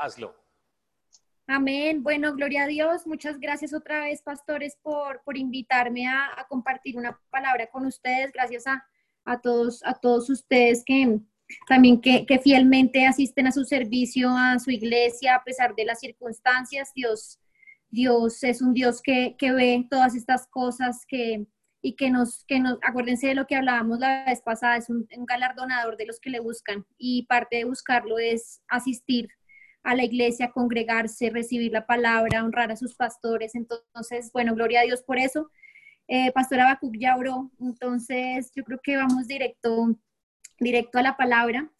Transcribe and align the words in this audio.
hazlo. 0.00 0.34
Amén. 1.46 2.02
Bueno, 2.02 2.32
gloria 2.34 2.62
a 2.62 2.66
Dios. 2.68 3.06
Muchas 3.06 3.40
gracias 3.40 3.74
otra 3.74 4.04
vez, 4.04 4.22
pastores, 4.22 4.78
por, 4.82 5.20
por 5.24 5.36
invitarme 5.36 6.06
a, 6.06 6.46
compartir 6.48 6.96
una 6.96 7.20
palabra 7.30 7.66
con 7.66 7.86
ustedes. 7.86 8.30
Gracias 8.32 8.68
a, 8.68 8.84
a, 9.24 9.40
todos, 9.40 9.82
a 9.84 9.94
todos 9.94 10.30
ustedes 10.30 10.84
que 10.84 11.18
también 11.66 12.00
que, 12.00 12.24
que, 12.24 12.38
fielmente 12.38 13.04
asisten 13.04 13.48
a 13.48 13.52
su 13.52 13.64
servicio, 13.64 14.30
a 14.30 14.60
su 14.60 14.70
iglesia, 14.70 15.34
a 15.34 15.42
pesar 15.42 15.74
de 15.74 15.84
las 15.84 15.98
circunstancias. 15.98 16.92
Dios, 16.94 17.40
Dios 17.88 18.44
es 18.44 18.62
un 18.62 18.72
Dios 18.72 19.02
que, 19.02 19.34
que 19.36 19.50
ve 19.52 19.84
todas 19.90 20.14
estas 20.14 20.46
cosas 20.46 21.04
que, 21.08 21.46
y 21.82 21.96
que 21.96 22.10
nos, 22.10 22.44
que 22.44 22.60
nos, 22.60 22.78
acuérdense 22.82 23.26
de 23.26 23.34
lo 23.34 23.48
que 23.48 23.56
hablábamos 23.56 23.98
la 23.98 24.24
vez 24.26 24.40
pasada, 24.42 24.76
es 24.76 24.88
un, 24.88 25.08
un 25.16 25.26
galardonador 25.26 25.96
de 25.96 26.06
los 26.06 26.20
que 26.20 26.30
le 26.30 26.38
buscan 26.38 26.86
y 26.96 27.26
parte 27.26 27.56
de 27.56 27.64
buscarlo 27.64 28.20
es 28.20 28.62
asistir 28.68 29.30
a 29.82 29.94
la 29.94 30.04
iglesia, 30.04 30.50
congregarse, 30.50 31.30
recibir 31.30 31.72
la 31.72 31.86
palabra, 31.86 32.44
honrar 32.44 32.70
a 32.70 32.76
sus 32.76 32.94
pastores. 32.94 33.54
Entonces, 33.54 34.30
bueno, 34.32 34.54
gloria 34.54 34.80
a 34.80 34.84
Dios 34.84 35.02
por 35.02 35.18
eso. 35.18 35.50
Eh, 36.08 36.32
Pastora 36.32 36.64
Bacuc 36.64 36.96
ya 36.98 37.16
oró, 37.16 37.50
entonces 37.60 38.50
yo 38.56 38.64
creo 38.64 38.80
que 38.82 38.96
vamos 38.96 39.28
directo, 39.28 39.96
directo 40.58 40.98
a 40.98 41.02
la 41.02 41.16
palabra. 41.16 41.70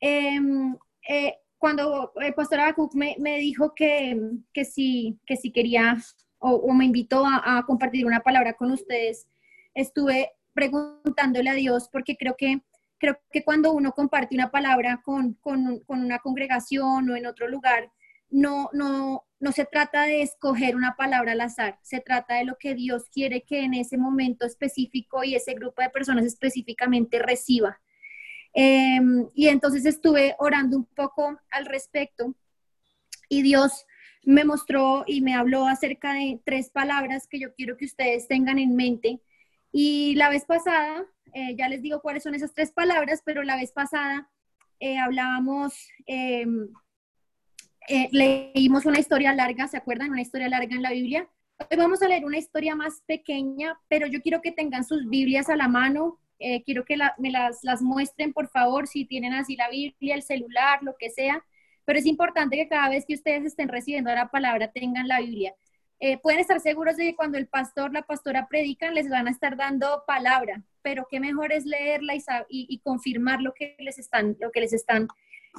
Em, 0.00 0.76
eh, 1.08 1.34
cuando 1.58 2.12
el 2.16 2.34
Pastor 2.34 2.60
Abacuc 2.60 2.94
me, 2.94 3.16
me, 3.18 3.38
dijo 3.38 3.74
que, 3.74 4.18
que, 4.52 4.64
sí, 4.64 5.18
que 5.26 5.36
sí 5.36 5.52
quería 5.52 5.96
o, 6.38 6.72
me 6.72 6.84
invitó 6.84 7.24
a, 7.26 7.64
compartir 7.66 8.06
una 8.06 8.20
palabra 8.20 8.54
con 8.54 8.70
ustedes, 8.70 9.26
estuve 9.74 10.32
preguntándole 10.52 11.50
a 11.50 11.54
Dios 11.54 11.88
porque 11.90 12.16
creo 12.16 12.36
que 12.36 12.60
creo 12.98 13.18
que 13.30 13.44
cuando 13.44 13.72
uno 13.72 13.92
comparte 13.92 14.34
una 14.34 14.50
palabra 14.50 15.02
con, 15.04 15.34
con, 15.34 15.80
con 15.80 16.00
una 16.02 16.18
congregación 16.18 17.08
o 17.10 17.16
en 17.16 17.26
otro 17.26 17.48
lugar, 17.48 17.90
no, 18.30 18.70
no, 18.72 19.24
no 19.38 19.52
se 19.52 19.64
trata 19.64 20.04
de 20.04 20.22
escoger 20.22 20.76
una 20.76 20.96
palabra 20.96 21.32
al 21.32 21.40
azar, 21.40 21.78
se 21.82 22.00
trata 22.00 22.36
de 22.36 22.44
lo 22.44 22.56
que 22.58 22.74
Dios 22.74 23.04
quiere 23.12 23.42
que 23.42 23.62
en 23.62 23.74
ese 23.74 23.98
momento 23.98 24.46
específico 24.46 25.24
y 25.24 25.34
ese 25.34 25.54
grupo 25.54 25.82
de 25.82 25.90
personas 25.90 26.24
específicamente 26.24 27.18
reciba. 27.18 27.80
Em, 28.52 29.28
y 29.34 29.48
entonces 29.48 29.84
estuve 29.84 30.34
orando 30.38 30.78
un 30.78 30.86
poco 30.86 31.38
al 31.50 31.66
respecto 31.66 32.34
y 33.28 33.42
Dios 33.42 33.84
me 34.22 34.44
mostró 34.44 35.04
y 35.06 35.20
me 35.20 35.34
habló 35.34 35.66
acerca 35.68 36.14
de 36.14 36.40
tres 36.44 36.70
palabras 36.70 37.28
que 37.28 37.38
yo 37.38 37.54
quiero 37.54 37.76
que 37.76 37.84
ustedes 37.84 38.26
tengan 38.28 38.58
en 38.58 38.74
mente. 38.74 39.20
Y 39.72 40.14
la 40.16 40.30
vez 40.30 40.46
pasada 40.46 41.06
eh, 41.36 41.54
ya 41.54 41.68
les 41.68 41.82
digo 41.82 42.00
cuáles 42.00 42.22
son 42.22 42.34
esas 42.34 42.54
tres 42.54 42.72
palabras, 42.72 43.20
pero 43.22 43.42
la 43.42 43.56
vez 43.56 43.70
pasada 43.70 44.26
eh, 44.80 44.96
hablábamos, 44.96 45.74
em, 46.06 46.68
eh, 47.88 48.08
leímos 48.10 48.86
una 48.86 48.98
historia 48.98 49.34
larga, 49.34 49.68
¿se 49.68 49.76
acuerdan? 49.76 50.12
Una 50.12 50.22
historia 50.22 50.48
larga 50.48 50.74
en 50.74 50.80
la 50.80 50.92
Biblia. 50.92 51.28
Hoy 51.58 51.76
vamos 51.76 52.00
a 52.00 52.08
leer 52.08 52.24
una 52.24 52.38
historia 52.38 52.74
más 52.74 53.02
pequeña, 53.06 53.78
pero 53.86 54.06
yo 54.06 54.22
quiero 54.22 54.40
que 54.40 54.50
tengan 54.50 54.82
sus 54.82 55.10
Biblias 55.10 55.50
a 55.50 55.56
la 55.56 55.68
mano. 55.68 56.18
quiero 56.64 56.86
que 56.86 56.96
me 57.18 57.30
las, 57.30 57.62
las 57.62 57.82
muestren, 57.82 58.32
por 58.32 58.48
favor, 58.48 58.86
si 58.86 59.04
tienen 59.04 59.34
así 59.34 59.56
la 59.56 59.68
Biblia, 59.68 60.14
el 60.14 60.22
celular, 60.22 60.82
lo 60.82 60.96
que 60.98 61.10
sea. 61.10 61.44
Pero 61.84 61.98
es 61.98 62.06
importante 62.06 62.56
que 62.56 62.68
cada 62.68 62.88
vez 62.88 63.04
que 63.06 63.14
ustedes 63.14 63.44
estén 63.44 63.68
recibiendo 63.68 64.10
la 64.14 64.30
palabra 64.30 64.72
tengan 64.72 65.06
la 65.06 65.20
Biblia. 65.20 65.54
Eh, 65.98 66.18
pueden 66.18 66.40
estar 66.40 66.60
seguros 66.60 66.96
de 66.96 67.04
que 67.04 67.16
cuando 67.16 67.38
el 67.38 67.48
pastor, 67.48 67.92
la 67.92 68.02
pastora 68.02 68.48
predican, 68.48 68.94
les 68.94 69.08
van 69.08 69.28
a 69.28 69.30
estar 69.30 69.56
dando 69.56 70.04
palabra, 70.06 70.62
pero 70.82 71.06
qué 71.10 71.20
mejor 71.20 71.52
es 71.52 71.64
leerla 71.64 72.14
y, 72.14 72.22
y, 72.48 72.78
confirmar 72.80 73.40
lo 73.40 73.54
que 73.54 73.76
les 73.78 73.98
están, 73.98 74.36
lo 74.38 74.50
que 74.50 74.60
les 74.60 74.74
están 74.74 75.08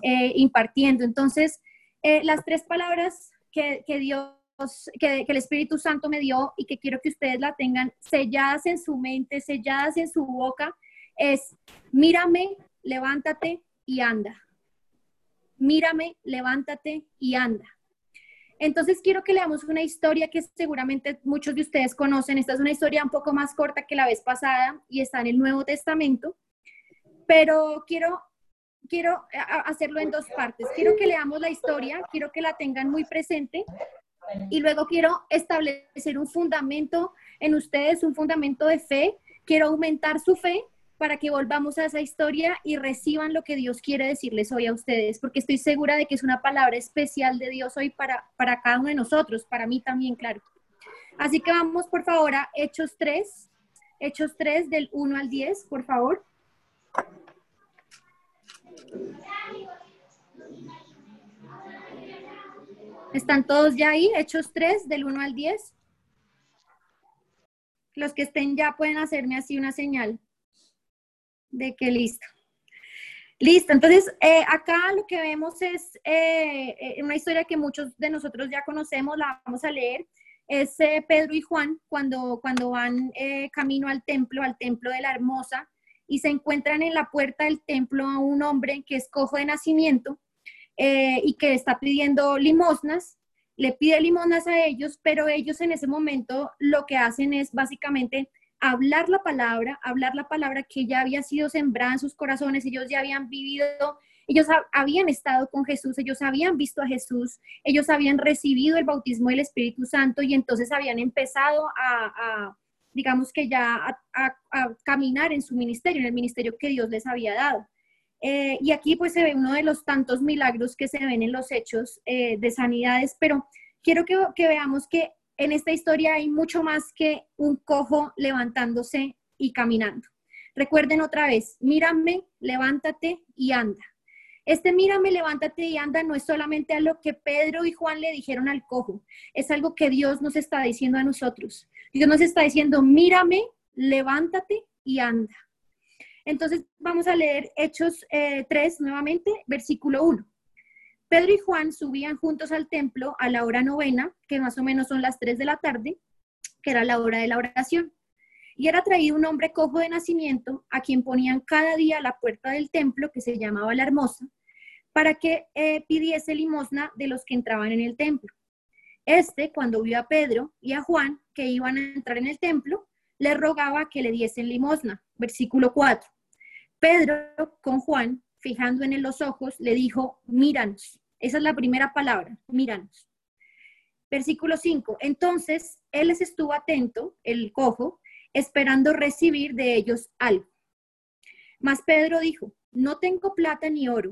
eh, 0.04 0.34
impartiendo. 0.36 1.04
Entonces, 1.04 1.60
eh, 2.04 2.24
las 2.24 2.46
tres 2.46 2.64
palabras 2.64 3.32
que, 3.52 3.84
Dios, 3.88 4.32
que, 5.00 5.26
que, 5.26 5.32
el 5.32 5.38
Espíritu 5.38 5.80
Santo 5.80 6.08
me 6.08 6.20
dio 6.20 6.54
y 6.56 6.66
que 6.66 6.78
quiero 6.78 7.00
que 7.02 7.10
ustedes 7.10 7.40
la 7.40 7.56
tengan 7.56 7.92
selladas 8.00 8.68
en 8.68 8.78
su 8.78 8.96
mente, 8.96 9.42
selladas 9.42 9.98
en 9.98 10.08
su 10.08 10.24
boca, 10.24 10.76
es 11.18 11.56
mírame, 11.92 12.56
levántate 12.84 13.64
y 13.88 14.02
anda. 14.02 14.40
Mírame, 15.58 16.16
levántate 16.24 17.08
y 17.18 17.34
anda. 17.34 17.77
Entonces 18.60 19.02
quiero 19.04 19.24
que 19.24 19.34
leamos 19.34 19.64
una 19.64 19.82
historia 19.82 20.30
que 20.30 20.42
seguramente 20.42 21.20
muchos 21.24 21.56
de 21.56 21.62
ustedes 21.62 21.94
conocen. 21.94 22.38
Esta 22.38 22.54
es 22.54 22.60
una 22.60 22.72
historia 22.72 23.04
un 23.04 23.10
poco 23.10 23.34
más 23.34 23.54
corta 23.54 23.86
que 23.86 23.96
la 23.96 24.06
vez 24.06 24.22
pasada 24.22 24.82
y 24.90 25.02
está 25.02 25.22
en 25.22 25.28
el 25.28 25.38
Nuevo 25.38 25.64
Testamento, 25.64 26.36
pero 27.28 27.84
quiero, 27.86 28.22
quiero 28.90 29.26
hacerlo 29.66 30.00
en 30.00 30.12
dos 30.12 30.26
partes. 30.36 30.68
Quiero 30.76 30.96
que 30.96 31.08
leamos 31.08 31.40
la 31.40 31.50
historia, 31.50 32.02
quiero 32.12 32.32
que 32.32 32.42
la 32.42 32.58
tengan 32.58 32.90
muy 32.90 33.06
presente 33.06 33.64
y 34.50 34.60
luego 34.60 34.88
quiero 34.88 35.22
establecer 35.30 36.18
un 36.18 36.28
fundamento 36.28 37.14
en 37.40 37.54
ustedes, 37.54 38.04
un 38.04 38.16
fundamento 38.16 38.66
de 38.66 38.80
fe. 38.80 39.18
Quiero 39.46 39.68
aumentar 39.68 40.20
su 40.20 40.36
fe 40.36 40.64
para 40.98 41.18
que 41.18 41.30
volvamos 41.30 41.78
a 41.78 41.86
esa 41.86 42.02
historia 42.02 42.58
y 42.64 42.78
reciban 42.78 43.34
lo 43.34 43.44
que 43.44 43.56
Dios 43.56 43.82
quiere 43.82 44.08
decirles 44.08 44.52
hoy 44.52 44.66
a 44.66 44.74
ustedes, 44.74 45.20
porque 45.20 45.40
estoy 45.40 45.58
segura 45.58 45.96
de 45.96 46.06
que 46.06 46.16
es 46.16 46.24
una 46.24 46.42
palabra 46.42 46.76
especial 46.76 47.38
de 47.38 47.50
Dios 47.50 47.78
hoy 47.78 47.92
para, 47.92 48.26
para 48.36 48.62
cada 48.62 48.80
uno 48.80 48.90
de 48.90 48.96
nosotros, 48.96 49.46
para 49.46 49.68
mí 49.68 49.82
también, 49.82 50.16
claro. 50.16 50.42
Así 51.18 51.40
que 51.40 51.52
vamos, 51.52 51.88
por 51.88 52.04
favor, 52.04 52.34
a 52.36 52.50
Hechos 52.56 52.96
3, 52.98 53.50
Hechos 54.00 54.36
3 54.38 54.70
del 54.70 54.90
1 54.92 55.18
al 55.18 55.30
10, 55.30 55.66
por 55.66 55.86
favor. 55.86 56.26
¿Están 63.14 63.46
todos 63.46 63.76
ya 63.76 63.90
ahí? 63.90 64.12
Hechos 64.16 64.52
3 64.54 64.88
del 64.88 65.06
1 65.06 65.22
al 65.22 65.34
10. 65.34 65.74
Los 67.96 68.14
que 68.14 68.24
estén 68.24 68.56
ya 68.56 68.76
pueden 68.78 68.98
hacerme 68.98 69.38
así 69.38 69.58
una 69.58 69.72
señal 69.72 70.20
de 71.50 71.76
que 71.76 71.92
listo. 71.92 72.26
Listo, 73.40 73.72
entonces 73.72 74.12
eh, 74.20 74.44
acá 74.48 74.92
lo 74.96 75.06
que 75.06 75.22
vemos 75.22 75.62
es 75.62 75.96
eh, 76.04 76.76
eh, 76.80 77.04
una 77.04 77.16
historia 77.16 77.44
que 77.44 77.56
muchos 77.56 77.96
de 77.98 78.10
nosotros 78.10 78.50
ya 78.52 78.64
conocemos, 78.66 79.16
la 79.16 79.40
vamos 79.46 79.64
a 79.64 79.72
leer. 79.72 80.08
Es 80.48 80.78
Pedro 81.10 81.36
y 81.36 81.42
Juan 81.42 81.78
cuando, 81.90 82.40
cuando 82.42 82.70
van 82.70 83.12
camino 83.52 83.90
al 83.90 84.02
templo, 84.06 84.42
al 84.44 84.58
templo 84.58 84.90
de 84.92 85.02
la 85.02 85.12
hermosa, 85.12 85.70
y 86.08 86.20
se 86.20 86.30
encuentran 86.30 86.82
en 86.82 86.94
la 86.94 87.10
puerta 87.12 87.44
del 87.44 87.62
templo 87.62 88.08
a 88.08 88.18
un 88.18 88.42
hombre 88.44 88.86
que 88.88 88.96
es 88.96 89.10
cojo 89.10 89.36
de 89.36 89.44
nacimiento 89.44 90.22
y 90.78 91.36
que 91.38 91.54
está 91.54 91.82
pidiendo 91.82 92.38
limosnas. 92.38 93.20
Le 93.58 93.74
pide 93.74 94.00
limosnas 94.00 94.48
a 94.48 94.66
ellos, 94.66 94.98
pero 95.04 95.28
ellos 95.28 95.60
en 95.60 95.74
ese 95.74 95.86
momento 95.86 96.50
lo 96.60 96.86
que 96.86 96.96
hacen 96.96 97.34
es 97.34 97.52
básicamente 97.52 98.32
hablar 98.60 99.10
la 99.10 99.20
palabra, 99.24 99.80
hablar 99.84 100.16
la 100.16 100.28
palabra 100.28 100.64
que 100.64 100.86
ya 100.86 101.02
había 101.02 101.22
sido 101.24 101.50
sembrada 101.50 101.94
en 101.94 102.00
sus 102.00 102.16
corazones, 102.16 102.66
ellos 102.66 102.86
ya 102.90 103.00
habían 103.00 103.30
vivido, 103.30 103.68
ellos 104.28 104.48
habían 104.74 105.10
estado 105.10 105.50
con 105.50 105.64
Jesús, 105.64 105.98
ellos 105.98 106.22
habían 106.22 106.58
visto 106.58 106.82
a 106.82 106.88
Jesús, 106.88 107.40
ellos 107.64 107.90
habían 107.90 108.18
recibido 108.18 108.78
el 108.78 108.84
bautismo 108.84 109.30
del 109.30 109.40
Espíritu 109.40 109.86
Santo 109.86 110.22
y 110.22 110.34
entonces 110.34 110.72
habían 110.72 111.00
empezado 111.00 111.68
a, 111.78 112.56
digamos 112.92 113.32
que 113.32 113.48
ya 113.48 113.98
a, 114.14 114.76
caminar 114.84 115.32
en 115.32 115.42
su 115.42 115.56
ministerio, 115.56 116.02
en 116.02 116.08
el 116.08 116.14
ministerio 116.14 116.58
que 116.60 116.70
Dios 116.70 116.90
les 116.90 117.06
había 117.06 117.36
dado. 117.36 117.68
Eh, 118.22 118.58
y 118.62 118.72
aquí 118.72 118.96
pues 118.96 119.14
se 119.14 119.24
ve 119.24 119.36
uno 119.36 119.54
de 119.54 119.62
los 119.62 119.86
tantos 119.86 120.24
milagros 120.24 120.76
que 120.76 120.88
se 120.88 120.98
ven 120.98 121.22
en 121.22 121.32
los 121.32 121.52
hechos 121.52 122.02
eh, 122.06 122.38
de 122.40 122.50
sanidades, 122.50 123.16
pero 123.20 123.48
quiero 123.84 124.06
que, 124.06 124.18
que 124.36 124.48
veamos 124.48 124.88
que 124.88 125.12
en 125.38 125.52
esta 125.52 125.72
historia 125.72 126.16
hay 126.16 126.30
mucho 126.30 126.64
más 126.64 126.92
que 126.94 127.24
un 127.38 127.58
cojo 127.58 128.14
levantándose 128.18 129.16
y 129.38 129.54
caminando. 129.54 130.08
Recuerden 130.56 131.02
otra 131.02 131.28
vez, 131.28 131.58
mírame, 131.60 132.26
levántate 132.40 133.24
y 133.36 133.52
anda. 133.52 133.84
Este 134.46 134.72
mírame, 134.72 135.12
levántate 135.12 135.66
y 135.66 135.78
anda 135.78 136.02
no 136.04 136.16
es 136.16 136.26
solamente 136.26 136.74
a 136.74 136.80
lo 136.80 137.00
que 137.02 137.14
Pedro 137.14 137.66
y 137.66 137.74
Juan 137.74 138.02
le 138.02 138.12
dijeron 138.12 138.48
al 138.48 138.66
cojo, 138.66 139.04
es 139.34 139.52
algo 139.52 139.76
que 139.76 139.90
Dios 139.90 140.22
nos 140.22 140.36
está 140.36 140.62
diciendo 140.64 140.98
a 140.98 141.04
nosotros. 141.04 141.68
Dios 141.94 142.08
nos 142.08 142.22
está 142.22 142.42
diciendo, 142.42 142.82
mírame, 142.82 143.44
levántate 143.76 144.64
y 144.84 145.00
anda. 145.00 145.36
Entonces 146.26 146.66
vamos 146.80 147.08
a 147.08 147.16
leer 147.16 147.52
Hechos 147.56 148.06
3 148.10 148.50
eh, 148.50 148.76
nuevamente, 148.80 149.32
versículo 149.48 150.04
1. 150.04 150.26
Pedro 151.10 151.34
y 151.34 151.38
Juan 151.38 151.72
subían 151.72 152.18
juntos 152.18 152.52
al 152.52 152.68
templo 152.68 153.16
a 153.20 153.30
la 153.30 153.46
hora 153.46 153.62
novena, 153.62 154.14
que 154.28 154.40
más 154.40 154.58
o 154.58 154.64
menos 154.64 154.88
son 154.88 155.02
las 155.02 155.20
3 155.20 155.38
de 155.38 155.46
la 155.46 155.58
tarde, 155.58 156.00
que 156.62 156.72
era 156.72 156.84
la 156.84 157.00
hora 157.00 157.20
de 157.20 157.28
la 157.28 157.38
oración. 157.38 157.94
Y 158.56 158.68
era 158.68 158.84
traído 158.84 159.16
un 159.16 159.26
hombre 159.26 159.54
cojo 159.54 159.80
de 159.80 159.90
nacimiento, 159.90 160.66
a 160.70 160.82
quien 160.82 161.04
ponían 161.04 161.40
cada 161.40 161.76
día 161.76 162.02
la 162.02 162.18
puerta 162.20 162.52
del 162.52 162.70
templo, 162.72 163.12
que 163.12 163.22
se 163.22 163.38
llamaba 163.38 163.74
la 163.74 163.84
Hermosa, 163.84 164.28
para 164.92 165.14
que 165.14 165.46
eh, 165.54 165.86
pidiese 165.88 166.36
limosna 166.36 166.92
de 166.96 167.08
los 167.08 167.24
que 167.24 167.36
entraban 167.36 167.72
en 167.72 167.82
el 167.82 167.96
templo. 167.96 168.34
Este, 169.06 169.54
cuando 169.54 169.82
vio 169.84 170.00
a 170.00 170.08
Pedro 170.08 170.54
y 170.60 170.74
a 170.74 170.82
Juan 170.82 171.22
que 171.34 171.46
iban 171.46 171.78
a 171.78 171.80
entrar 171.80 172.18
en 172.18 172.28
el 172.28 172.40
templo, 172.40 172.90
le 173.20 173.34
rogaba 173.34 173.90
que 173.90 174.02
le 174.02 174.12
diesen 174.12 174.50
limosna. 174.50 175.02
Versículo 175.16 175.74
4. 175.74 176.10
Pedro 176.80 177.58
con 177.62 177.80
Juan 177.80 178.22
fijando 178.48 178.86
en 178.86 178.94
él 178.94 179.02
los 179.02 179.22
ojos, 179.22 179.56
le 179.60 179.74
dijo, 179.74 180.22
míranos. 180.26 181.02
Esa 181.20 181.38
es 181.38 181.44
la 181.44 181.54
primera 181.54 181.92
palabra, 181.94 182.38
míranos. 182.48 183.10
Versículo 184.10 184.56
5. 184.56 184.98
Entonces 185.02 185.80
él 185.92 186.08
les 186.08 186.22
estuvo 186.22 186.54
atento, 186.54 187.18
el 187.26 187.52
cojo, 187.52 188.00
esperando 188.32 188.94
recibir 188.94 189.54
de 189.54 189.76
ellos 189.76 190.10
algo. 190.18 190.48
Mas 191.60 191.82
Pedro 191.86 192.22
dijo, 192.22 192.54
no 192.72 193.00
tengo 193.00 193.36
plata 193.36 193.70
ni 193.70 193.90
oro, 193.90 194.12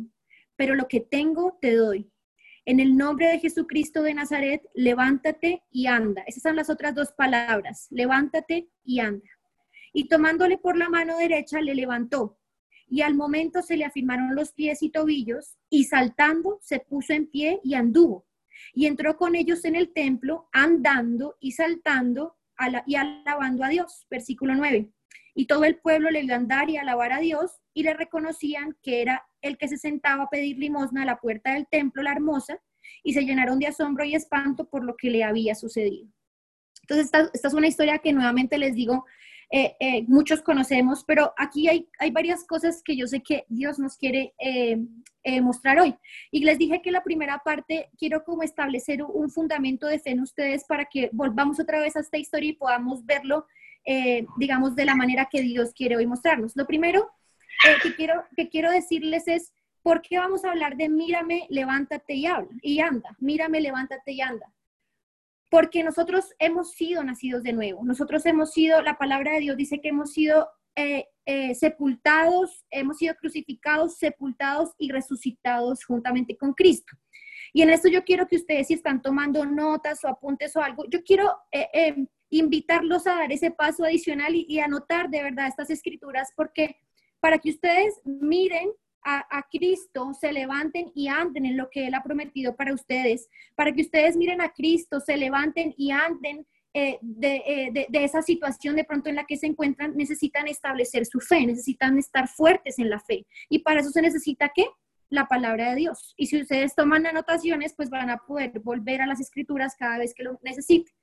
pero 0.57 0.75
lo 0.75 0.89
que 0.89 0.99
tengo 0.99 1.57
te 1.61 1.73
doy. 1.73 2.11
En 2.65 2.81
el 2.81 2.97
nombre 2.97 3.27
de 3.27 3.39
Jesucristo 3.39 4.03
de 4.03 4.15
Nazaret, 4.15 4.63
levántate 4.73 5.63
y 5.71 5.87
anda. 5.87 6.23
Esas 6.27 6.43
son 6.43 6.57
las 6.57 6.69
otras 6.69 6.93
dos 6.93 7.13
palabras, 7.13 7.87
levántate 7.89 8.67
y 8.83 8.99
anda. 8.99 9.29
Y 9.93 10.09
tomándole 10.09 10.57
por 10.57 10.75
la 10.75 10.89
mano 10.89 11.17
derecha, 11.17 11.61
le 11.61 11.73
levantó. 11.73 12.37
Y 12.87 13.01
al 13.01 13.15
momento 13.15 13.61
se 13.61 13.77
le 13.77 13.85
afirmaron 13.85 14.35
los 14.35 14.51
pies 14.51 14.83
y 14.83 14.89
tobillos, 14.89 15.57
y 15.69 15.85
saltando 15.85 16.59
se 16.61 16.79
puso 16.79 17.13
en 17.13 17.27
pie 17.27 17.59
y 17.63 17.73
anduvo. 17.73 18.25
Y 18.73 18.85
entró 18.85 19.17
con 19.17 19.35
ellos 19.35 19.65
en 19.65 19.75
el 19.75 19.93
templo, 19.93 20.49
andando 20.51 21.35
y 21.39 21.51
saltando 21.53 22.37
y 22.85 22.95
alabando 22.95 23.63
a 23.63 23.69
Dios. 23.69 24.05
Versículo 24.09 24.55
9. 24.55 24.89
Y 25.33 25.47
todo 25.47 25.65
el 25.65 25.77
pueblo 25.77 26.09
le 26.11 26.23
vio 26.23 26.35
andar 26.35 26.69
y 26.69 26.77
alabar 26.77 27.11
a 27.11 27.19
Dios, 27.19 27.59
y 27.73 27.83
le 27.83 27.93
reconocían 27.93 28.77
que 28.81 29.01
era 29.01 29.25
el 29.41 29.57
que 29.57 29.67
se 29.67 29.77
sentaba 29.77 30.23
a 30.23 30.29
pedir 30.29 30.57
limosna 30.57 31.03
a 31.03 31.05
la 31.05 31.19
puerta 31.19 31.53
del 31.53 31.67
templo, 31.67 32.01
la 32.01 32.13
hermosa, 32.13 32.59
y 33.03 33.13
se 33.13 33.23
llenaron 33.23 33.59
de 33.59 33.67
asombro 33.67 34.05
y 34.05 34.15
espanto 34.15 34.69
por 34.69 34.83
lo 34.83 34.95
que 34.95 35.09
le 35.09 35.23
había 35.23 35.55
sucedido. 35.55 36.07
Entonces, 36.81 37.05
esta, 37.05 37.47
es 37.47 37.53
una 37.53 37.67
historia 37.67 37.99
que 37.99 38.13
nuevamente 38.13 38.57
les 38.57 38.75
digo, 38.75 39.05
eh, 39.57 39.78
eh, 39.80 40.04
muchos 40.10 40.42
conocemos, 40.42 41.06
pero 41.06 41.34
aquí 41.38 41.69
hay, 41.69 41.88
hay, 41.98 42.12
varias 42.12 42.44
cosas 42.44 42.84
que 42.84 42.98
yo 42.98 43.07
sé 43.07 43.22
que 43.22 43.46
Dios 43.48 43.80
nos 43.80 43.96
quiere 43.96 44.34
eh, 44.38 44.78
mostrar 45.42 45.80
hoy. 45.80 45.96
Y 46.30 46.44
les 46.44 46.57
dije 46.57 46.81
que 46.81 46.92
la 46.92 47.06
primera 47.06 47.40
parte 47.40 47.90
quiero 47.98 48.25
como 48.25 48.44
establecer 48.44 49.02
un 49.02 49.30
fundamento 49.30 49.88
de 49.88 50.00
fe 50.00 50.10
en 50.10 50.19
ustedes 50.19 50.66
para 50.66 50.84
que 50.84 51.10
volvamos 51.13 51.57
otra 51.57 51.80
vez 51.80 51.96
a 51.96 52.02
esta 52.02 52.18
historia 52.18 52.50
y 52.50 52.57
podamos 52.57 53.06
verlo, 53.06 53.48
digamos, 54.36 54.75
de 54.75 54.84
la 54.84 54.96
manera 54.96 55.30
que 55.31 55.42
Dios 55.42 55.72
quiere 55.74 55.96
hoy 55.96 56.06
mostrarnos. 56.06 56.54
Lo 56.57 56.68
primero 56.68 57.10
que, 57.81 57.96
quiero, 57.96 58.25
que 58.36 58.50
quiero 58.50 58.69
decirles 58.69 59.25
es, 59.30 59.54
¿por 59.81 60.02
qué 60.02 60.18
vamos 60.18 60.44
a 60.44 60.50
hablar 60.50 60.75
de 60.75 60.90
mírame, 60.90 61.48
levántate 61.50 62.16
y 62.16 62.25
habla 62.25 62.50
y 62.62 62.81
anda? 62.81 63.16
Mírame, 63.19 63.62
levántate 63.62 64.12
y 64.12 64.19
anda. 64.19 64.52
Porque 65.50 65.83
nosotros 65.83 66.33
hemos 66.39 66.71
sido 66.74 67.03
nacidos 67.03 67.44
de 67.44 67.53
nuevo. 67.53 67.83
Nosotros 67.83 68.25
hemos 68.25 68.51
sido, 68.51 68.81
la 68.81 68.97
palabra 68.97 69.33
de 69.33 69.42
Dios 69.42 69.57
dice 69.57 69.80
que 69.80 69.89
hemos 69.89 70.12
sido 70.12 70.47
eh, 70.75 71.06
eh, 71.25 71.56
sepultados, 71.56 72.65
hemos 72.69 72.97
sido 72.97 73.15
crucificados, 73.15 73.97
sepultados 73.97 74.71
y 74.77 74.92
resucitados 74.92 75.86
juntamente 75.86 76.36
con 76.38 76.53
Cristo. 76.53 76.95
Y 77.53 77.62
en 77.62 77.69
esto 77.69 77.88
yo 77.88 78.03
quiero 78.03 78.27
que 78.27 78.36
ustedes, 78.36 78.68
si 78.68 78.74
están 78.74 79.01
tomando 79.01 79.45
notas 79.45 80.03
o 80.03 80.09
apuntes 80.09 80.56
o 80.56 80.62
algo, 80.62 80.83
yo 80.89 81.03
quiero 81.03 81.33
invitarlos 82.30 83.07
a 83.07 83.15
dar 83.15 83.31
ese 83.31 83.51
paso 83.51 83.86
adicional 83.86 84.36
y, 84.36 84.45
y 84.50 84.59
anotar 84.59 85.09
de 85.09 85.24
verdad 85.24 85.47
estas 85.47 85.69
escrituras, 85.69 86.30
porque 86.36 86.75
para 87.21 87.39
que 87.39 87.51
ustedes 87.51 87.94
miren 88.03 88.69
a, 89.06 89.46
Cristo, 89.52 90.13
se 90.19 90.34
levanten 90.34 90.92
y 90.96 91.07
anden 91.07 91.46
en 91.46 91.57
lo 91.57 91.69
que 91.69 91.88
Él 91.88 91.94
ha 91.94 92.02
prometido 92.02 92.56
para 92.56 92.74
ustedes, 92.74 93.30
para 93.56 93.72
que 93.72 93.81
ustedes 93.81 94.18
miren 94.18 94.42
a 94.42 94.50
Cristo, 94.50 95.00
se 95.00 95.16
levanten 95.16 95.75
y 95.78 95.92
anden 95.92 96.46
eh, 96.74 97.00
eh, 97.22 97.69
de, 97.72 97.86
de, 97.88 98.04
esa 98.04 98.22
situación 98.22 98.75
de 98.75 98.84
pronto 98.84 99.10
en 99.10 99.16
la 99.16 99.25
que 99.25 99.38
se 99.38 99.46
encuentran, 99.46 99.96
necesitan 99.96 100.48
establecer 100.48 101.06
su 101.06 101.19
fe, 101.19 101.46
necesitan 101.46 101.98
estar 101.98 102.28
fuertes 102.28 102.80
en 102.80 102.90
la 102.90 103.00
fe. 103.00 103.25
Y 103.48 103.60
para 103.60 103.81
eso 103.81 103.92
se 103.92 104.02
necesita 104.02 104.52
qué? 104.54 104.66
La 105.10 105.28
palabra 105.28 105.69
de 105.69 105.75
Dios. 105.75 106.16
Y 106.18 106.25
si 106.25 106.42
ustedes 106.42 106.74
toman 106.75 107.06
anotaciones, 107.06 107.75
pues 107.75 107.90
van 107.92 108.10
a 108.10 108.18
poder 108.18 108.60
volver 108.60 109.02
a 109.02 109.07
las 109.07 109.22
escrituras 109.22 109.75
cada 109.78 110.00
vez 110.00 110.13
que 110.16 110.24
lo 110.24 110.40
necesiten. 110.44 110.94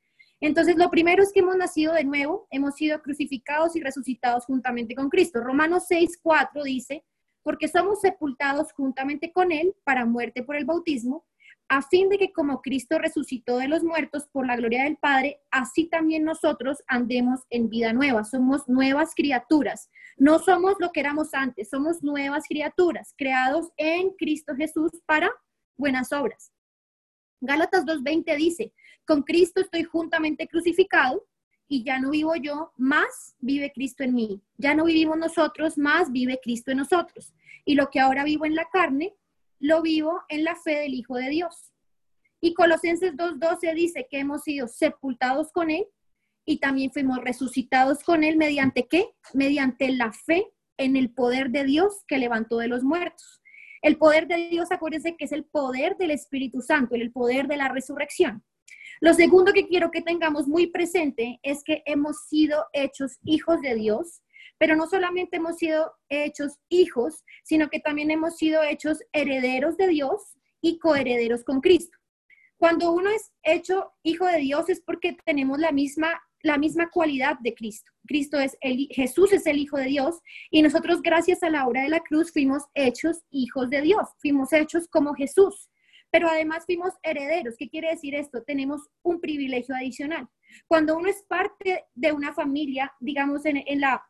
Entonces, 0.41 0.77
lo 0.77 0.91
primero 0.91 1.23
es 1.23 1.33
que 1.33 1.39
hemos 1.39 1.57
nacido 1.57 1.95
de 1.95 2.03
nuevo, 2.03 2.49
hemos 2.51 2.75
sido 2.75 3.01
crucificados 3.01 3.77
y 3.77 3.81
resucitados 3.81 4.45
juntamente 4.45 4.97
con 4.97 5.09
Cristo. 5.09 5.41
Romanos 5.41 5.85
6, 5.87 6.19
4 6.21 6.65
dice, 6.65 7.05
porque 7.43 7.69
somos 7.69 8.00
sepultados 8.00 8.73
juntamente 8.73 9.33
con 9.33 9.53
Él 9.53 9.75
para 9.85 10.06
muerte 10.06 10.43
por 10.43 10.56
el 10.56 10.65
bautismo, 10.65 11.25
a 11.69 11.81
fin 11.81 12.09
de 12.11 12.19
que 12.19 12.33
como 12.33 12.61
Cristo 12.61 12.99
resucitó 12.99 13.56
de 13.56 13.69
los 13.69 13.83
muertos 13.83 14.29
por 14.31 14.47
la 14.47 14.56
gloria 14.56 14.85
del 14.85 14.99
Padre, 14.99 15.41
así 15.50 15.87
también 15.87 16.25
nosotros 16.25 16.83
andemos 16.87 17.41
en 17.49 17.71
vida 17.71 17.94
nueva. 17.94 18.25
Somos 18.25 18.69
nuevas 18.69 19.15
criaturas. 19.15 19.89
No 20.19 20.39
somos 20.39 20.75
lo 20.81 20.93
que 20.93 21.00
éramos 21.00 21.33
antes, 21.33 21.71
somos 21.71 22.03
nuevas 22.03 22.44
criaturas, 22.47 23.15
creados 23.17 23.71
en 23.79 24.11
Cristo 24.19 24.55
Jesús 24.55 24.91
para 25.06 25.31
buenas 25.77 26.12
obras. 26.12 26.53
Gálatas 27.41 27.87
2.20 27.87 28.37
dice, 28.37 28.75
con 29.06 29.23
Cristo 29.23 29.62
estoy 29.62 29.85
juntamente 29.85 30.47
crucificado 30.47 31.25
y 31.73 31.85
ya 31.85 31.99
no 31.99 32.11
vivo 32.11 32.37
yo, 32.37 32.71
más 32.77 33.35
vive 33.41 33.73
Cristo 33.73 34.05
en 34.05 34.13
mí. 34.13 34.43
Ya 34.59 34.75
no 34.75 34.85
vivimos 34.85 35.17
nosotros, 35.17 35.79
más 35.79 36.13
vive 36.13 36.39
Cristo 36.43 36.71
en 36.71 36.77
nosotros. 36.77 37.33
Y 37.65 37.77
lo 37.77 37.89
que 37.89 37.99
ahora 37.99 38.25
vivo 38.25 38.45
en 38.45 38.55
la 38.55 38.69
carne, 38.71 39.15
lo 39.59 39.81
vivo 39.81 40.21
en 40.29 40.45
la 40.45 40.55
fe 40.55 40.81
del 40.81 40.93
Hijo 40.93 41.15
de 41.17 41.31
Dios. 41.31 41.73
Y 42.43 42.53
Colosenses 42.53 43.15
2.12 43.15 43.75
dice 43.75 44.07
que 44.11 44.19
hemos 44.19 44.43
sido 44.43 44.69
sepultados 44.69 45.51
con 45.51 45.71
Él 45.71 45.87
y 46.45 46.59
también 46.59 46.93
fuimos 46.93 47.21
resucitados 47.25 48.05
con 48.05 48.23
Él 48.23 48.37
mediante 48.37 48.87
qué? 48.87 49.07
Mediante 49.33 49.91
la 49.93 50.13
fe 50.13 50.53
en 50.77 50.95
el 50.97 51.09
poder 51.09 51.49
de 51.53 51.65
Dios 51.65 52.05
que 52.07 52.19
levantó 52.19 52.59
de 52.59 52.69
los 52.69 52.83
muertos. 52.83 53.41
El 53.81 53.97
poder 53.97 54.27
de 54.29 54.51
Dios, 54.51 54.71
acuérdense 54.73 55.17
que 55.17 55.25
es 55.25 55.33
el 55.33 55.45
poder 55.45 55.97
del 55.97 56.11
Espíritu 56.11 56.61
Santo, 56.61 56.97
el 56.97 57.13
poder 57.13 57.49
de 57.49 57.57
la 57.57 57.69
resurrección. 57.69 58.45
Lo 59.03 59.15
segundo 59.15 59.53
que 59.53 59.67
quiero 59.67 59.91
que 59.91 60.01
tengamos 60.01 60.47
muy 60.47 60.69
presente 60.69 61.41
es 61.43 61.65
que 61.65 61.83
hemos 61.87 62.29
sido 62.29 62.67
hechos 62.73 63.19
hijos 63.25 63.61
de 63.61 63.75
Dios, 63.75 64.23
pero 64.59 64.77
no 64.77 64.87
solamente 64.87 65.39
hemos 65.39 65.57
sido 65.57 65.93
hechos 66.09 66.61
hijos, 66.69 67.25
sino 67.43 67.69
que 67.69 67.81
también 67.81 68.13
hemos 68.13 68.37
sido 68.37 68.63
hechos 68.63 69.01
herederos 69.13 69.77
de 69.77 69.89
Dios 69.89 70.39
y 70.61 70.79
coherederos 70.79 71.43
con 71.43 71.61
Cristo. 71.61 71.99
Cuando 72.57 72.93
uno 72.93 73.11
es 73.11 73.33
hecho 73.43 73.93
hijo 74.05 74.25
de 74.27 74.39
Dios 74.39 74.69
es 74.69 74.81
porque 74.81 75.17
tenemos 75.25 75.59
la 75.59 75.73
misma 75.73 76.23
la 76.45 76.59
misma 76.59 76.91
cualidad 76.91 77.39
de 77.41 77.55
Cristo. 77.55 77.91
Cristo 78.07 78.39
es 78.39 78.57
el, 78.61 78.89
Jesús 78.91 79.33
es 79.33 79.47
el 79.47 79.59
Hijo 79.59 79.79
de 79.79 79.87
Dios 79.87 80.21
y 80.51 80.63
nosotros 80.63 81.01
gracias 81.03 81.43
a 81.43 81.51
la 81.51 81.67
obra 81.67 81.83
de 81.83 81.89
la 81.89 82.01
cruz 82.01 82.33
fuimos 82.33 82.65
hechos 82.75 83.23
hijos 83.31 83.71
de 83.71 83.81
Dios, 83.81 84.09
fuimos 84.19 84.53
hechos 84.53 84.89
como 84.89 85.15
Jesús, 85.15 85.71
pero 86.12 86.29
además 86.29 86.67
fuimos 86.67 86.93
herederos. 87.03 87.56
¿Qué 87.59 87.70
quiere 87.70 87.88
decir 87.88 88.14
esto? 88.14 88.43
Tenemos 88.43 88.82
un 89.03 89.19
privilegio 89.19 89.75
adicional. 89.75 90.29
Cuando 90.69 90.94
uno 90.94 91.08
es 91.08 91.25
parte 91.27 91.87
de 91.94 92.13
una 92.13 92.34
familia, 92.34 92.93
digamos 93.01 93.46
en, 93.46 93.65
la 93.81 94.05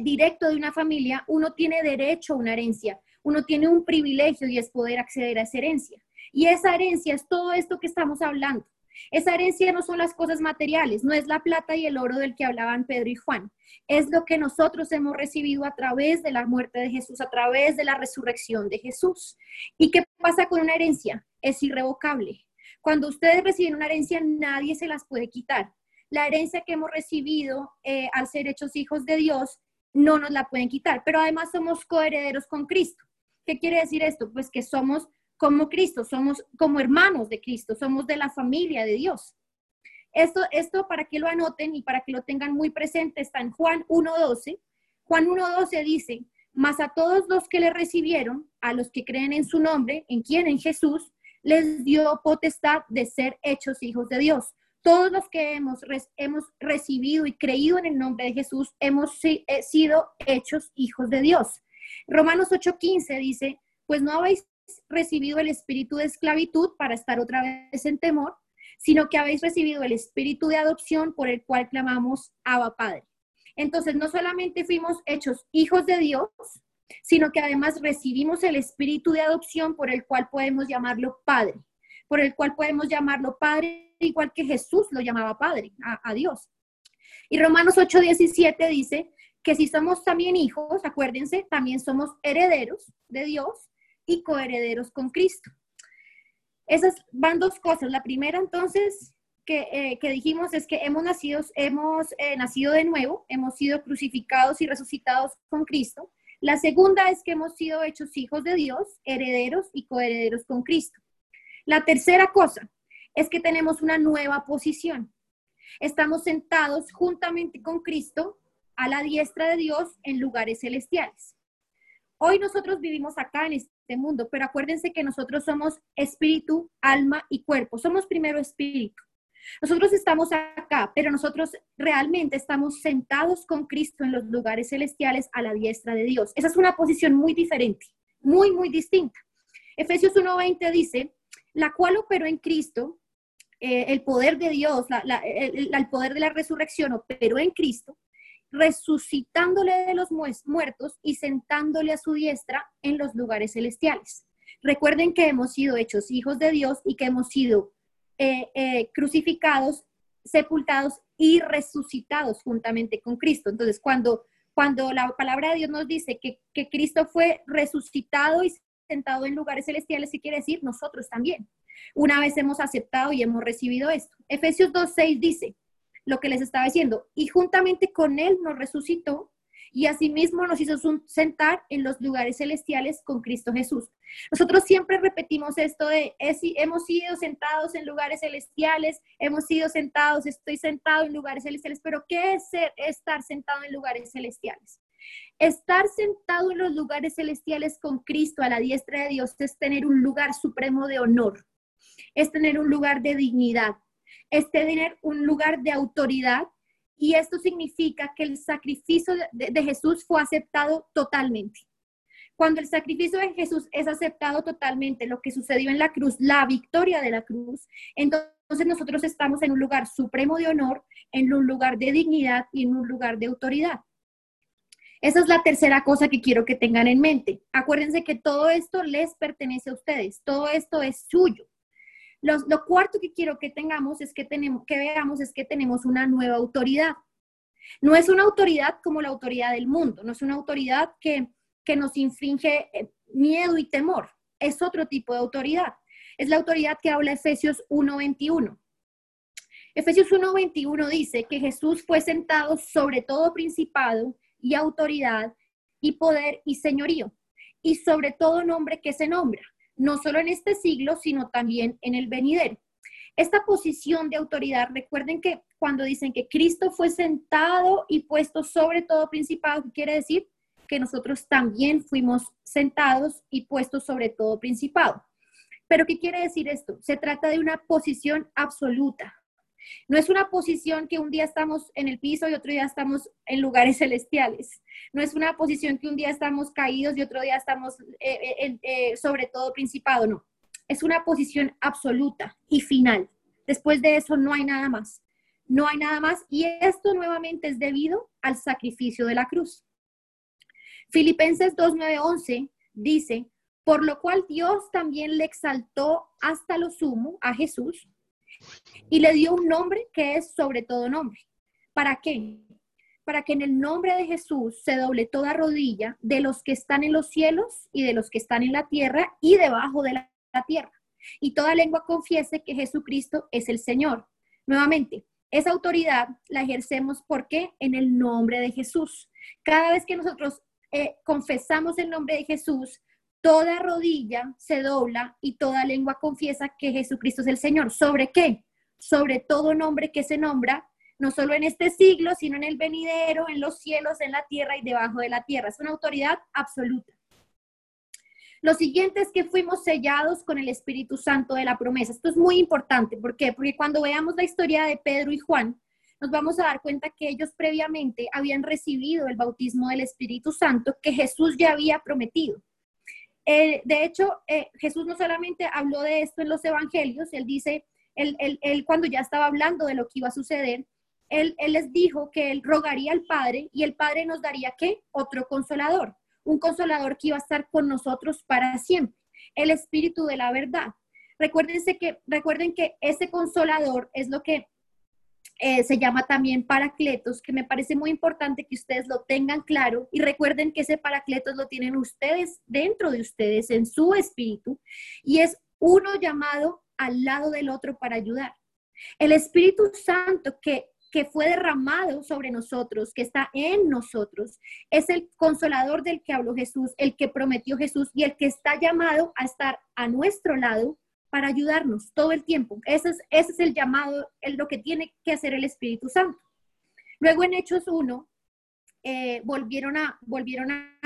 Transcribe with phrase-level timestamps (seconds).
[0.00, 4.58] directo de una familia, uno tiene derecho a una herencia, uno tiene un privilegio y
[4.58, 5.98] es poder acceder a esa herencia.
[6.32, 8.64] Y esa herencia es todo esto que estamos hablando.
[9.10, 12.34] Esa herencia no son las cosas materiales, no es la plata y el oro del
[12.36, 13.50] que hablaban Pedro y Juan.
[13.86, 17.76] Es lo que nosotros hemos recibido a través de la muerte de Jesús, a través
[17.76, 19.36] de la resurrección de Jesús.
[19.76, 21.26] ¿Y qué pasa con una herencia?
[21.42, 22.44] Es irrevocable.
[22.80, 25.72] Cuando ustedes reciben una herencia, nadie se las puede quitar.
[26.10, 29.58] La herencia que hemos recibido eh, al ser hechos hijos de Dios,
[29.92, 33.04] no nos la pueden quitar, pero además somos coherederos con Cristo.
[33.44, 34.30] ¿Qué quiere decir esto?
[34.32, 38.94] Pues que somos como Cristo, somos como hermanos de Cristo, somos de la familia de
[38.94, 39.34] Dios.
[40.12, 43.52] Esto, esto para que lo anoten y para que lo tengan muy presente está en
[43.52, 44.58] Juan 1.12.
[45.04, 49.44] Juan 1.12 dice, mas a todos los que le recibieron, a los que creen en
[49.44, 54.54] su nombre, en quien, en Jesús, les dio potestad de ser hechos hijos de Dios.
[54.82, 55.80] Todos los que hemos,
[56.16, 61.20] hemos recibido y creído en el nombre de Jesús, hemos eh, sido hechos hijos de
[61.20, 61.62] Dios.
[62.06, 64.46] Romanos 8:15 dice, pues no habéis
[64.88, 68.36] recibido el espíritu de esclavitud para estar otra vez en temor,
[68.78, 73.04] sino que habéis recibido el espíritu de adopción por el cual clamamos Abba Padre.
[73.56, 76.28] Entonces, no solamente fuimos hechos hijos de Dios,
[77.02, 81.54] sino que además recibimos el espíritu de adopción por el cual podemos llamarlo Padre,
[82.06, 86.48] por el cual podemos llamarlo Padre igual que Jesús lo llamaba Padre, a, Dios.
[87.28, 93.68] Y Romanos 8:17 dice que si somos también hijos, acuérdense, también somos herederos de Dios
[94.08, 95.50] y coherederos con Cristo.
[96.66, 97.90] Esas van dos cosas.
[97.90, 103.26] La primera, entonces, que, eh, dijimos es que hemos nacido, hemos eh, nacido de nuevo,
[103.28, 106.10] hemos sido crucificados y resucitados con Cristo.
[106.40, 111.00] La segunda es que hemos sido hechos hijos de Dios, herederos y coherederos con Cristo.
[111.66, 112.70] La tercera cosa
[113.14, 115.12] es que tenemos una nueva posición.
[115.80, 118.38] Estamos sentados juntamente con Cristo
[118.76, 121.34] a la diestra de Dios en lugares celestiales.
[122.16, 127.42] Hoy nosotros vivimos acá en este mundo, pero acuérdense que nosotros somos espíritu, alma y
[127.42, 127.78] cuerpo.
[127.78, 129.02] Somos primero espíritu.
[129.62, 135.42] Nosotros estamos acá, pero nosotros realmente estamos sentados con Cristo en los lugares celestiales a
[135.42, 136.32] la diestra de Dios.
[136.34, 137.86] Esa es una posición muy diferente,
[138.20, 139.18] muy, muy distinta.
[139.76, 141.14] Efesios 1.20 dice,
[141.54, 142.98] la cual operó en Cristo,
[143.60, 144.86] eh, el poder de Dios,
[145.24, 147.98] el, poder de la resurrección operó en Cristo,
[148.50, 154.24] resucitándole de los muertos y sentándole a su diestra en los lugares celestiales.
[154.62, 157.72] Recuerden que hemos sido hechos hijos de Dios y que hemos sido
[158.18, 159.84] eh, eh, crucificados,
[160.24, 163.50] sepultados y resucitados juntamente con Cristo.
[163.50, 164.24] Entonces, cuando,
[164.54, 168.52] cuando la palabra de Dios nos dice que, que Cristo fue resucitado y
[168.88, 170.60] sentado en lugares celestiales, ¿qué quiere decir?
[170.62, 171.48] Nosotros también.
[171.94, 174.16] Una vez hemos aceptado y hemos recibido esto.
[174.28, 175.56] Efesios 2.6 dice
[176.04, 179.32] lo que les estaba diciendo, y juntamente con Él nos resucitó
[179.72, 180.76] y asimismo nos hizo
[181.06, 183.90] sentar en los lugares celestiales con Cristo Jesús.
[184.30, 190.56] Nosotros siempre repetimos esto de, hemos sido sentados en lugares celestiales, hemos sido sentados, estoy
[190.56, 194.80] sentado en lugares celestiales, pero ¿qué es ser, estar sentado en lugares celestiales?
[195.38, 199.86] Estar sentado en los lugares celestiales con Cristo a la diestra de Dios es tener
[199.86, 201.46] un lugar supremo de honor,
[202.14, 203.76] es tener un lugar de dignidad,
[204.30, 206.48] es tener un lugar de autoridad
[206.96, 211.60] y esto significa que el sacrificio de, Jesús fue aceptado totalmente.
[212.34, 216.44] Cuando el sacrificio de Jesús es aceptado totalmente, lo que sucedió en la cruz, la
[216.46, 221.46] victoria de la cruz, entonces nosotros estamos en un lugar supremo de honor, en un
[221.46, 223.80] lugar de dignidad y en un lugar de autoridad.
[225.00, 227.40] Esa es la tercera cosa que quiero que tengan en mente.
[227.52, 231.46] Acuérdense que todo esto les pertenece a ustedes, todo esto es suyo.
[232.20, 236.06] Lo, cuarto que quiero que tengamos es que, tenemos, que veamos es que tenemos una
[236.06, 236.96] nueva autoridad.
[237.80, 241.28] No es una autoridad como la autoridad del mundo, no es una autoridad que,
[241.64, 245.74] que nos infringe eh, miedo y temor, es otro tipo de autoridad.
[246.16, 248.58] Es la autoridad que habla Efesios 1.21.
[249.74, 255.34] Efesios 1.21 dice que Jesús fue sentado sobre todo principado y autoridad
[255.80, 257.12] y poder y señorío,
[257.62, 259.42] y sobre todo nombre que se nombra,
[259.78, 262.58] no solo en este siglo, sino también en el venidero.
[263.16, 268.82] Esta posición de autoridad, recuerden que cuando dicen que Cristo fue sentado y puesto sobre
[268.82, 270.28] todo principado, ¿qué quiere decir?
[270.68, 275.04] Que nosotros también fuimos sentados y puestos sobre todo principado.
[275.66, 276.78] Pero ¿qué quiere decir esto?
[276.80, 279.17] Se trata de una posición absoluta.
[279.88, 283.08] No es una posición que un día estamos en el piso y otro día estamos
[283.26, 284.62] en lugares celestiales.
[284.92, 288.58] No es una posición que un día estamos caídos y otro día estamos eh, eh,
[288.62, 290.24] eh, sobre todo principado, no.
[290.66, 293.08] Es una posición absoluta y final.
[293.46, 295.02] Después de eso no hay nada más.
[295.46, 299.64] No hay nada más y esto nuevamente es debido al sacrificio de la cruz.
[300.90, 303.26] Filipenses 2.9.11 dice,
[303.64, 307.88] por lo cual Dios también le exaltó hasta lo sumo a Jesús
[308.90, 311.20] y le dio un nombre que es sobre todo nombre.
[311.72, 312.38] ¿Para qué?
[313.04, 316.84] Para que en el nombre de Jesús se doble toda rodilla de los que están
[316.84, 320.10] en los cielos y de los que están en la tierra y debajo de la,
[320.46, 320.72] tierra.
[321.20, 324.06] Y toda lengua confiese que Jesucristo es el Señor.
[324.46, 329.10] Nuevamente, esa autoridad la ejercemos porque en el nombre de Jesús.
[329.42, 330.40] Cada vez que nosotros
[330.70, 332.80] eh, confesamos el nombre de Jesús,
[333.20, 337.70] toda rodilla se dobla y toda lengua confiesa que Jesucristo es el Señor.
[337.70, 338.44] ¿Sobre qué?
[338.78, 343.26] Sobre todo nombre que se nombra, no solo en este siglo, sino en el venidero,
[343.28, 345.48] en los cielos, en la tierra y debajo de la tierra.
[345.48, 346.92] Es una autoridad absoluta.
[348.40, 351.92] Lo siguiente es que fuimos sellados con el Espíritu Santo de la promesa.
[351.92, 352.96] Esto es muy importante.
[352.96, 353.32] ¿Por qué?
[353.32, 355.60] Porque cuando veamos la historia de Pedro y Juan,
[356.00, 360.76] nos vamos a dar cuenta que ellos previamente habían recibido el bautismo del Espíritu Santo
[360.80, 362.40] que Jesús ya había prometido.
[363.28, 368.64] De hecho, eh, Jesús no solamente habló de esto en los evangelios, él dice, él,
[368.64, 370.66] cuando ya estaba hablando de lo que iba a suceder,
[371.10, 374.80] él, les dijo que él rogaría al Padre y el Padre nos daría qué?
[374.92, 375.94] Otro consolador,
[376.24, 378.96] un consolador que iba a estar con nosotros para siempre,
[379.34, 380.68] el Espíritu de la verdad.
[381.18, 384.46] Recuérdense que, recuerden que ese consolador es lo que
[385.38, 389.88] eh, se llama también paracletos, que me parece muy importante que ustedes lo tengan claro
[389.92, 394.58] y recuerden que ese paracletos lo tienen ustedes dentro de ustedes, en su espíritu,
[395.04, 398.34] y es uno llamado al lado del otro para ayudar.
[398.98, 404.38] El Espíritu Santo que, que fue derramado sobre nosotros, que está en nosotros,
[404.70, 408.58] es el consolador del que habló Jesús, el que prometió Jesús y el que está
[408.60, 410.78] llamado a estar a nuestro lado
[411.10, 412.60] para ayudarnos todo el tiempo.
[412.64, 416.18] Ese es, ese es el llamado, es lo que tiene que hacer el Espíritu Santo.
[417.00, 418.08] Luego en Hechos 1,
[418.84, 420.78] eh, volvieron, a, volvieron a,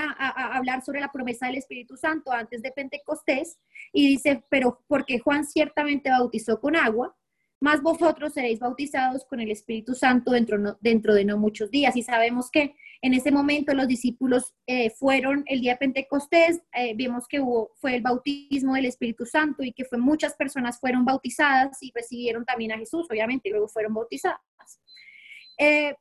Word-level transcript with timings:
hablar 0.56 0.82
sobre 0.82 1.00
la 1.00 1.12
promesa 1.12 1.46
del 1.46 1.56
Espíritu 1.56 1.96
Santo 1.96 2.32
antes 2.32 2.62
de 2.62 2.72
Pentecostés 2.72 3.58
y 3.92 4.08
dice, 4.08 4.42
pero 4.48 4.82
porque 4.88 5.18
Juan 5.18 5.44
ciertamente 5.44 6.10
bautizó 6.10 6.58
con 6.60 6.74
agua, 6.74 7.14
más 7.60 7.82
vosotros 7.82 8.32
seréis 8.32 8.58
bautizados 8.58 9.24
con 9.24 9.40
el 9.40 9.50
Espíritu 9.50 9.94
Santo 9.94 10.32
dentro, 10.32 10.78
dentro 10.80 11.14
de 11.14 11.24
no 11.24 11.38
muchos 11.38 11.70
días. 11.70 11.94
Y 11.94 12.02
sabemos 12.02 12.50
que 12.50 12.74
en 13.02 13.14
ese 13.14 13.32
momento 13.32 13.74
los 13.74 13.88
discípulos 13.88 14.54
eh, 14.66 14.90
fueron 14.90 15.42
el 15.46 15.60
día 15.60 15.72
de 15.72 15.78
Pentecostés, 15.78 16.62
eh, 16.72 16.94
vimos 16.94 17.26
que 17.26 17.40
hubo, 17.40 17.72
fue 17.80 17.96
el 17.96 18.02
bautismo 18.02 18.74
del 18.74 18.86
Espíritu 18.86 19.26
Santo 19.26 19.64
y 19.64 19.72
que 19.72 19.84
fue, 19.84 19.98
muchas 19.98 20.34
personas 20.34 20.78
fueron 20.78 21.04
bautizadas 21.04 21.82
y 21.82 21.90
recibieron 21.92 22.44
también 22.44 22.70
a 22.70 22.78
Jesús, 22.78 23.08
obviamente, 23.10 23.48
y 23.48 23.52
luego 23.52 23.66
fueron 23.66 23.92
bautizadas. 23.92 24.40
Eh, 25.58 25.96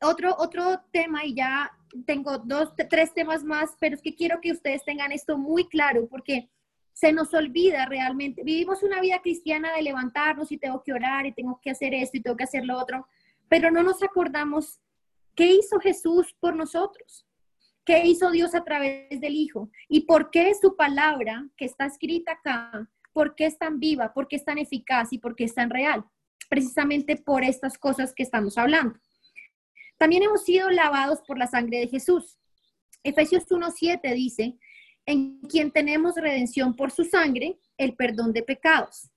otro, 0.00 0.34
otro 0.38 0.80
tema, 0.92 1.26
y 1.26 1.34
ya 1.34 1.70
tengo 2.06 2.38
dos, 2.38 2.72
tres 2.88 3.12
temas 3.12 3.44
más, 3.44 3.76
pero 3.78 3.94
es 3.94 4.00
que 4.00 4.14
quiero 4.14 4.40
que 4.40 4.52
ustedes 4.52 4.84
tengan 4.84 5.12
esto 5.12 5.36
muy 5.36 5.68
claro 5.68 6.08
porque 6.08 6.48
se 6.94 7.12
nos 7.12 7.34
olvida 7.34 7.84
realmente. 7.84 8.44
Vivimos 8.44 8.82
una 8.82 9.00
vida 9.02 9.20
cristiana 9.20 9.74
de 9.74 9.82
levantarnos 9.82 10.50
y 10.52 10.58
tengo 10.58 10.82
que 10.82 10.94
orar 10.94 11.26
y 11.26 11.32
tengo 11.32 11.60
que 11.62 11.70
hacer 11.70 11.92
esto 11.92 12.16
y 12.16 12.22
tengo 12.22 12.36
que 12.36 12.44
hacer 12.44 12.64
lo 12.64 12.78
otro, 12.78 13.06
pero 13.48 13.70
no 13.70 13.82
nos 13.82 14.02
acordamos 14.02 14.80
qué 15.38 15.52
hizo 15.54 15.78
Jesús 15.78 16.34
por 16.40 16.56
nosotros, 16.56 17.24
qué 17.84 18.04
hizo 18.04 18.32
Dios 18.32 18.56
a 18.56 18.64
través 18.64 19.20
del 19.20 19.36
Hijo 19.36 19.70
y 19.88 20.00
por 20.00 20.32
qué 20.32 20.52
su 20.60 20.74
palabra 20.74 21.48
que 21.56 21.64
está 21.64 21.86
escrita 21.86 22.32
acá, 22.32 22.90
por 23.12 23.36
qué 23.36 23.46
es 23.46 23.56
tan 23.56 23.78
viva, 23.78 24.12
por 24.12 24.26
qué 24.26 24.34
es 24.34 24.44
tan 24.44 24.58
eficaz 24.58 25.12
y 25.12 25.18
por 25.18 25.36
qué 25.36 25.44
es 25.44 25.54
tan 25.54 25.70
real. 25.70 26.04
Precisamente 26.50 27.16
por 27.16 27.44
estas 27.44 27.78
cosas 27.78 28.12
que 28.14 28.24
estamos 28.24 28.58
hablando. 28.58 28.98
También 29.96 30.24
hemos 30.24 30.44
sido 30.44 30.70
lavados 30.70 31.20
por 31.24 31.38
la 31.38 31.46
sangre 31.46 31.78
de 31.78 31.86
Jesús. 31.86 32.36
Efesios 33.04 33.46
1.7 33.46 34.12
dice, 34.14 34.58
en 35.06 35.38
quien 35.42 35.70
tenemos 35.70 36.16
redención 36.16 36.74
por 36.74 36.90
su 36.90 37.04
sangre, 37.04 37.60
el 37.76 37.94
perdón 37.94 38.32
de 38.32 38.42
pecados. 38.42 39.12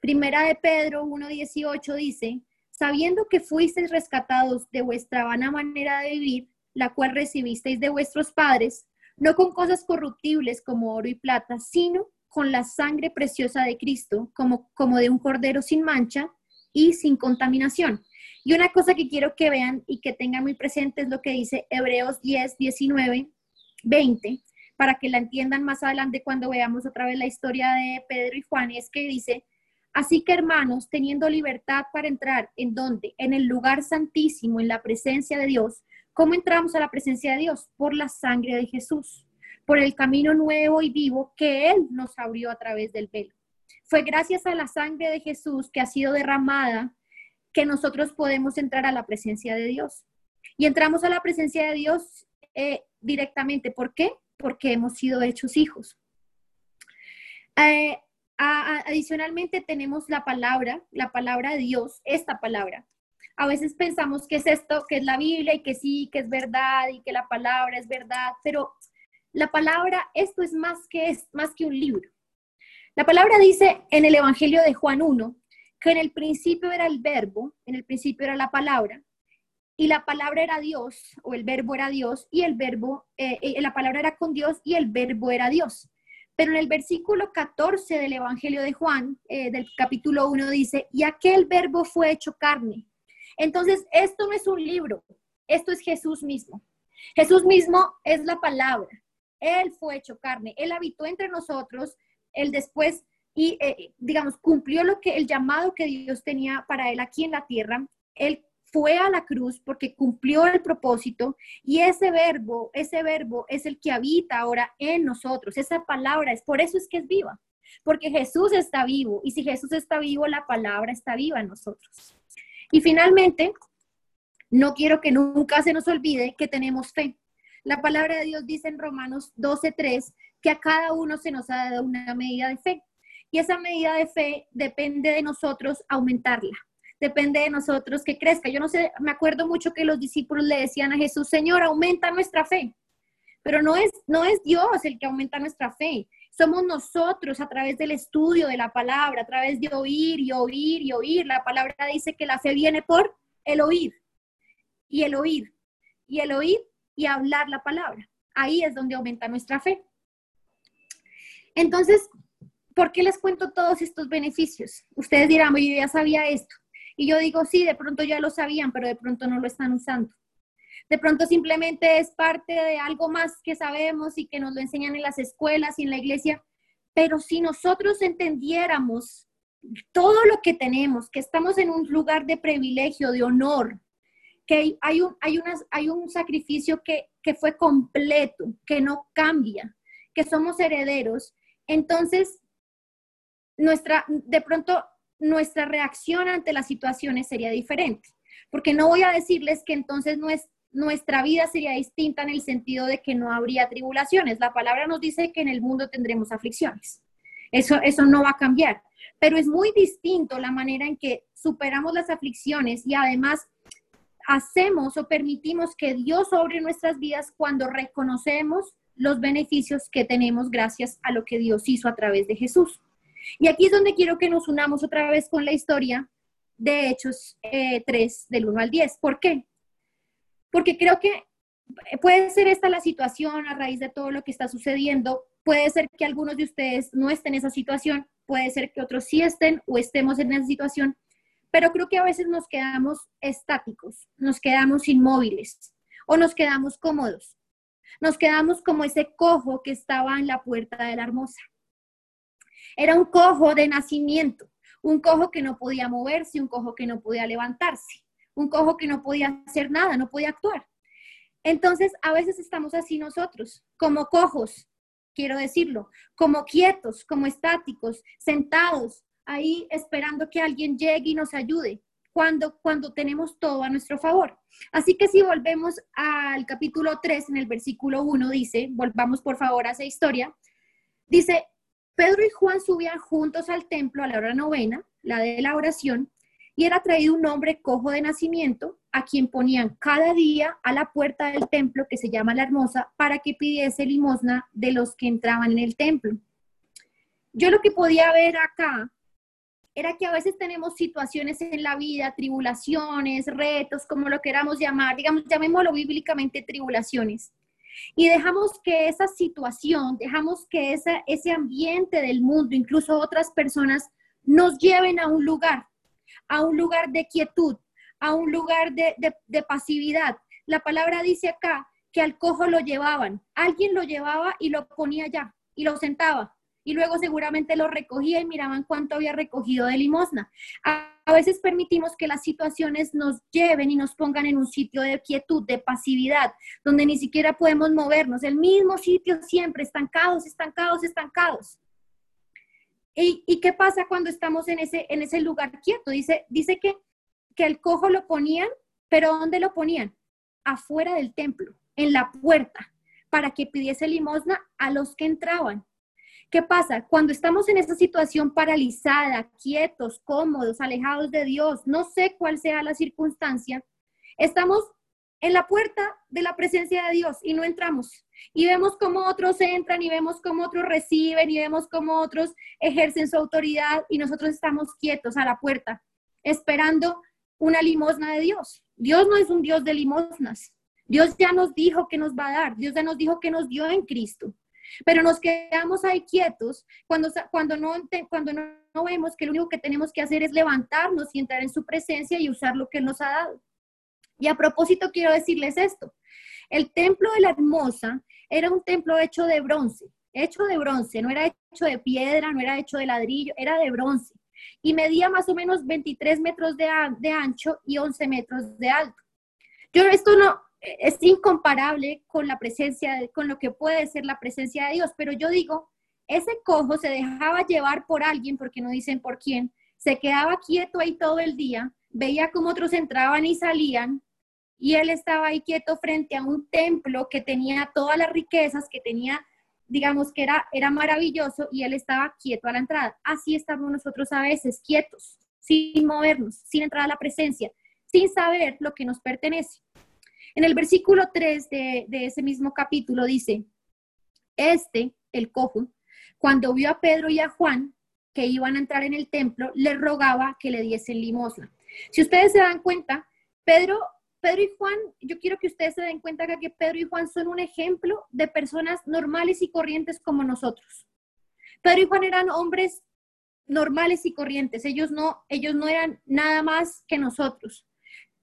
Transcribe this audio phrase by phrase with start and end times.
[0.00, 2.42] Primera de Pedro 1.18 dice,
[2.82, 8.32] sabiendo que fuisteis rescatados de vuestra vana manera de vivir, la cual recibisteis de vuestros
[8.32, 13.78] padres, no con cosas corruptibles como oro y plata, sino con la sangre preciosa de
[13.78, 16.28] Cristo, como, como de un cordero sin mancha
[16.72, 18.02] y sin contaminación.
[18.42, 21.30] Y una cosa que quiero que vean y que tengan muy presente es lo que
[21.30, 23.30] dice Hebreos 10, 19,
[23.84, 24.42] 20,
[24.76, 28.42] para que la entiendan más adelante cuando veamos otra vez la historia de Pedro y
[28.42, 29.44] Juan, es que dice,
[29.92, 33.14] así que hermanos, teniendo libertad para entrar, ¿en dónde?
[33.18, 35.82] En el lugar santísimo, en la presencia de Dios.
[36.12, 37.70] ¿Cómo entramos a la presencia de Dios?
[37.76, 39.26] Por la sangre de Jesús,
[39.64, 43.34] por el camino nuevo y vivo que Él nos abrió a través del velo.
[43.84, 46.94] Fue gracias a la sangre de Jesús que ha sido derramada
[47.52, 50.04] que nosotros podemos entrar a la presencia de Dios.
[50.56, 53.70] Y entramos a la presencia de Dios eh, directamente.
[53.70, 54.10] ¿Por qué?
[54.42, 55.96] porque hemos sido hechos hijos.
[57.56, 57.98] Eh,
[58.38, 62.86] adicionalmente tenemos la palabra, la palabra de Dios, esta palabra.
[63.36, 66.28] A veces pensamos que es esto, que es la Biblia y que sí, que es
[66.28, 68.72] verdad y que la palabra es verdad, pero
[69.32, 72.08] la palabra, esto es más que, es más que un libro.
[72.94, 75.36] La palabra dice en el Evangelio de Juan 1
[75.80, 79.02] que en el principio era el verbo, en el principio era la palabra,
[79.76, 83.60] y la palabra era Dios, o el verbo era Dios, y el verbo, eh, eh,
[83.60, 85.88] la palabra era con Dios y el verbo era Dios.
[86.36, 91.02] Pero en el versículo 14 del Evangelio de Juan, eh, del capítulo 1, dice, y
[91.02, 92.86] aquel verbo fue hecho carne.
[93.36, 95.04] Entonces, esto no es un libro,
[95.46, 96.62] esto es Jesús mismo.
[97.14, 98.88] Jesús mismo es la palabra.
[99.40, 101.96] Él fue hecho carne, Él habitó entre nosotros,
[102.32, 103.58] Él después, y
[103.98, 107.86] digamos, cumplió lo que el llamado que Dios tenía para Él aquí en la tierra.
[108.14, 113.66] Él fue a la cruz porque cumplió el propósito y ese verbo, ese verbo es
[113.66, 115.56] el que habita ahora en nosotros.
[115.58, 117.38] Esa palabra es por eso es que es viva,
[117.84, 122.16] porque Jesús está vivo y si Jesús está vivo, la palabra está viva en nosotros.
[122.70, 123.52] Y finalmente,
[124.50, 127.18] no quiero que nunca se nos olvide que tenemos fe.
[127.64, 131.70] La palabra de Dios dice en Romanos 12:3 que a cada uno se nos ha
[131.70, 132.82] dado una medida de fe.
[133.30, 136.56] Y esa medida de fe depende de nosotros aumentarla
[137.02, 138.48] depende de nosotros que crezca.
[138.48, 142.12] Yo no sé, me acuerdo mucho que los discípulos le decían a Jesús, Señor, aumenta
[142.12, 142.76] nuestra fe.
[143.42, 146.06] Pero no es, no es Dios el que aumenta nuestra fe.
[146.30, 150.80] Somos nosotros a través del estudio de la palabra, a través de oír y oír
[150.80, 151.26] y oír.
[151.26, 153.92] La palabra dice que la fe viene por el oír
[154.88, 155.52] y el oír
[156.06, 156.60] y el oír
[156.94, 158.08] y hablar la palabra.
[158.32, 159.82] Ahí es donde aumenta nuestra fe.
[161.56, 162.08] Entonces,
[162.76, 164.84] ¿por qué les cuento todos estos beneficios?
[164.94, 166.61] Ustedes dirán, yo ya sabía esto.
[167.02, 169.72] Y yo digo, sí, de pronto ya lo sabían, pero de pronto no lo están
[169.72, 170.14] usando.
[170.88, 174.94] De pronto simplemente es parte de algo más que sabemos y que nos lo enseñan
[174.94, 176.44] en las escuelas y en la iglesia.
[176.94, 179.26] Pero si nosotros entendiéramos
[179.90, 183.80] todo lo que tenemos, que estamos en un lugar de privilegio, de honor,
[184.46, 189.76] que hay un, hay unas, hay un sacrificio que que fue completo, que no cambia,
[190.12, 191.34] que somos herederos,
[191.66, 192.40] entonces
[193.56, 194.84] nuestra, de pronto
[195.22, 198.10] nuestra reacción ante las situaciones sería diferente.
[198.50, 200.18] Porque no voy a decirles que entonces
[200.72, 204.40] nuestra vida sería distinta en el sentido de que no habría tribulaciones.
[204.40, 207.00] La palabra nos dice que en el mundo tendremos aflicciones.
[207.52, 208.82] Eso, eso no va a cambiar.
[209.20, 213.46] Pero es muy distinto la manera en que superamos las aflicciones y además
[214.26, 220.98] hacemos o permitimos que Dios sobre nuestras vidas cuando reconocemos los beneficios que tenemos gracias
[221.02, 222.80] a lo que Dios hizo a través de Jesús.
[223.38, 226.08] Y aquí es donde quiero que nos unamos otra vez con la historia
[226.56, 228.98] de Hechos 3, eh, del 1 al 10.
[228.98, 229.46] ¿Por qué?
[230.50, 231.24] Porque creo que
[232.00, 235.24] puede ser esta la situación a raíz de todo lo que está sucediendo.
[235.44, 239.04] Puede ser que algunos de ustedes no estén en esa situación, puede ser que otros
[239.04, 240.96] sí estén o estemos en esa situación,
[241.50, 245.74] pero creo que a veces nos quedamos estáticos, nos quedamos inmóviles
[246.06, 247.36] o nos quedamos cómodos.
[248.00, 251.40] Nos quedamos como ese cojo que estaba en la puerta de la hermosa.
[252.76, 254.50] Era un cojo de nacimiento,
[254.82, 258.04] un cojo que no podía moverse, un cojo que no podía levantarse,
[258.34, 260.66] un cojo que no podía hacer nada, no podía actuar.
[261.44, 264.68] Entonces, a veces estamos así nosotros, como cojos,
[265.14, 271.82] quiero decirlo, como quietos, como estáticos, sentados ahí esperando que alguien llegue y nos ayude,
[272.12, 274.38] cuando, cuando tenemos todo a nuestro favor.
[274.70, 279.66] Así que si volvemos al capítulo 3, en el versículo 1, dice, volvamos por favor
[279.66, 280.34] a esa historia,
[281.06, 281.46] dice,
[281.94, 286.10] Pedro y Juan subían juntos al templo a la hora novena, la de la oración,
[286.54, 290.92] y era traído un hombre cojo de nacimiento, a quien ponían cada día a la
[290.92, 295.08] puerta del templo, que se llama la Hermosa, para que pidiese limosna de los que
[295.08, 296.16] entraban en el templo.
[297.32, 298.92] Yo lo que podía ver acá
[299.74, 304.96] era que a veces tenemos situaciones en la vida, tribulaciones, retos, como lo queramos llamar,
[304.96, 307.32] digamos, llamémoslo bíblicamente tribulaciones,
[307.96, 313.88] y dejamos que esa situación, dejamos que ese ambiente del mundo, incluso otras personas,
[314.22, 315.66] nos lleven a un lugar,
[316.28, 317.56] a un lugar de quietud,
[318.00, 318.94] a un lugar de,
[319.26, 320.16] de pasividad.
[320.46, 325.06] La palabra dice acá que al cojo lo llevaban, alguien lo llevaba y lo ponía
[325.06, 329.78] allá y lo sentaba y luego seguramente lo recogía y miraban cuánto había recogido de
[329.78, 330.30] limosna.
[330.64, 335.02] A, veces permitimos que las situaciones nos lleven y nos pongan en un sitio de
[335.02, 336.32] quietud, de pasividad,
[336.64, 341.58] donde ni siquiera podemos movernos, el mismo sitio siempre, estancados, estancados, estancados.
[342.94, 345.90] ¿Y, qué pasa cuando estamos en ese, en ese lugar quieto?
[345.90, 346.76] Dice, dice que,
[347.34, 348.48] que el cojo lo ponían,
[348.88, 349.94] pero ¿dónde lo ponían?
[350.44, 352.72] Afuera del templo, en la puerta,
[353.10, 355.64] para que pidiese limosna a los que entraban.
[356.32, 356.86] ¿Qué pasa?
[356.86, 362.62] Cuando estamos en esa situación paralizada, quietos, cómodos, alejados de Dios, no sé cuál sea
[362.62, 363.62] la circunstancia,
[364.16, 364.64] estamos
[365.20, 368.06] en la puerta de la presencia de Dios y no entramos.
[368.32, 373.10] Y vemos cómo otros entran y vemos cómo otros reciben y vemos cómo otros ejercen
[373.10, 375.82] su autoridad y nosotros estamos quietos a la puerta,
[376.22, 377.02] esperando
[377.36, 378.64] una limosna de Dios.
[378.74, 380.54] Dios no es un Dios de limosnas.
[380.86, 382.56] Dios ya nos dijo que nos va a dar.
[382.56, 384.32] Dios ya nos dijo que nos dio en Cristo.
[384.84, 387.74] Pero nos quedamos ahí quietos cuando, cuando, no,
[388.08, 391.48] cuando no, vemos que lo único que tenemos que hacer es levantarnos y entrar en
[391.48, 393.42] su presencia y usar lo que nos ha dado.
[394.18, 395.94] Y a propósito quiero decirles esto.
[396.48, 401.10] El templo de la hermosa era un templo hecho de bronce, hecho de bronce, no
[401.10, 404.14] era hecho de piedra, no era hecho de ladrillo, era de bronce.
[404.60, 408.96] Y medía más o menos 23 metros de, de ancho y 11 metros de alto.
[409.72, 414.66] Yo esto no, es incomparable con la presencia, con lo que puede ser la presencia
[414.66, 414.90] de Dios.
[414.96, 415.70] Pero yo digo,
[416.06, 420.78] ese cojo se dejaba llevar por alguien, porque no dicen por quién, se quedaba quieto
[420.78, 424.02] ahí todo el día, veía cómo otros entraban y salían,
[424.58, 428.80] y él estaba ahí quieto frente a un templo que tenía todas las riquezas, que
[428.80, 429.20] tenía,
[429.66, 432.96] digamos que era, era maravilloso, y él estaba quieto a la entrada.
[433.02, 437.50] Así estamos nosotros a veces, quietos, sin movernos, sin entrar a la presencia,
[437.86, 439.62] sin saber lo que nos pertenece.
[440.34, 443.44] En el versículo 3 de, ese mismo capítulo dice,
[444.36, 445.68] este, el cojo,
[446.18, 447.74] cuando vio a Pedro y a Juan
[448.14, 451.50] que iban a entrar en el templo, le rogaba que le diesen limosna.
[451.90, 453.06] Si ustedes se dan cuenta,
[453.44, 453.78] Pedro,
[454.20, 457.28] Pedro y Juan, yo quiero que ustedes se den cuenta que Pedro y Juan son
[457.28, 460.86] un ejemplo de personas normales y corrientes como nosotros.
[461.62, 462.82] Pedro y Juan eran hombres
[463.46, 467.66] normales y corrientes, ellos no, ellos no eran nada más que nosotros.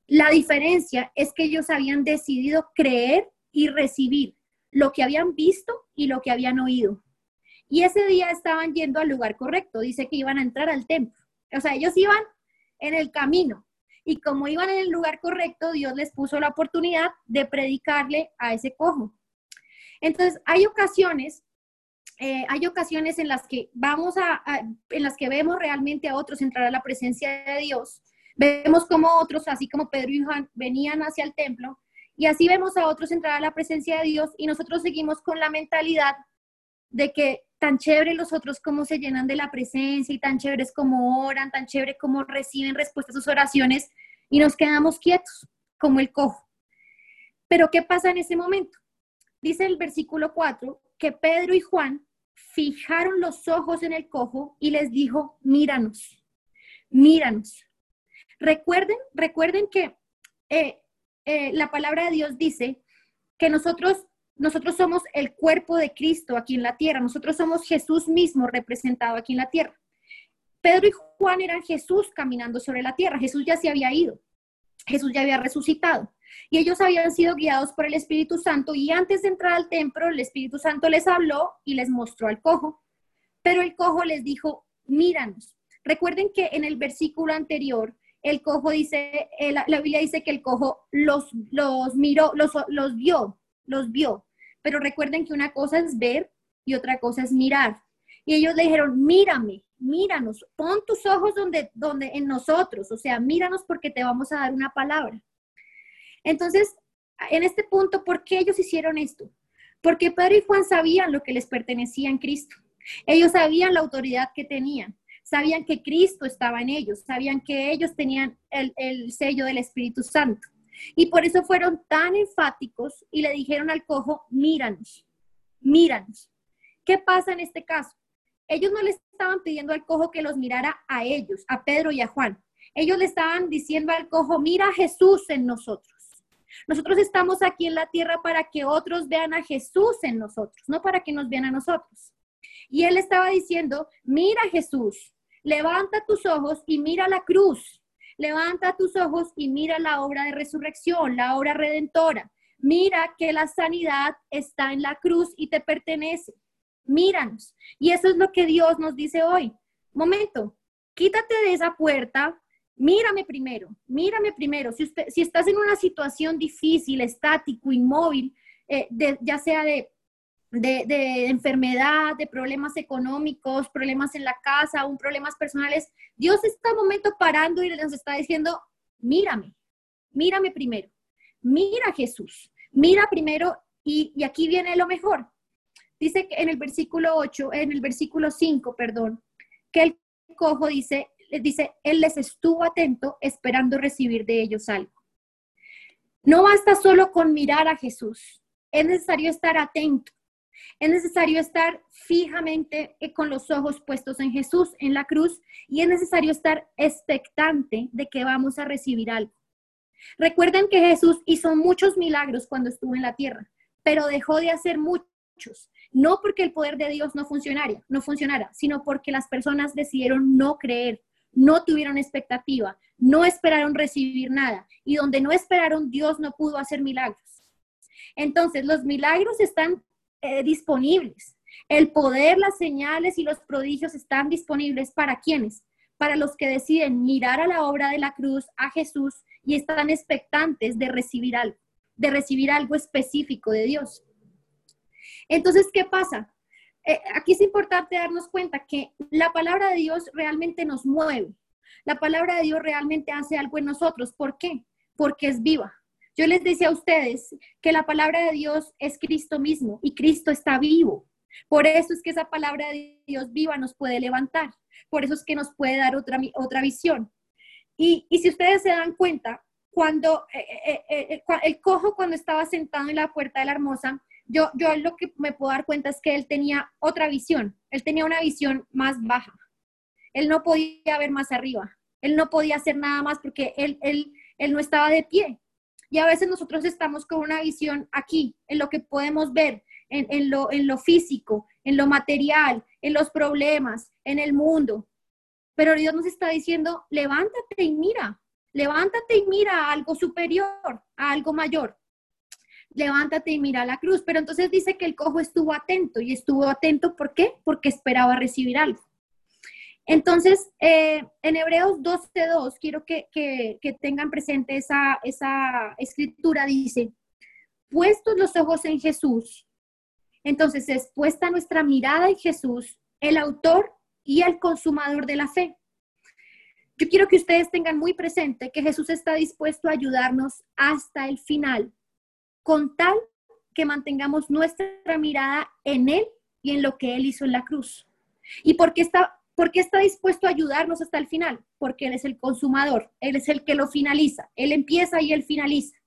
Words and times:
La 0.09 0.31
diferencia 0.31 1.11
es 1.13 1.33
que 1.33 1.43
ellos 1.43 1.69
habían 1.69 2.03
decidido 2.03 2.69
creer 2.73 3.29
y 3.51 3.67
recibir 3.69 4.35
lo 4.71 4.91
que 4.91 5.03
habían 5.03 5.35
visto 5.35 5.73
y 5.95 6.07
lo 6.07 6.21
que 6.21 6.31
habían 6.31 6.59
oído. 6.59 7.03
Y 7.67 7.83
ese 7.83 8.05
día 8.07 8.31
estaban 8.31 8.73
yendo 8.73 8.99
al 8.99 9.07
lugar 9.07 9.37
correcto, 9.37 9.81
dice 9.81 10.07
que 10.07 10.15
iban 10.15 10.39
a 10.39 10.41
entrar 10.41 10.67
al 10.69 10.87
templo. 10.87 11.23
O 11.55 11.61
sea, 11.61 11.75
ellos 11.75 11.95
iban 11.95 12.23
en 12.79 12.93
el 12.93 13.11
camino. 13.11 13.65
y 14.05 14.19
como 14.21 14.47
iban 14.47 14.69
en 14.69 14.79
el 14.79 14.89
lugar 14.89 15.19
correcto, 15.19 15.71
Dios 15.71 15.93
les 15.93 16.11
puso 16.11 16.39
la 16.39 16.47
oportunidad 16.47 17.11
de 17.27 17.45
predicarle 17.45 18.31
a 18.39 18.55
ese 18.55 18.73
cojo. 18.75 19.13
Entonces, 20.01 20.41
hay 20.45 20.65
ocasiones, 20.65 21.43
eh, 22.17 22.43
hay 22.49 22.65
ocasiones 22.65 23.19
en 23.19 23.27
las 23.27 23.45
que 23.47 23.69
vamos 23.73 24.15
a, 24.17 24.41
en 24.89 25.03
las 25.03 25.15
que 25.15 25.29
vemos 25.29 25.57
realmente 25.59 26.09
a 26.09 26.15
otros 26.15 26.41
entrar 26.41 26.65
a 26.65 26.71
la 26.71 26.81
presencia 26.81 27.43
de 27.43 27.59
Dios. 27.59 28.01
Vemos 28.35 28.85
como 28.85 29.07
otros, 29.19 29.47
así 29.47 29.67
como 29.67 29.89
Pedro 29.89 30.11
y 30.11 30.23
Juan, 30.23 30.49
venían 30.53 31.01
hacia 31.01 31.23
el 31.23 31.33
templo 31.33 31.79
y 32.15 32.25
así 32.25 32.47
vemos 32.47 32.75
a 32.75 32.87
otros 32.87 33.11
entrar 33.11 33.37
a 33.37 33.39
la 33.39 33.53
presencia 33.53 33.99
de 33.99 34.05
Dios 34.05 34.31
y 34.37 34.45
nosotros 34.45 34.81
seguimos 34.81 35.21
con 35.21 35.39
la 35.39 35.49
mentalidad 35.49 36.15
de 36.89 37.13
que 37.13 37.43
tan 37.59 37.77
chévere 37.77 38.13
los 38.13 38.33
otros 38.33 38.59
como 38.59 38.85
se 38.85 38.99
llenan 38.99 39.27
de 39.27 39.35
la 39.35 39.51
presencia 39.51 40.13
y 40.13 40.19
tan 40.19 40.37
chéveres 40.37 40.73
como 40.73 41.25
oran, 41.25 41.51
tan 41.51 41.65
chévere 41.65 41.97
como 41.97 42.23
reciben 42.23 42.75
respuesta 42.75 43.11
a 43.11 43.13
sus 43.13 43.27
oraciones 43.27 43.89
y 44.29 44.39
nos 44.39 44.55
quedamos 44.55 44.99
quietos 44.99 45.47
como 45.77 45.99
el 45.99 46.11
cojo. 46.11 46.45
Pero 47.47 47.69
¿qué 47.71 47.83
pasa 47.83 48.11
en 48.11 48.17
ese 48.17 48.35
momento? 48.35 48.77
Dice 49.41 49.65
el 49.65 49.77
versículo 49.77 50.33
4 50.33 50.81
que 50.97 51.11
Pedro 51.11 51.53
y 51.53 51.61
Juan 51.61 52.05
fijaron 52.33 53.19
los 53.19 53.47
ojos 53.47 53.83
en 53.83 53.93
el 53.93 54.09
cojo 54.09 54.57
y 54.59 54.71
les 54.71 54.91
dijo, 54.91 55.37
míranos, 55.41 56.23
míranos. 56.89 57.65
Recuerden, 58.39 58.97
recuerden 59.13 59.67
que 59.69 59.97
eh, 60.49 60.81
eh, 61.25 61.51
la 61.53 61.71
palabra 61.71 62.05
de 62.05 62.11
Dios 62.11 62.37
dice 62.37 62.81
que 63.37 63.49
nosotros 63.49 64.05
nosotros 64.39 64.77
somos 64.77 65.03
el 65.13 65.33
cuerpo 65.35 65.75
de 65.75 65.93
Cristo 65.93 66.37
aquí 66.37 66.55
en 66.55 66.63
la 66.63 66.77
tierra, 66.77 67.01
nosotros 67.01 67.35
somos 67.35 67.67
Jesús 67.67 68.07
mismo 68.07 68.47
representado 68.47 69.17
aquí 69.17 69.33
en 69.33 69.37
la 69.39 69.49
tierra. 69.49 69.77
Pedro 70.61 70.87
y 70.87 70.91
Juan 71.17 71.41
eran 71.41 71.61
Jesús 71.61 72.09
caminando 72.15 72.61
sobre 72.61 72.81
la 72.81 72.95
tierra, 72.95 73.19
Jesús 73.19 73.43
ya 73.45 73.57
se 73.57 73.69
había 73.69 73.93
ido, 73.93 74.17
Jesús 74.87 75.11
ya 75.13 75.21
había 75.21 75.37
resucitado. 75.37 76.13
Y 76.49 76.57
ellos 76.57 76.79
habían 76.79 77.11
sido 77.11 77.35
guiados 77.35 77.73
por 77.73 77.85
el 77.85 77.93
Espíritu 77.93 78.37
Santo 78.37 78.73
y 78.73 78.91
antes 78.91 79.23
de 79.23 79.27
entrar 79.27 79.53
al 79.53 79.67
templo 79.67 80.07
el 80.07 80.19
Espíritu 80.19 80.57
Santo 80.57 80.87
les 80.87 81.05
habló 81.05 81.51
y 81.65 81.73
les 81.73 81.89
mostró 81.89 82.27
al 82.29 82.41
cojo, 82.41 82.81
pero 83.41 83.61
el 83.61 83.75
cojo 83.75 84.05
les 84.05 84.23
dijo, 84.23 84.65
míranos. 84.85 85.55
Recuerden 85.83 86.31
que 86.33 86.49
en 86.53 86.63
el 86.63 86.77
versículo 86.77 87.33
anterior 87.33 87.95
el 88.21 88.41
cojo 88.41 88.71
dice, 88.71 89.29
eh, 89.39 89.51
la, 89.51 89.65
Biblia 89.65 89.99
dice 89.99 90.23
que 90.23 90.31
el 90.31 90.41
cojo 90.41 90.87
los, 90.91 91.29
los 91.51 91.95
miró, 91.95 92.31
los, 92.35 92.51
los 92.67 92.95
vio, 92.95 93.39
los 93.65 93.91
vio. 93.91 94.25
Pero 94.61 94.79
recuerden 94.79 95.25
que 95.25 95.33
una 95.33 95.53
cosa 95.53 95.79
es 95.79 95.97
ver 95.97 96.31
y 96.65 96.75
otra 96.75 96.99
cosa 96.99 97.23
es 97.23 97.31
mirar. 97.31 97.81
Y 98.25 98.35
ellos 98.35 98.55
le 98.55 98.63
dijeron, 98.63 99.03
mírame, 99.05 99.63
míranos, 99.77 100.45
pon 100.55 100.79
tus 100.85 101.05
ojos 101.05 101.33
donde, 101.33 101.71
donde 101.73 102.11
en 102.13 102.27
nosotros, 102.27 102.91
o 102.91 102.97
sea, 102.97 103.19
míranos 103.19 103.63
porque 103.63 103.89
te 103.89 104.03
vamos 104.03 104.31
a 104.31 104.39
dar 104.39 104.53
una 104.53 104.69
palabra. 104.71 105.21
Entonces, 106.23 106.75
en 107.29 107.43
este 107.43 107.63
punto, 107.63 108.03
¿por 108.03 108.23
qué 108.23 108.39
ellos 108.39 108.59
hicieron 108.59 108.97
esto? 108.97 109.31
Porque 109.81 110.11
Pedro 110.11 110.35
y 110.35 110.41
Juan 110.41 110.65
sabían 110.65 111.11
lo 111.11 111.23
que 111.23 111.33
les 111.33 111.45
pertenecía 111.45 112.09
en 112.09 112.17
Cristo. 112.17 112.55
Ellos 113.05 113.31
sabían 113.31 113.73
la 113.73 113.79
autoridad 113.79 114.29
que 114.35 114.43
tenían, 114.43 114.97
sabían 115.29 115.65
que 115.65 115.81
Cristo 115.81 116.25
estaba 116.25 116.61
en 116.61 116.69
ellos, 116.69 117.03
sabían 117.05 117.41
que 117.41 117.71
ellos 117.71 117.95
tenían 117.95 118.37
el, 118.49 118.73
el 118.77 119.11
sello 119.11 119.45
del 119.45 119.57
Espíritu 119.57 120.01
Santo. 120.03 120.47
Y 120.95 121.07
por 121.07 121.25
eso 121.25 121.43
fueron 121.43 121.81
tan 121.87 122.15
enfáticos 122.15 123.05
y 123.11 123.21
le 123.21 123.31
dijeron 123.31 123.69
al 123.69 123.85
cojo, 123.85 124.25
míranos, 124.29 125.05
míranos. 125.59 126.31
¿Qué 126.85 126.97
pasa 126.97 127.33
en 127.33 127.41
este 127.41 127.63
caso? 127.63 127.95
Ellos 128.47 128.71
no 128.71 128.81
le 128.81 128.91
estaban 128.91 129.43
pidiendo 129.43 129.73
al 129.73 129.85
cojo 129.85 130.09
que 130.09 130.21
los 130.21 130.37
mirara 130.37 130.79
a 130.87 131.03
ellos, 131.03 131.45
a 131.47 131.63
Pedro 131.63 131.91
y 131.91 132.01
a 132.01 132.07
Juan. 132.07 132.41
Ellos 132.73 132.97
le 132.97 133.05
estaban 133.05 133.49
diciendo 133.49 133.93
al 133.93 134.09
cojo, 134.09 134.39
mira 134.39 134.69
a 134.69 134.73
Jesús 134.73 135.29
en 135.29 135.45
nosotros. 135.45 136.23
Nosotros 136.67 136.97
estamos 136.97 137.43
aquí 137.43 137.67
en 137.67 137.75
la 137.75 137.87
tierra 137.87 138.21
para 138.23 138.49
que 138.49 138.65
otros 138.65 139.07
vean 139.07 139.33
a 139.33 139.43
Jesús 139.43 139.97
en 140.01 140.17
nosotros, 140.17 140.63
no 140.67 140.81
para 140.81 141.01
que 141.03 141.11
nos 141.11 141.29
vean 141.29 141.45
a 141.45 141.51
nosotros. 141.51 142.13
Y 142.69 142.85
él 142.85 142.97
estaba 142.97 143.29
diciendo, 143.29 143.87
mira 144.03 144.41
Jesús, 144.51 145.13
levanta 145.43 146.03
tus 146.07 146.25
ojos 146.25 146.63
y 146.65 146.79
mira 146.79 147.07
la 147.07 147.21
cruz. 147.21 147.81
Levanta 148.17 148.75
tus 148.77 148.95
ojos 148.95 149.29
y 149.35 149.49
mira 149.49 149.79
la 149.79 150.01
obra 150.01 150.25
de 150.25 150.31
resurrección, 150.31 151.15
la 151.15 151.37
obra 151.37 151.53
redentora. 151.53 152.31
Mira 152.57 153.15
que 153.17 153.31
la 153.31 153.47
sanidad 153.47 154.15
está 154.29 154.73
en 154.73 154.81
la 154.81 154.95
cruz 154.95 155.33
y 155.37 155.49
te 155.49 155.61
pertenece. 155.61 156.33
Míranos. 156.83 157.55
Y 157.77 157.91
eso 157.91 158.09
es 158.09 158.17
lo 158.17 158.31
que 158.31 158.45
Dios 158.45 158.77
nos 158.77 158.95
dice 158.95 159.23
hoy. 159.23 159.53
Momento, 159.93 160.57
quítate 160.93 161.33
de 161.45 161.53
esa 161.53 161.75
puerta, 161.77 162.37
mírame 162.75 163.23
primero, 163.23 163.69
mírame 163.87 164.33
primero. 164.33 164.71
Si, 164.73 164.91
estás 165.21 165.47
en 165.47 165.57
una 165.57 165.75
situación 165.77 166.37
difícil, 166.37 166.99
estático, 167.01 167.71
inmóvil, 167.71 168.35
eh, 168.67 168.89
ya 169.21 169.37
sea 169.37 169.63
de 169.63 169.89
de, 170.51 171.27
enfermedad, 171.27 172.15
de 172.17 172.27
problemas 172.27 172.75
económicos, 172.77 173.69
problemas 173.69 174.15
en 174.15 174.23
la 174.23 174.35
casa, 174.41 174.85
un 174.85 174.97
problemas 174.97 175.35
personales, 175.35 175.91
Dios 176.15 176.43
está 176.43 176.71
un 176.71 176.77
momento 176.77 177.11
parando 177.19 177.63
y 177.63 177.69
nos 177.69 177.93
está 177.93 178.15
diciendo, 178.15 178.59
mírame, 178.99 179.53
mírame 180.11 180.51
primero, 180.51 180.89
mira 181.41 181.93
Jesús, 181.95 182.51
mira 182.71 183.07
primero 183.09 183.57
y, 183.83 184.11
y 184.15 184.23
aquí 184.23 184.47
viene 184.47 184.75
lo 184.75 184.87
mejor. 184.87 185.27
Dice 185.99 186.27
que 186.27 186.35
en 186.35 186.49
el 186.49 186.57
versículo 186.57 187.15
8, 187.15 187.53
en 187.53 187.71
el 187.71 187.81
versículo 187.81 188.31
5, 188.31 188.75
perdón, 188.75 189.21
que 189.71 189.83
el 189.83 189.99
cojo 190.35 190.67
dice, 190.67 191.09
dice, 191.41 191.73
él 191.83 191.99
les 191.99 192.17
estuvo 192.17 192.63
atento 192.63 193.17
esperando 193.21 193.77
recibir 193.77 194.25
de 194.25 194.41
ellos 194.41 194.69
algo. 194.69 194.93
No 196.23 196.43
basta 196.43 196.75
solo 196.75 197.11
con 197.11 197.33
mirar 197.33 197.67
a 197.67 197.75
Jesús, 197.75 198.41
es 198.71 198.85
necesario 198.85 199.29
estar 199.29 199.57
atento 199.57 200.13
es 200.79 200.89
necesario 200.89 201.39
estar 201.39 201.81
fijamente 201.91 202.95
eh, 202.99 203.13
con 203.13 203.29
los 203.29 203.51
ojos 203.51 203.81
puestos 203.81 204.19
en 204.19 204.31
Jesús, 204.31 204.73
en 204.79 204.93
la 204.93 205.05
cruz, 205.05 205.41
y 205.67 205.81
es 205.81 205.87
necesario 205.87 206.31
estar 206.31 206.69
expectante 206.77 207.89
de 207.91 208.07
que 208.07 208.23
vamos 208.23 208.59
a 208.59 208.65
recibir 208.65 209.11
algo. 209.11 209.33
Recuerden 210.17 210.67
que 210.69 210.79
Jesús 210.79 211.21
hizo 211.25 211.55
muchos 211.55 211.97
milagros 211.97 212.47
cuando 212.47 212.69
estuvo 212.69 212.95
en 212.95 213.01
la 213.01 213.15
tierra, 213.15 213.49
pero 213.83 214.07
dejó 214.07 214.39
de 214.39 214.51
hacer 214.51 214.77
muchos, 214.77 215.69
no 215.91 216.19
porque 216.21 216.43
el 216.43 216.53
poder 216.53 216.77
de 216.77 216.89
Dios 216.89 217.15
no 217.15 217.25
funcionara, 217.25 217.83
no 217.89 218.01
funcionara, 218.01 218.49
sino 218.53 218.83
porque 218.83 219.11
las 219.11 219.27
personas 219.27 219.73
decidieron 219.73 220.37
no 220.37 220.57
creer, 220.57 221.01
no 221.31 221.63
tuvieron 221.63 221.97
expectativa, 221.97 222.77
no 222.97 223.25
esperaron 223.25 223.75
recibir 223.75 224.31
nada, 224.31 224.67
y 224.83 224.95
donde 224.95 225.21
no 225.21 225.31
esperaron, 225.31 225.91
Dios 225.91 226.19
no 226.19 226.31
pudo 226.31 226.57
hacer 226.57 226.81
milagros. 226.81 227.43
Entonces, 228.15 228.65
los 228.65 228.83
milagros 228.83 229.39
están 229.39 229.83
eh, 230.21 230.43
disponibles. 230.43 231.35
El 231.67 231.91
poder, 231.91 232.37
las 232.37 232.57
señales 232.57 233.17
y 233.17 233.23
los 233.23 233.39
prodigios 233.39 233.95
están 233.95 234.29
disponibles 234.29 234.91
para 234.91 235.19
quienes, 235.19 235.63
para 235.97 236.15
los 236.15 236.35
que 236.35 236.47
deciden 236.47 237.03
mirar 237.03 237.41
a 237.41 237.47
la 237.47 237.63
obra 237.63 237.89
de 237.89 237.99
la 237.99 238.13
cruz, 238.13 238.45
a 238.57 238.71
Jesús, 238.71 239.15
y 239.43 239.55
están 239.55 239.89
expectantes 239.89 240.77
de 240.77 240.89
recibir 240.89 241.35
algo, 241.35 241.57
de 241.95 242.09
recibir 242.09 242.51
algo 242.51 242.75
específico 242.75 243.51
de 243.51 243.63
Dios. 243.63 244.03
Entonces, 245.27 245.67
¿qué 245.73 245.85
pasa? 245.85 246.33
Eh, 246.85 246.99
aquí 247.15 247.33
es 247.33 247.41
importante 247.41 247.97
darnos 247.97 248.29
cuenta 248.29 248.65
que 248.65 248.93
la 249.11 249.31
palabra 249.31 249.69
de 249.69 249.75
Dios 249.75 250.09
realmente 250.13 250.65
nos 250.65 250.85
mueve. 250.85 251.33
La 251.85 251.99
palabra 251.99 252.35
de 252.35 252.43
Dios 252.43 252.61
realmente 252.61 253.11
hace 253.11 253.37
algo 253.37 253.57
en 253.57 253.65
nosotros. 253.65 254.13
¿Por 254.13 254.37
qué? 254.37 254.65
Porque 254.95 255.27
es 255.27 255.41
viva. 255.41 255.78
Yo 256.19 256.27
les 256.27 256.43
decía 256.43 256.67
a 256.67 256.71
ustedes 256.71 257.33
que 257.61 257.71
la 257.71 257.85
palabra 257.85 258.19
de 258.25 258.33
Dios 258.33 258.73
es 258.77 258.99
Cristo 258.99 259.39
mismo 259.39 259.79
y 259.81 259.95
Cristo 259.95 260.31
está 260.31 260.59
vivo. 260.59 261.07
Por 261.47 261.65
eso 261.65 261.93
es 261.93 262.01
que 262.01 262.09
esa 262.09 262.29
palabra 262.29 262.67
de 262.71 263.01
Dios 263.07 263.31
viva 263.31 263.55
nos 263.55 263.73
puede 263.73 264.01
levantar. 264.01 264.53
Por 264.89 265.05
eso 265.05 265.13
es 265.13 265.23
que 265.23 265.33
nos 265.33 265.55
puede 265.55 265.77
dar 265.77 265.95
otra, 265.95 266.19
otra 266.33 266.61
visión. 266.61 267.09
Y, 267.77 268.05
y 268.09 268.19
si 268.19 268.27
ustedes 268.27 268.63
se 268.63 268.67
dan 268.67 268.95
cuenta, 268.95 269.45
cuando 269.69 270.25
eh, 270.33 270.45
eh, 270.65 270.83
eh, 270.89 271.23
el 271.43 271.61
cojo 271.61 271.95
cuando 271.95 272.17
estaba 272.17 272.45
sentado 272.45 272.89
en 272.89 272.97
la 272.97 273.13
puerta 273.13 273.39
de 273.39 273.45
la 273.45 273.53
hermosa, 273.53 274.03
yo, 274.25 274.51
yo 274.55 274.75
lo 274.75 274.97
que 274.97 275.13
me 275.15 275.31
puedo 275.31 275.53
dar 275.53 275.65
cuenta 275.65 275.89
es 275.89 276.01
que 276.03 276.15
él 276.15 276.27
tenía 276.27 276.69
otra 276.79 277.07
visión. 277.07 277.57
Él 277.71 277.81
tenía 277.85 278.03
una 278.03 278.19
visión 278.19 278.67
más 278.71 279.01
baja. 279.01 279.31
Él 280.11 280.27
no 280.27 280.43
podía 280.43 280.97
ver 280.97 281.11
más 281.11 281.31
arriba. 281.31 281.77
Él 282.01 282.17
no 282.17 282.29
podía 282.29 282.57
hacer 282.57 282.75
nada 282.75 283.03
más 283.03 283.19
porque 283.19 283.53
él, 283.55 283.79
él, 283.81 284.11
él 284.37 284.51
no 284.51 284.59
estaba 284.59 284.89
de 284.89 285.03
pie. 285.03 285.39
Y 285.89 285.97
a 285.97 286.05
veces 286.05 286.27
nosotros 286.27 286.65
estamos 286.65 287.05
con 287.05 287.19
una 287.19 287.41
visión 287.41 287.89
aquí, 287.91 288.35
en 288.47 288.59
lo 288.59 288.69
que 288.69 288.79
podemos 288.79 289.33
ver, 289.33 289.63
en, 289.89 290.29
lo, 290.29 290.51
en 290.51 290.67
lo 290.67 290.77
físico, 290.77 291.47
en 291.63 291.77
lo 291.77 291.87
material, 291.87 292.63
en 292.81 292.93
los 292.93 293.09
problemas, 293.09 293.91
en 294.03 294.19
el 294.19 294.33
mundo. 294.33 294.87
Pero 295.55 295.75
Dios 295.75 295.93
nos 295.93 296.05
está 296.05 296.29
diciendo, 296.29 296.85
levántate 296.89 297.63
y 297.63 297.71
mira, 297.73 298.21
levántate 298.53 299.17
y 299.17 299.25
mira 299.27 299.65
a 299.65 299.71
algo 299.71 299.95
superior, 299.95 300.83
a 300.95 301.11
algo 301.11 301.33
mayor. 301.33 301.77
Levántate 302.69 303.31
y 303.31 303.39
mira 303.39 303.65
la 303.65 303.77
cruz. 303.77 304.03
Pero 304.05 304.19
entonces 304.19 304.51
dice 304.51 304.77
que 304.77 304.85
el 304.85 304.95
cojo 304.95 305.19
estuvo 305.19 305.53
atento 305.53 305.99
y 306.01 306.13
estuvo 306.13 306.47
atento, 306.47 306.95
¿por 306.95 307.13
qué? 307.13 307.33
Porque 307.43 307.69
esperaba 307.69 308.15
recibir 308.15 308.57
algo. 308.57 308.88
Entonces, 309.91 310.51
eh, 310.59 311.03
en 311.23 311.35
Hebreos 311.35 311.79
12.2, 311.79 312.59
quiero 312.61 312.85
que, 312.85 313.07
que, 313.11 313.73
tengan 313.81 314.11
presente 314.11 314.55
esa, 314.55 314.99
esa 315.01 315.73
escritura, 315.79 316.45
dice, 316.45 316.93
puestos 317.71 318.15
los 318.15 318.35
ojos 318.35 318.65
en 318.65 318.79
Jesús, 318.79 319.47
entonces 320.23 320.69
es 320.69 320.91
puesta 320.93 321.31
nuestra 321.31 321.63
mirada 321.63 322.07
en 322.07 322.17
Jesús, 322.17 322.77
el 322.99 323.17
autor 323.17 323.73
y 324.03 324.21
el 324.21 324.37
consumador 324.37 325.07
de 325.07 325.15
la 325.15 325.27
fe. 325.27 325.57
Yo 326.77 326.87
quiero 326.87 327.07
que 327.07 327.15
ustedes 327.15 327.49
tengan 327.49 327.79
muy 327.79 327.95
presente 327.95 328.51
que 328.53 328.61
Jesús 328.61 328.91
está 328.91 329.15
dispuesto 329.15 329.69
a 329.69 329.71
ayudarnos 329.71 330.43
hasta 330.55 331.09
el 331.09 331.17
final, 331.17 331.73
con 332.43 332.75
tal 332.75 332.93
que 333.55 333.65
mantengamos 333.65 334.29
nuestra 334.29 334.99
mirada 334.99 335.51
en 335.63 335.89
Él 335.89 336.07
y 336.43 336.51
en 336.51 336.61
lo 336.61 336.77
que 336.77 336.95
Él 336.95 337.07
hizo 337.07 337.25
en 337.25 337.31
la 337.31 337.43
cruz. 337.43 337.87
¿Y 338.43 338.53
por 338.53 338.75
qué 338.75 338.81
está, 338.81 339.18
por 339.39 339.51
qué 339.51 339.61
está 339.61 339.79
dispuesto 339.79 340.27
a 340.27 340.31
ayudarnos 340.31 340.81
hasta 340.81 340.97
el 340.97 341.07
final? 341.07 341.39
Porque 341.59 341.87
Él 341.87 341.93
es 341.93 342.03
el 342.03 342.19
consumador, 342.19 342.91
Él 342.99 343.15
es 343.15 343.29
el 343.29 343.45
que 343.45 343.55
lo 343.55 343.69
finaliza, 343.69 344.29
Él 344.35 344.51
empieza 344.51 345.01
y 345.01 345.13
Él 345.13 345.23
finaliza. 345.23 345.77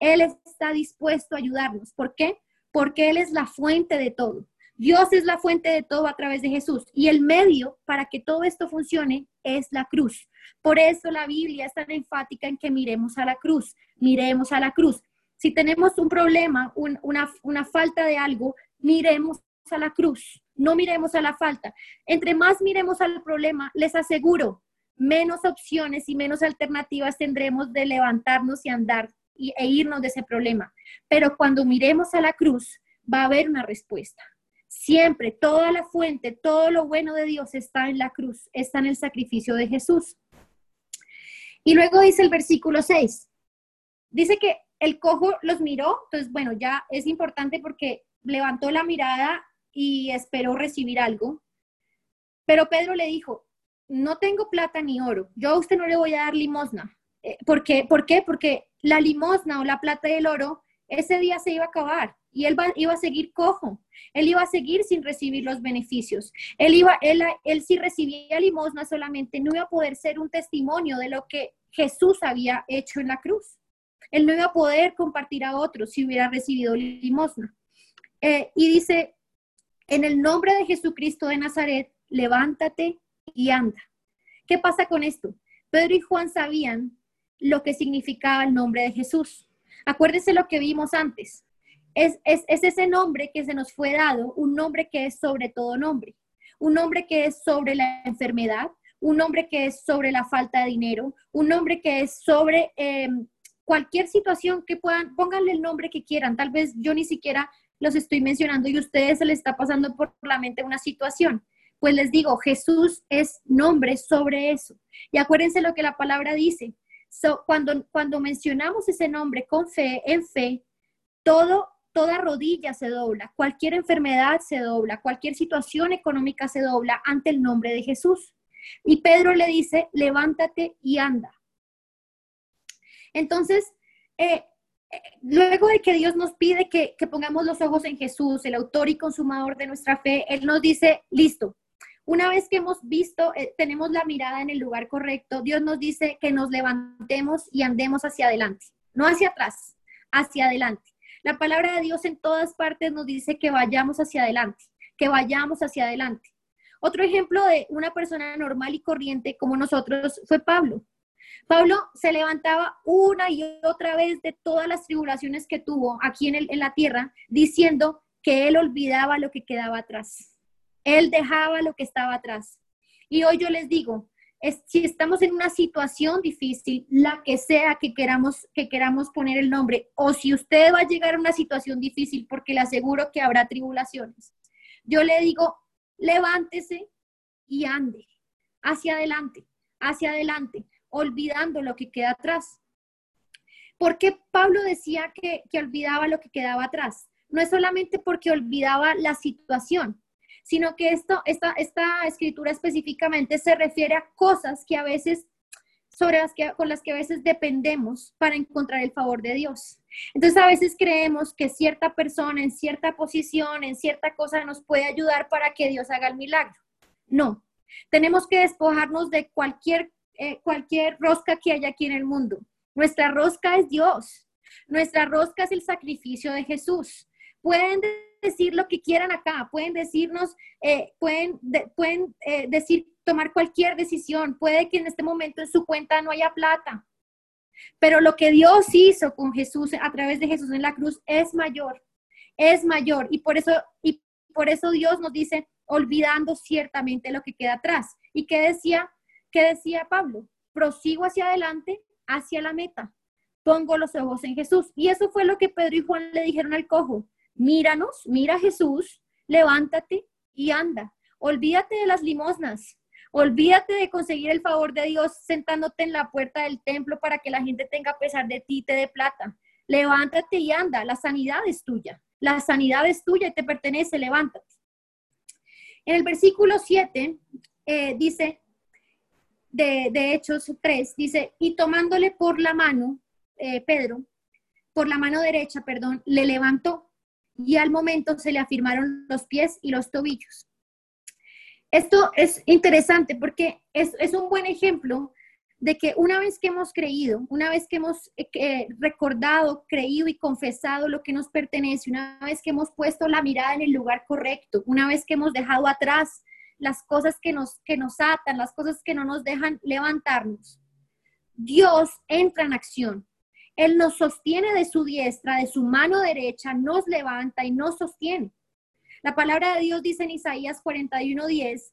Él 0.00 0.22
está 0.46 0.72
dispuesto 0.72 1.34
a 1.34 1.38
ayudarnos. 1.38 1.92
¿Por 1.92 2.14
qué? 2.14 2.38
Porque 2.72 3.10
Él 3.10 3.18
es 3.18 3.30
la 3.30 3.46
fuente 3.46 3.98
de 3.98 4.12
todo. 4.12 4.46
Dios 4.76 5.12
es 5.12 5.26
la 5.26 5.36
fuente 5.36 5.68
de 5.68 5.82
todo 5.82 6.06
a 6.06 6.16
través 6.16 6.40
de 6.40 6.48
Jesús 6.48 6.86
y 6.94 7.08
el 7.08 7.20
medio 7.20 7.78
para 7.84 8.06
que 8.06 8.18
todo 8.18 8.44
esto 8.44 8.66
funcione 8.70 9.26
es 9.42 9.68
la 9.72 9.84
cruz. 9.84 10.26
Por 10.62 10.78
eso 10.78 11.10
la 11.10 11.26
Biblia 11.26 11.66
es 11.66 11.74
tan 11.74 11.90
enfática 11.90 12.48
en 12.48 12.56
que 12.56 12.70
miremos 12.70 13.18
a 13.18 13.26
la 13.26 13.34
cruz, 13.34 13.76
miremos 13.96 14.52
a 14.52 14.58
la 14.58 14.70
cruz. 14.70 15.02
Si 15.36 15.50
tenemos 15.50 15.98
un 15.98 16.08
problema, 16.08 16.72
una, 16.76 17.30
una 17.42 17.64
falta 17.66 18.06
de 18.06 18.16
algo, 18.16 18.54
miremos 18.78 19.42
a 19.70 19.76
la 19.76 19.90
cruz, 19.90 20.41
no 20.54 20.76
miremos 20.76 21.14
a 21.14 21.22
la 21.22 21.34
falta. 21.34 21.74
Entre 22.06 22.34
más 22.34 22.60
miremos 22.60 23.00
al 23.00 23.22
problema, 23.22 23.70
les 23.74 23.94
aseguro, 23.94 24.62
menos 24.96 25.44
opciones 25.44 26.08
y 26.08 26.14
menos 26.14 26.42
alternativas 26.42 27.18
tendremos 27.18 27.72
de 27.72 27.86
levantarnos 27.86 28.64
y 28.64 28.68
andar 28.68 29.10
y, 29.34 29.52
e 29.56 29.66
irnos 29.66 30.00
de 30.02 30.08
ese 30.08 30.22
problema. 30.22 30.72
Pero 31.08 31.36
cuando 31.36 31.64
miremos 31.64 32.14
a 32.14 32.20
la 32.20 32.32
cruz, 32.32 32.80
va 33.12 33.22
a 33.22 33.24
haber 33.26 33.48
una 33.48 33.62
respuesta. 33.62 34.22
Siempre, 34.68 35.32
toda 35.32 35.72
la 35.72 35.84
fuente, 35.84 36.32
todo 36.32 36.70
lo 36.70 36.86
bueno 36.86 37.14
de 37.14 37.24
Dios 37.24 37.54
está 37.54 37.88
en 37.88 37.98
la 37.98 38.10
cruz, 38.10 38.48
está 38.52 38.78
en 38.78 38.86
el 38.86 38.96
sacrificio 38.96 39.54
de 39.54 39.68
Jesús. 39.68 40.16
Y 41.64 41.74
luego 41.74 42.00
dice 42.00 42.22
el 42.22 42.30
versículo 42.30 42.82
6, 42.82 43.28
dice 44.10 44.38
que 44.38 44.56
el 44.80 44.98
cojo 44.98 45.36
los 45.42 45.60
miró, 45.60 46.00
entonces 46.06 46.32
bueno, 46.32 46.52
ya 46.52 46.84
es 46.90 47.06
importante 47.06 47.60
porque 47.60 48.02
levantó 48.24 48.70
la 48.70 48.82
mirada 48.82 49.44
y 49.72 50.10
esperó 50.10 50.54
recibir 50.54 51.00
algo. 51.00 51.42
Pero 52.44 52.68
Pedro 52.68 52.94
le 52.94 53.06
dijo, 53.06 53.46
no 53.88 54.18
tengo 54.18 54.50
plata 54.50 54.80
ni 54.80 55.00
oro, 55.00 55.28
yo 55.34 55.50
a 55.50 55.58
usted 55.58 55.76
no 55.76 55.86
le 55.86 55.96
voy 55.96 56.14
a 56.14 56.24
dar 56.24 56.34
limosna. 56.34 56.96
Eh, 57.22 57.36
¿Por 57.44 57.62
qué? 57.62 57.84
¿Por 57.88 58.06
qué? 58.06 58.22
Porque 58.24 58.66
la 58.80 59.00
limosna 59.00 59.60
o 59.60 59.64
la 59.64 59.80
plata 59.80 60.08
y 60.08 60.12
el 60.12 60.26
oro, 60.26 60.64
ese 60.88 61.18
día 61.18 61.38
se 61.38 61.52
iba 61.52 61.64
a 61.64 61.68
acabar 61.68 62.16
y 62.32 62.46
él 62.46 62.56
iba 62.76 62.92
a 62.92 62.96
seguir 62.96 63.32
cojo, 63.32 63.80
él 64.14 64.28
iba 64.28 64.42
a 64.42 64.46
seguir 64.46 64.82
sin 64.84 65.02
recibir 65.02 65.44
los 65.44 65.60
beneficios. 65.60 66.32
Él 66.58 66.74
iba, 66.74 66.98
él, 67.00 67.22
él 67.44 67.62
si 67.62 67.76
recibía 67.76 68.40
limosna 68.40 68.84
solamente 68.84 69.40
no 69.40 69.54
iba 69.54 69.64
a 69.64 69.68
poder 69.68 69.96
ser 69.96 70.18
un 70.18 70.30
testimonio 70.30 70.96
de 70.96 71.10
lo 71.10 71.26
que 71.28 71.54
Jesús 71.70 72.18
había 72.22 72.64
hecho 72.68 73.00
en 73.00 73.08
la 73.08 73.18
cruz. 73.18 73.58
Él 74.10 74.26
no 74.26 74.34
iba 74.34 74.44
a 74.44 74.52
poder 74.52 74.94
compartir 74.94 75.44
a 75.44 75.56
otros 75.56 75.92
si 75.92 76.04
hubiera 76.04 76.28
recibido 76.28 76.74
limosna. 76.74 77.54
Eh, 78.20 78.50
y 78.54 78.70
dice, 78.70 79.14
en 79.88 80.04
el 80.04 80.20
nombre 80.20 80.54
de 80.54 80.66
Jesucristo 80.66 81.26
de 81.26 81.38
Nazaret, 81.38 81.92
levántate 82.08 83.00
y 83.34 83.50
anda. 83.50 83.80
¿Qué 84.46 84.58
pasa 84.58 84.86
con 84.86 85.02
esto? 85.02 85.34
Pedro 85.70 85.94
y 85.94 86.00
Juan 86.00 86.28
sabían 86.28 86.98
lo 87.38 87.62
que 87.62 87.74
significaba 87.74 88.44
el 88.44 88.54
nombre 88.54 88.82
de 88.82 88.92
Jesús. 88.92 89.48
Acuérdense 89.84 90.32
lo 90.32 90.46
que 90.48 90.58
vimos 90.58 90.94
antes. 90.94 91.44
Es, 91.94 92.18
ese 92.24 92.86
nombre 92.86 93.30
que 93.34 93.44
se 93.44 93.54
nos 93.54 93.72
fue 93.72 93.92
dado, 93.92 94.32
un 94.34 94.54
nombre 94.54 94.88
que 94.90 95.06
es 95.06 95.18
sobre 95.18 95.50
todo 95.50 95.76
nombre, 95.76 96.14
un 96.58 96.74
nombre 96.74 97.06
que 97.06 97.26
es 97.26 97.42
sobre 97.42 97.74
la 97.74 98.02
enfermedad, 98.04 98.70
un 99.00 99.16
nombre 99.16 99.48
que 99.48 99.66
es 99.66 99.84
sobre 99.84 100.12
la 100.12 100.24
falta 100.24 100.60
de 100.60 100.70
dinero, 100.70 101.14
un 101.32 101.48
nombre 101.48 101.80
que 101.80 102.02
es 102.02 102.18
sobre 102.22 102.72
em, 102.76 103.26
cualquier 103.64 104.06
situación 104.08 104.64
que 104.66 104.76
puedan, 104.76 105.14
pónganle 105.16 105.52
el 105.52 105.60
nombre 105.60 105.90
que 105.90 106.04
quieran. 106.04 106.36
Tal 106.36 106.50
vez 106.50 106.72
yo 106.76 106.94
ni 106.94 107.04
siquiera 107.04 107.50
los 107.82 107.96
estoy 107.96 108.20
mencionando 108.20 108.68
y 108.68 108.76
a 108.76 108.80
ustedes 108.80 109.18
se 109.18 109.24
les 109.24 109.38
está 109.38 109.56
pasando 109.56 109.96
por 109.96 110.14
la 110.22 110.38
mente 110.38 110.62
una 110.62 110.78
situación. 110.78 111.44
Pues 111.80 111.94
les 111.94 112.12
digo, 112.12 112.36
Jesús 112.38 113.02
es 113.08 113.40
nombre 113.44 113.96
sobre 113.96 114.52
eso. 114.52 114.76
Y 115.10 115.18
acuérdense 115.18 115.60
lo 115.60 115.74
que 115.74 115.82
la 115.82 115.96
palabra 115.96 116.34
dice. 116.34 116.74
cuando, 117.44 117.84
cuando 117.90 118.20
mencionamos 118.20 118.88
ese 118.88 119.08
nombre 119.08 119.46
con 119.48 119.68
fe, 119.68 120.00
en 120.06 120.24
fe, 120.24 120.62
todo 121.24 121.68
toda 121.92 122.18
rodilla 122.18 122.72
se 122.72 122.88
dobla, 122.88 123.34
cualquier 123.36 123.74
enfermedad 123.74 124.40
se 124.40 124.60
dobla, 124.60 125.02
cualquier 125.02 125.34
situación 125.34 125.92
económica 125.92 126.48
se 126.48 126.62
dobla 126.62 127.02
ante 127.04 127.28
el 127.28 127.42
nombre 127.42 127.74
de 127.74 127.82
Jesús. 127.82 128.32
Y 128.84 129.02
Pedro 129.02 129.34
le 129.34 129.46
dice, 129.46 129.88
levántate 129.92 130.76
y 130.80 130.96
anda. 130.98 131.34
Entonces, 133.12 133.74
eh, 134.16 134.44
luego 135.22 135.68
de 135.68 135.80
que 135.80 135.94
Dios 135.94 136.16
nos 136.16 136.32
pide 136.34 136.68
que, 136.68 136.94
pongamos 137.06 137.44
los 137.44 137.60
ojos 137.60 137.84
en 137.84 137.96
Jesús, 137.96 138.44
el 138.44 138.54
autor 138.54 138.88
y 138.88 138.96
consumador 138.96 139.56
de 139.56 139.66
nuestra 139.66 139.96
fe, 139.98 140.24
Él 140.28 140.44
nos 140.44 140.60
dice, 140.60 141.02
listo. 141.10 141.56
Una 142.04 142.28
vez 142.28 142.48
que 142.48 142.56
hemos 142.56 142.78
visto, 142.82 143.32
eh, 143.36 143.54
tenemos 143.56 143.90
la 143.90 144.04
mirada 144.04 144.42
en 144.42 144.50
el 144.50 144.58
lugar 144.58 144.88
correcto, 144.88 145.40
Dios 145.42 145.62
nos 145.62 145.78
dice 145.78 146.18
que 146.20 146.32
nos 146.32 146.50
levantemos 146.50 147.48
y 147.52 147.62
andemos 147.62 148.02
hacia 148.02 148.26
adelante, 148.26 148.66
no 148.92 149.06
hacia 149.06 149.28
atrás, 149.28 149.76
hacia 150.10 150.46
adelante. 150.46 150.82
La 151.22 151.38
palabra 151.38 151.76
de 151.76 151.82
Dios 151.82 152.04
en 152.04 152.16
todas 152.16 152.54
partes 152.54 152.92
nos 152.92 153.06
dice 153.06 153.38
que 153.38 153.52
vayamos 153.52 153.98
hacia 153.98 154.24
adelante, 154.24 154.64
que 154.98 155.08
vayamos 155.08 155.60
hacia 155.62 155.84
adelante. 155.84 156.30
Otro 156.80 157.04
ejemplo 157.04 157.46
de 157.46 157.68
una 157.70 157.94
persona 157.94 158.36
normal 158.36 158.74
y 158.74 158.82
corriente 158.82 159.36
como 159.38 159.56
nosotros 159.56 160.20
fue 160.26 160.40
Pablo. 160.40 160.84
Pablo 161.46 161.76
se 161.94 162.12
levantaba 162.12 162.78
una 162.84 163.30
y 163.30 163.60
otra 163.64 163.96
vez 163.96 164.20
de 164.22 164.32
todas 164.42 164.68
las 164.68 164.86
tribulaciones 164.86 165.46
que 165.46 165.58
tuvo 165.58 165.98
aquí 166.02 166.28
en, 166.28 166.34
en 166.34 166.58
la 166.58 166.74
tierra, 166.74 167.12
diciendo 167.28 168.02
que 168.22 168.48
él 168.48 168.56
olvidaba 168.56 169.18
lo 169.18 169.30
que 169.30 169.44
quedaba 169.44 169.78
atrás. 169.78 170.38
Él 170.84 171.10
dejaba 171.10 171.62
lo 171.62 171.74
que 171.74 171.82
estaba 171.82 172.14
atrás. 172.14 172.58
Y 173.08 173.24
hoy 173.24 173.38
yo 173.38 173.50
les 173.50 173.68
digo, 173.68 174.08
si 174.66 174.84
estamos 174.84 175.22
en 175.22 175.32
una 175.32 175.50
situación 175.50 176.20
difícil, 176.20 176.86
la 176.90 177.22
que 177.24 177.38
sea 177.38 177.78
que 177.80 177.94
queramos, 177.94 178.48
que 178.54 178.68
queramos 178.68 179.10
poner 179.10 179.38
el 179.38 179.50
nombre, 179.50 179.90
o 179.94 180.12
si 180.12 180.34
usted 180.34 180.72
va 180.72 180.80
a 180.80 180.86
llegar 180.86 181.14
a 181.14 181.18
una 181.18 181.32
situación 181.32 181.78
difícil, 181.78 182.26
porque 182.26 182.54
le 182.54 182.60
aseguro 182.60 183.10
que 183.12 183.20
habrá 183.20 183.46
tribulaciones, 183.46 184.34
yo 184.84 185.04
le 185.04 185.20
digo, 185.20 185.56
levántese 185.96 186.88
y 187.46 187.66
ande 187.66 188.08
hacia 188.62 188.94
adelante, 188.94 189.46
hacia 189.78 190.10
adelante, 190.10 190.64
olvidando 190.92 191.60
lo 191.62 191.74
que 191.74 191.90
queda 191.90 192.12
atrás. 192.12 192.60
¿Por 193.78 193.98
qué 193.98 194.18
Pablo 194.30 194.62
decía 194.62 195.12
que, 195.14 195.42
que 195.50 195.58
olvidaba 195.58 196.06
lo 196.06 196.20
que 196.20 196.30
quedaba 196.30 196.64
atrás? 196.64 197.08
No 197.28 197.40
es 197.40 197.50
solamente 197.50 197.98
porque 197.98 198.30
olvidaba 198.30 198.94
la 198.94 199.14
situación, 199.14 200.00
sino 200.44 200.76
que 200.76 200.90
esto, 200.90 201.22
esta, 201.24 201.52
esta 201.56 202.06
escritura 202.06 202.50
específicamente 202.50 203.38
se 203.38 203.54
refiere 203.54 203.94
a 203.94 204.08
cosas 204.14 204.64
que 204.66 204.76
a 204.76 204.82
veces 204.82 205.26
sobre 205.88 206.18
las 206.18 206.32
que, 206.32 206.52
con 206.52 206.68
las 206.68 206.82
que 206.82 206.92
a 206.92 206.96
veces 206.96 207.22
dependemos 207.22 208.14
para 208.18 208.34
encontrar 208.34 208.82
el 208.82 208.92
favor 208.92 209.20
de 209.22 209.34
Dios. 209.34 209.78
Entonces 210.14 210.42
a 210.42 210.46
veces 210.46 210.74
creemos 210.78 211.34
que 211.34 211.48
cierta 211.48 211.94
persona 211.94 212.42
en 212.42 212.50
cierta 212.50 212.96
posición, 212.96 213.62
en 213.62 213.76
cierta 213.76 214.14
cosa 214.14 214.44
nos 214.44 214.62
puede 214.62 214.84
ayudar 214.84 215.28
para 215.28 215.52
que 215.54 215.68
Dios 215.68 215.90
haga 215.90 216.08
el 216.08 216.16
milagro. 216.16 216.54
No, 217.06 217.44
tenemos 217.90 218.26
que 218.26 218.40
despojarnos 218.40 219.10
de 219.10 219.30
cualquier, 219.30 219.92
eh, 220.18 220.40
cualquier 220.42 220.96
rosca 221.00 221.36
que 221.36 221.52
haya 221.52 221.68
aquí 221.68 221.86
en 221.86 221.92
el 221.92 222.04
mundo. 222.04 222.38
Nuestra 222.74 223.10
rosca 223.10 223.56
es 223.56 223.68
Dios. 223.68 224.28
Nuestra 224.66 225.04
rosca 225.04 225.44
es 225.44 225.52
el 225.52 225.62
sacrificio 225.62 226.32
de 226.32 226.44
Jesús. 226.44 227.08
Pueden 227.40 227.80
decir 228.20 228.54
lo 228.54 228.68
que 228.68 228.80
quieran 228.80 229.10
acá, 229.10 229.48
pueden 229.50 229.72
decirnos, 229.72 230.36
eh, 230.60 230.92
pueden, 230.98 231.40
pueden 231.74 232.14
eh, 232.20 232.46
decir, 232.48 232.86
tomar 233.04 233.32
cualquier 233.32 233.76
decisión, 233.76 234.38
puede 234.38 234.68
que 234.68 234.78
en 234.78 234.86
este 234.86 235.02
momento 235.02 235.42
en 235.42 235.50
su 235.50 235.66
cuenta 235.66 236.00
no 236.02 236.12
haya 236.12 236.32
plata, 236.32 236.86
pero 237.80 238.00
lo 238.00 238.14
que 238.14 238.30
Dios 238.30 238.66
hizo 238.72 239.14
con 239.14 239.32
Jesús, 239.32 239.72
a 239.74 239.90
través 239.90 240.20
de 240.20 240.28
Jesús 240.28 240.50
en 240.52 240.62
la 240.62 240.74
cruz, 240.74 241.00
es 241.06 241.34
mayor, 241.34 241.82
es 242.36 242.64
mayor, 242.64 243.08
y 243.10 243.18
por 243.18 243.36
eso, 243.36 243.52
y 243.82 244.00
por 244.32 244.48
eso 244.48 244.70
Dios 244.70 245.00
nos 245.00 245.12
dice, 245.12 245.48
olvidando 245.66 246.36
ciertamente 246.36 247.10
lo 247.10 247.22
que 247.22 247.34
queda 247.34 247.54
atrás. 247.54 247.96
¿Y 248.12 248.26
qué 248.26 248.40
decía, 248.40 248.90
qué 249.32 249.48
decía 249.48 249.88
Pablo? 249.90 250.28
Prosigo 250.52 251.04
hacia 251.04 251.28
adelante, 251.28 251.82
hacia 252.06 252.40
la 252.42 252.52
meta. 252.52 252.92
Pongo 253.42 253.76
los 253.76 253.94
ojos 253.96 254.22
en 254.22 254.36
Jesús. 254.36 254.70
Y 254.76 254.88
eso 254.88 255.10
fue 255.10 255.24
lo 255.24 255.38
que 255.38 255.48
Pedro 255.48 255.76
y 255.76 255.80
Juan 255.80 256.12
le 256.12 256.22
dijeron 256.22 256.54
al 256.54 256.68
cojo 256.68 257.06
míranos, 257.34 258.02
mira 258.04 258.38
Jesús, 258.38 259.02
levántate 259.26 260.06
y 260.34 260.50
anda. 260.50 260.94
Olvídate 261.18 261.76
de 261.76 261.86
las 261.86 262.02
limosnas, 262.02 262.76
Olvídate 263.14 263.74
de 263.74 263.90
conseguir 263.90 264.30
el 264.30 264.40
favor 264.40 264.72
de 264.72 264.86
Dios 264.86 265.12
sentándote 265.26 265.82
en 265.82 265.92
la 265.92 266.10
puerta 266.10 266.44
del 266.44 266.62
templo 266.62 266.98
para 266.98 267.18
que 267.18 267.28
la 267.28 267.42
gente 267.42 267.68
tenga 267.70 267.98
pesar 267.98 268.26
de 268.26 268.40
ti 268.40 268.62
te 268.62 268.72
dé 268.72 268.88
plata. 268.88 269.36
Levántate 269.66 270.38
y 270.38 270.50
anda, 270.50 270.82
la 270.86 270.96
sanidad 270.96 271.40
es 271.46 271.62
tuya. 271.62 272.00
La 272.20 272.40
sanidad 272.40 272.86
es 272.86 273.04
tuya 273.04 273.28
y 273.28 273.34
te 273.34 273.44
pertenece, 273.44 273.98
levántate. 273.98 274.46
En 275.84 275.96
el 275.96 276.04
versículo 276.04 276.58
7 276.58 277.18
eh, 277.66 277.94
dice, 277.98 278.40
de, 279.52 280.14
Hechos 280.14 280.50
3, 280.60 280.96
dice, 280.96 281.34
y 281.38 281.54
tomándole 281.54 282.10
por 282.10 282.40
la 282.40 282.54
mano, 282.54 282.98
eh, 283.36 283.60
Pedro, 283.60 284.04
por 284.72 284.88
la 284.88 284.98
mano 284.98 285.20
derecha, 285.20 285.62
perdón, 285.64 286.02
le 286.06 286.26
levantó 286.26 286.90
y 287.36 287.56
al 287.56 287.70
momento 287.70 288.18
se 288.18 288.32
le 288.32 288.38
afirmaron 288.38 289.06
los 289.08 289.26
pies 289.26 289.58
y 289.62 289.70
los 289.70 289.90
tobillos. 289.90 290.48
Esto 291.70 292.10
es 292.16 292.42
interesante 292.46 293.16
porque 293.16 293.62
es, 293.72 293.94
un 294.12 294.28
buen 294.28 294.46
ejemplo 294.46 295.12
de 295.58 295.78
que 295.78 295.94
una 295.96 296.18
vez 296.18 296.38
que 296.38 296.48
hemos 296.48 296.72
creído, 296.72 297.22
una 297.28 297.48
vez 297.48 297.66
que 297.68 297.76
hemos 297.76 298.10
eh, 298.16 298.66
recordado, 298.78 299.64
creído 299.68 300.08
y 300.08 300.18
confesado 300.18 300.88
lo 300.88 301.02
que 301.02 301.12
nos 301.12 301.28
pertenece, 301.28 301.90
una 301.90 302.18
vez 302.20 302.42
que 302.42 302.50
hemos 302.50 302.72
puesto 302.72 303.06
la 303.08 303.22
mirada 303.22 303.54
en 303.54 303.62
el 303.62 303.72
lugar 303.72 304.04
correcto, 304.06 304.62
una 304.66 304.86
vez 304.86 305.04
que 305.06 305.14
hemos 305.14 305.32
dejado 305.32 305.66
atrás 305.66 306.22
las 306.62 306.84
cosas 306.84 307.18
que 307.20 307.32
nos, 307.32 307.58
que 307.64 307.76
nos 307.76 307.96
atan, 307.98 308.38
las 308.38 308.52
cosas 308.52 308.80
que 308.84 308.94
no 308.94 309.04
nos 309.04 309.24
dejan 309.24 309.58
levantarnos, 309.64 310.60
Dios 311.34 311.90
entra 312.06 312.44
en 312.44 312.52
acción. 312.52 313.08
Él 313.56 313.76
nos 313.76 313.98
sostiene 313.98 314.54
de 314.54 314.64
su 314.64 314.84
diestra, 314.84 315.38
de 315.38 315.48
su 315.48 315.64
mano 315.64 316.00
derecha, 316.00 316.54
nos 316.54 316.86
levanta 316.86 317.44
y 317.44 317.50
nos 317.50 317.78
sostiene. 317.78 318.30
La 319.02 319.16
palabra 319.16 319.54
de 319.54 319.62
Dios 319.62 319.82
dice 319.82 320.04
en 320.04 320.12
Isaías 320.12 320.62
41:10 320.62 321.72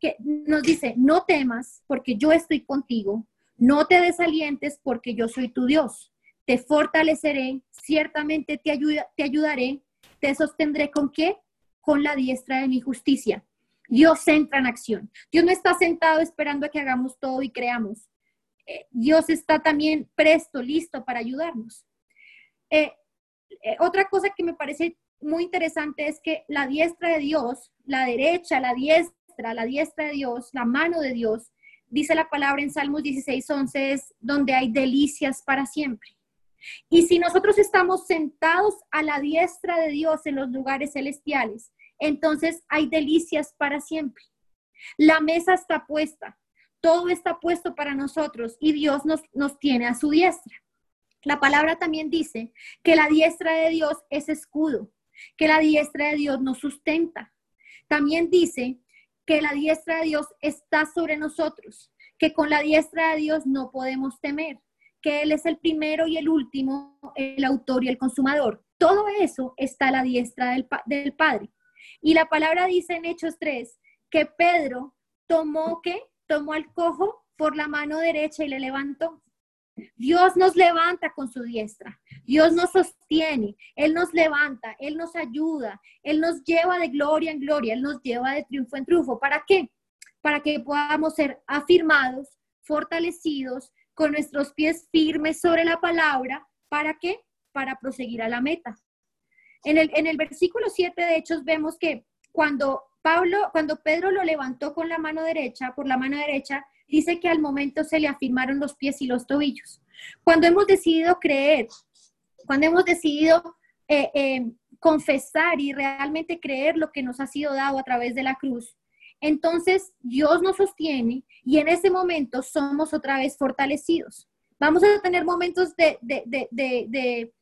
que 0.00 0.16
nos 0.18 0.62
dice, 0.62 0.94
no 0.96 1.24
temas 1.24 1.82
porque 1.86 2.16
yo 2.16 2.32
estoy 2.32 2.64
contigo, 2.64 3.26
no 3.58 3.86
te 3.86 4.00
desalientes 4.00 4.80
porque 4.82 5.14
yo 5.14 5.28
soy 5.28 5.50
tu 5.50 5.66
Dios. 5.66 6.10
Te 6.46 6.56
fortaleceré, 6.56 7.60
ciertamente 7.70 8.56
te, 8.56 8.70
ayuda, 8.70 9.06
te 9.18 9.22
ayudaré, 9.22 9.82
te 10.18 10.34
sostendré 10.34 10.90
con 10.90 11.12
qué? 11.12 11.36
Con 11.82 12.02
la 12.02 12.16
diestra 12.16 12.62
de 12.62 12.68
mi 12.68 12.80
justicia. 12.80 13.44
Dios 13.90 14.26
entra 14.28 14.60
en 14.60 14.66
acción. 14.66 15.10
Dios 15.32 15.44
no 15.44 15.50
está 15.50 15.74
sentado 15.74 16.20
esperando 16.20 16.64
a 16.64 16.68
que 16.68 16.80
hagamos 16.80 17.18
todo 17.18 17.42
y 17.42 17.50
creamos. 17.50 18.08
Eh, 18.64 18.86
Dios 18.92 19.28
está 19.28 19.58
también 19.58 20.08
presto, 20.14 20.62
listo 20.62 21.04
para 21.04 21.18
ayudarnos. 21.18 21.84
Eh, 22.70 22.92
eh, 23.62 23.76
otra 23.80 24.08
cosa 24.08 24.30
que 24.34 24.44
me 24.44 24.54
parece 24.54 24.96
muy 25.20 25.42
interesante 25.42 26.06
es 26.06 26.20
que 26.22 26.44
la 26.46 26.68
diestra 26.68 27.10
de 27.10 27.18
Dios, 27.18 27.72
la 27.84 28.06
derecha, 28.06 28.60
la 28.60 28.74
diestra, 28.74 29.54
la 29.54 29.64
diestra 29.64 30.06
de 30.06 30.12
Dios, 30.12 30.50
la 30.52 30.64
mano 30.64 31.00
de 31.00 31.12
Dios, 31.12 31.50
dice 31.88 32.14
la 32.14 32.30
palabra 32.30 32.62
en 32.62 32.70
Salmos 32.70 33.02
16, 33.02 33.50
11, 33.50 33.92
es 33.92 34.14
donde 34.20 34.54
hay 34.54 34.70
delicias 34.70 35.42
para 35.42 35.66
siempre. 35.66 36.10
Y 36.88 37.02
si 37.02 37.18
nosotros 37.18 37.58
estamos 37.58 38.06
sentados 38.06 38.74
a 38.92 39.02
la 39.02 39.18
diestra 39.18 39.80
de 39.80 39.88
Dios 39.88 40.24
en 40.26 40.36
los 40.36 40.48
lugares 40.50 40.92
celestiales, 40.92 41.72
entonces 42.00 42.62
hay 42.68 42.88
delicias 42.88 43.54
para 43.56 43.80
siempre. 43.80 44.24
La 44.96 45.20
mesa 45.20 45.54
está 45.54 45.86
puesta, 45.86 46.38
todo 46.80 47.08
está 47.08 47.38
puesto 47.38 47.74
para 47.74 47.94
nosotros 47.94 48.56
y 48.60 48.72
Dios 48.72 49.04
nos, 49.04 49.22
nos 49.32 49.58
tiene 49.58 49.86
a 49.86 49.94
su 49.94 50.10
diestra. 50.10 50.56
La 51.22 51.38
palabra 51.38 51.78
también 51.78 52.08
dice 52.08 52.52
que 52.82 52.96
la 52.96 53.06
diestra 53.08 53.52
de 53.52 53.70
Dios 53.70 53.98
es 54.08 54.28
escudo, 54.28 54.90
que 55.36 55.48
la 55.48 55.58
diestra 55.58 56.08
de 56.08 56.16
Dios 56.16 56.40
nos 56.40 56.58
sustenta. 56.58 57.34
También 57.88 58.30
dice 58.30 58.80
que 59.26 59.42
la 59.42 59.52
diestra 59.52 59.98
de 59.98 60.06
Dios 60.06 60.26
está 60.40 60.86
sobre 60.86 61.18
nosotros, 61.18 61.92
que 62.18 62.32
con 62.32 62.48
la 62.48 62.62
diestra 62.62 63.10
de 63.10 63.18
Dios 63.18 63.46
no 63.46 63.70
podemos 63.70 64.18
temer, 64.20 64.60
que 65.02 65.22
Él 65.22 65.32
es 65.32 65.44
el 65.44 65.58
primero 65.58 66.06
y 66.06 66.16
el 66.16 66.28
último, 66.28 66.98
el 67.14 67.44
autor 67.44 67.84
y 67.84 67.88
el 67.88 67.98
consumador. 67.98 68.64
Todo 68.78 69.06
eso 69.08 69.52
está 69.58 69.88
a 69.88 69.92
la 69.92 70.02
diestra 70.02 70.52
del, 70.52 70.66
del 70.86 71.12
Padre. 71.12 71.50
Y 72.00 72.14
la 72.14 72.26
palabra 72.26 72.66
dice 72.66 72.94
en 72.94 73.04
Hechos 73.04 73.38
3 73.38 73.78
que 74.10 74.26
Pedro 74.26 74.94
tomó 75.26 75.80
que 75.82 76.02
tomó 76.26 76.52
al 76.52 76.72
cojo 76.72 77.24
por 77.36 77.56
la 77.56 77.68
mano 77.68 77.98
derecha 77.98 78.44
y 78.44 78.48
le 78.48 78.60
levantó. 78.60 79.22
Dios 79.96 80.36
nos 80.36 80.56
levanta 80.56 81.12
con 81.14 81.30
su 81.30 81.42
diestra. 81.42 82.00
Dios 82.24 82.52
nos 82.52 82.70
sostiene. 82.70 83.56
Él 83.74 83.94
nos 83.94 84.12
levanta. 84.12 84.76
Él 84.78 84.96
nos 84.96 85.16
ayuda. 85.16 85.80
Él 86.02 86.20
nos 86.20 86.42
lleva 86.44 86.78
de 86.78 86.88
gloria 86.88 87.30
en 87.30 87.40
gloria. 87.40 87.74
Él 87.74 87.82
nos 87.82 88.00
lleva 88.02 88.34
de 88.34 88.44
triunfo 88.44 88.76
en 88.76 88.84
triunfo. 88.84 89.18
¿Para 89.18 89.44
qué? 89.46 89.70
Para 90.20 90.40
que 90.40 90.60
podamos 90.60 91.14
ser 91.14 91.42
afirmados, 91.46 92.28
fortalecidos, 92.62 93.72
con 93.94 94.12
nuestros 94.12 94.52
pies 94.52 94.88
firmes 94.90 95.40
sobre 95.40 95.64
la 95.64 95.80
palabra. 95.80 96.46
¿Para 96.68 96.98
qué? 96.98 97.20
Para 97.52 97.78
proseguir 97.80 98.22
a 98.22 98.28
la 98.28 98.40
meta. 98.40 98.76
En 99.64 99.78
el, 99.78 99.90
en 99.94 100.06
el 100.06 100.16
versículo 100.16 100.68
7 100.68 101.00
de 101.00 101.16
Hechos 101.16 101.44
vemos 101.44 101.76
que 101.78 102.04
cuando 102.32 102.82
Pablo, 103.02 103.50
cuando 103.52 103.76
Pedro 103.82 104.10
lo 104.10 104.22
levantó 104.24 104.74
con 104.74 104.88
la 104.88 104.98
mano 104.98 105.22
derecha, 105.22 105.72
por 105.74 105.86
la 105.86 105.96
mano 105.96 106.16
derecha, 106.16 106.64
dice 106.88 107.20
que 107.20 107.28
al 107.28 107.40
momento 107.40 107.84
se 107.84 108.00
le 108.00 108.08
afirmaron 108.08 108.58
los 108.58 108.74
pies 108.74 109.00
y 109.00 109.06
los 109.06 109.26
tobillos. 109.26 109.80
Cuando 110.22 110.46
hemos 110.46 110.66
decidido 110.66 111.18
creer, 111.18 111.68
cuando 112.46 112.66
hemos 112.66 112.84
decidido 112.84 113.56
eh, 113.88 114.10
eh, 114.14 114.50
confesar 114.78 115.60
y 115.60 115.72
realmente 115.72 116.40
creer 116.40 116.76
lo 116.76 116.90
que 116.90 117.02
nos 117.02 117.20
ha 117.20 117.26
sido 117.26 117.54
dado 117.54 117.78
a 117.78 117.84
través 117.84 118.14
de 118.14 118.22
la 118.22 118.36
cruz, 118.36 118.76
entonces 119.20 119.92
Dios 120.00 120.42
nos 120.42 120.56
sostiene 120.56 121.24
y 121.44 121.58
en 121.58 121.68
ese 121.68 121.90
momento 121.90 122.42
somos 122.42 122.94
otra 122.94 123.18
vez 123.18 123.36
fortalecidos. 123.36 124.28
Vamos 124.58 124.82
a 124.84 125.00
tener 125.00 125.24
momentos 125.24 125.74
de, 125.76 125.98
de, 126.02 127.32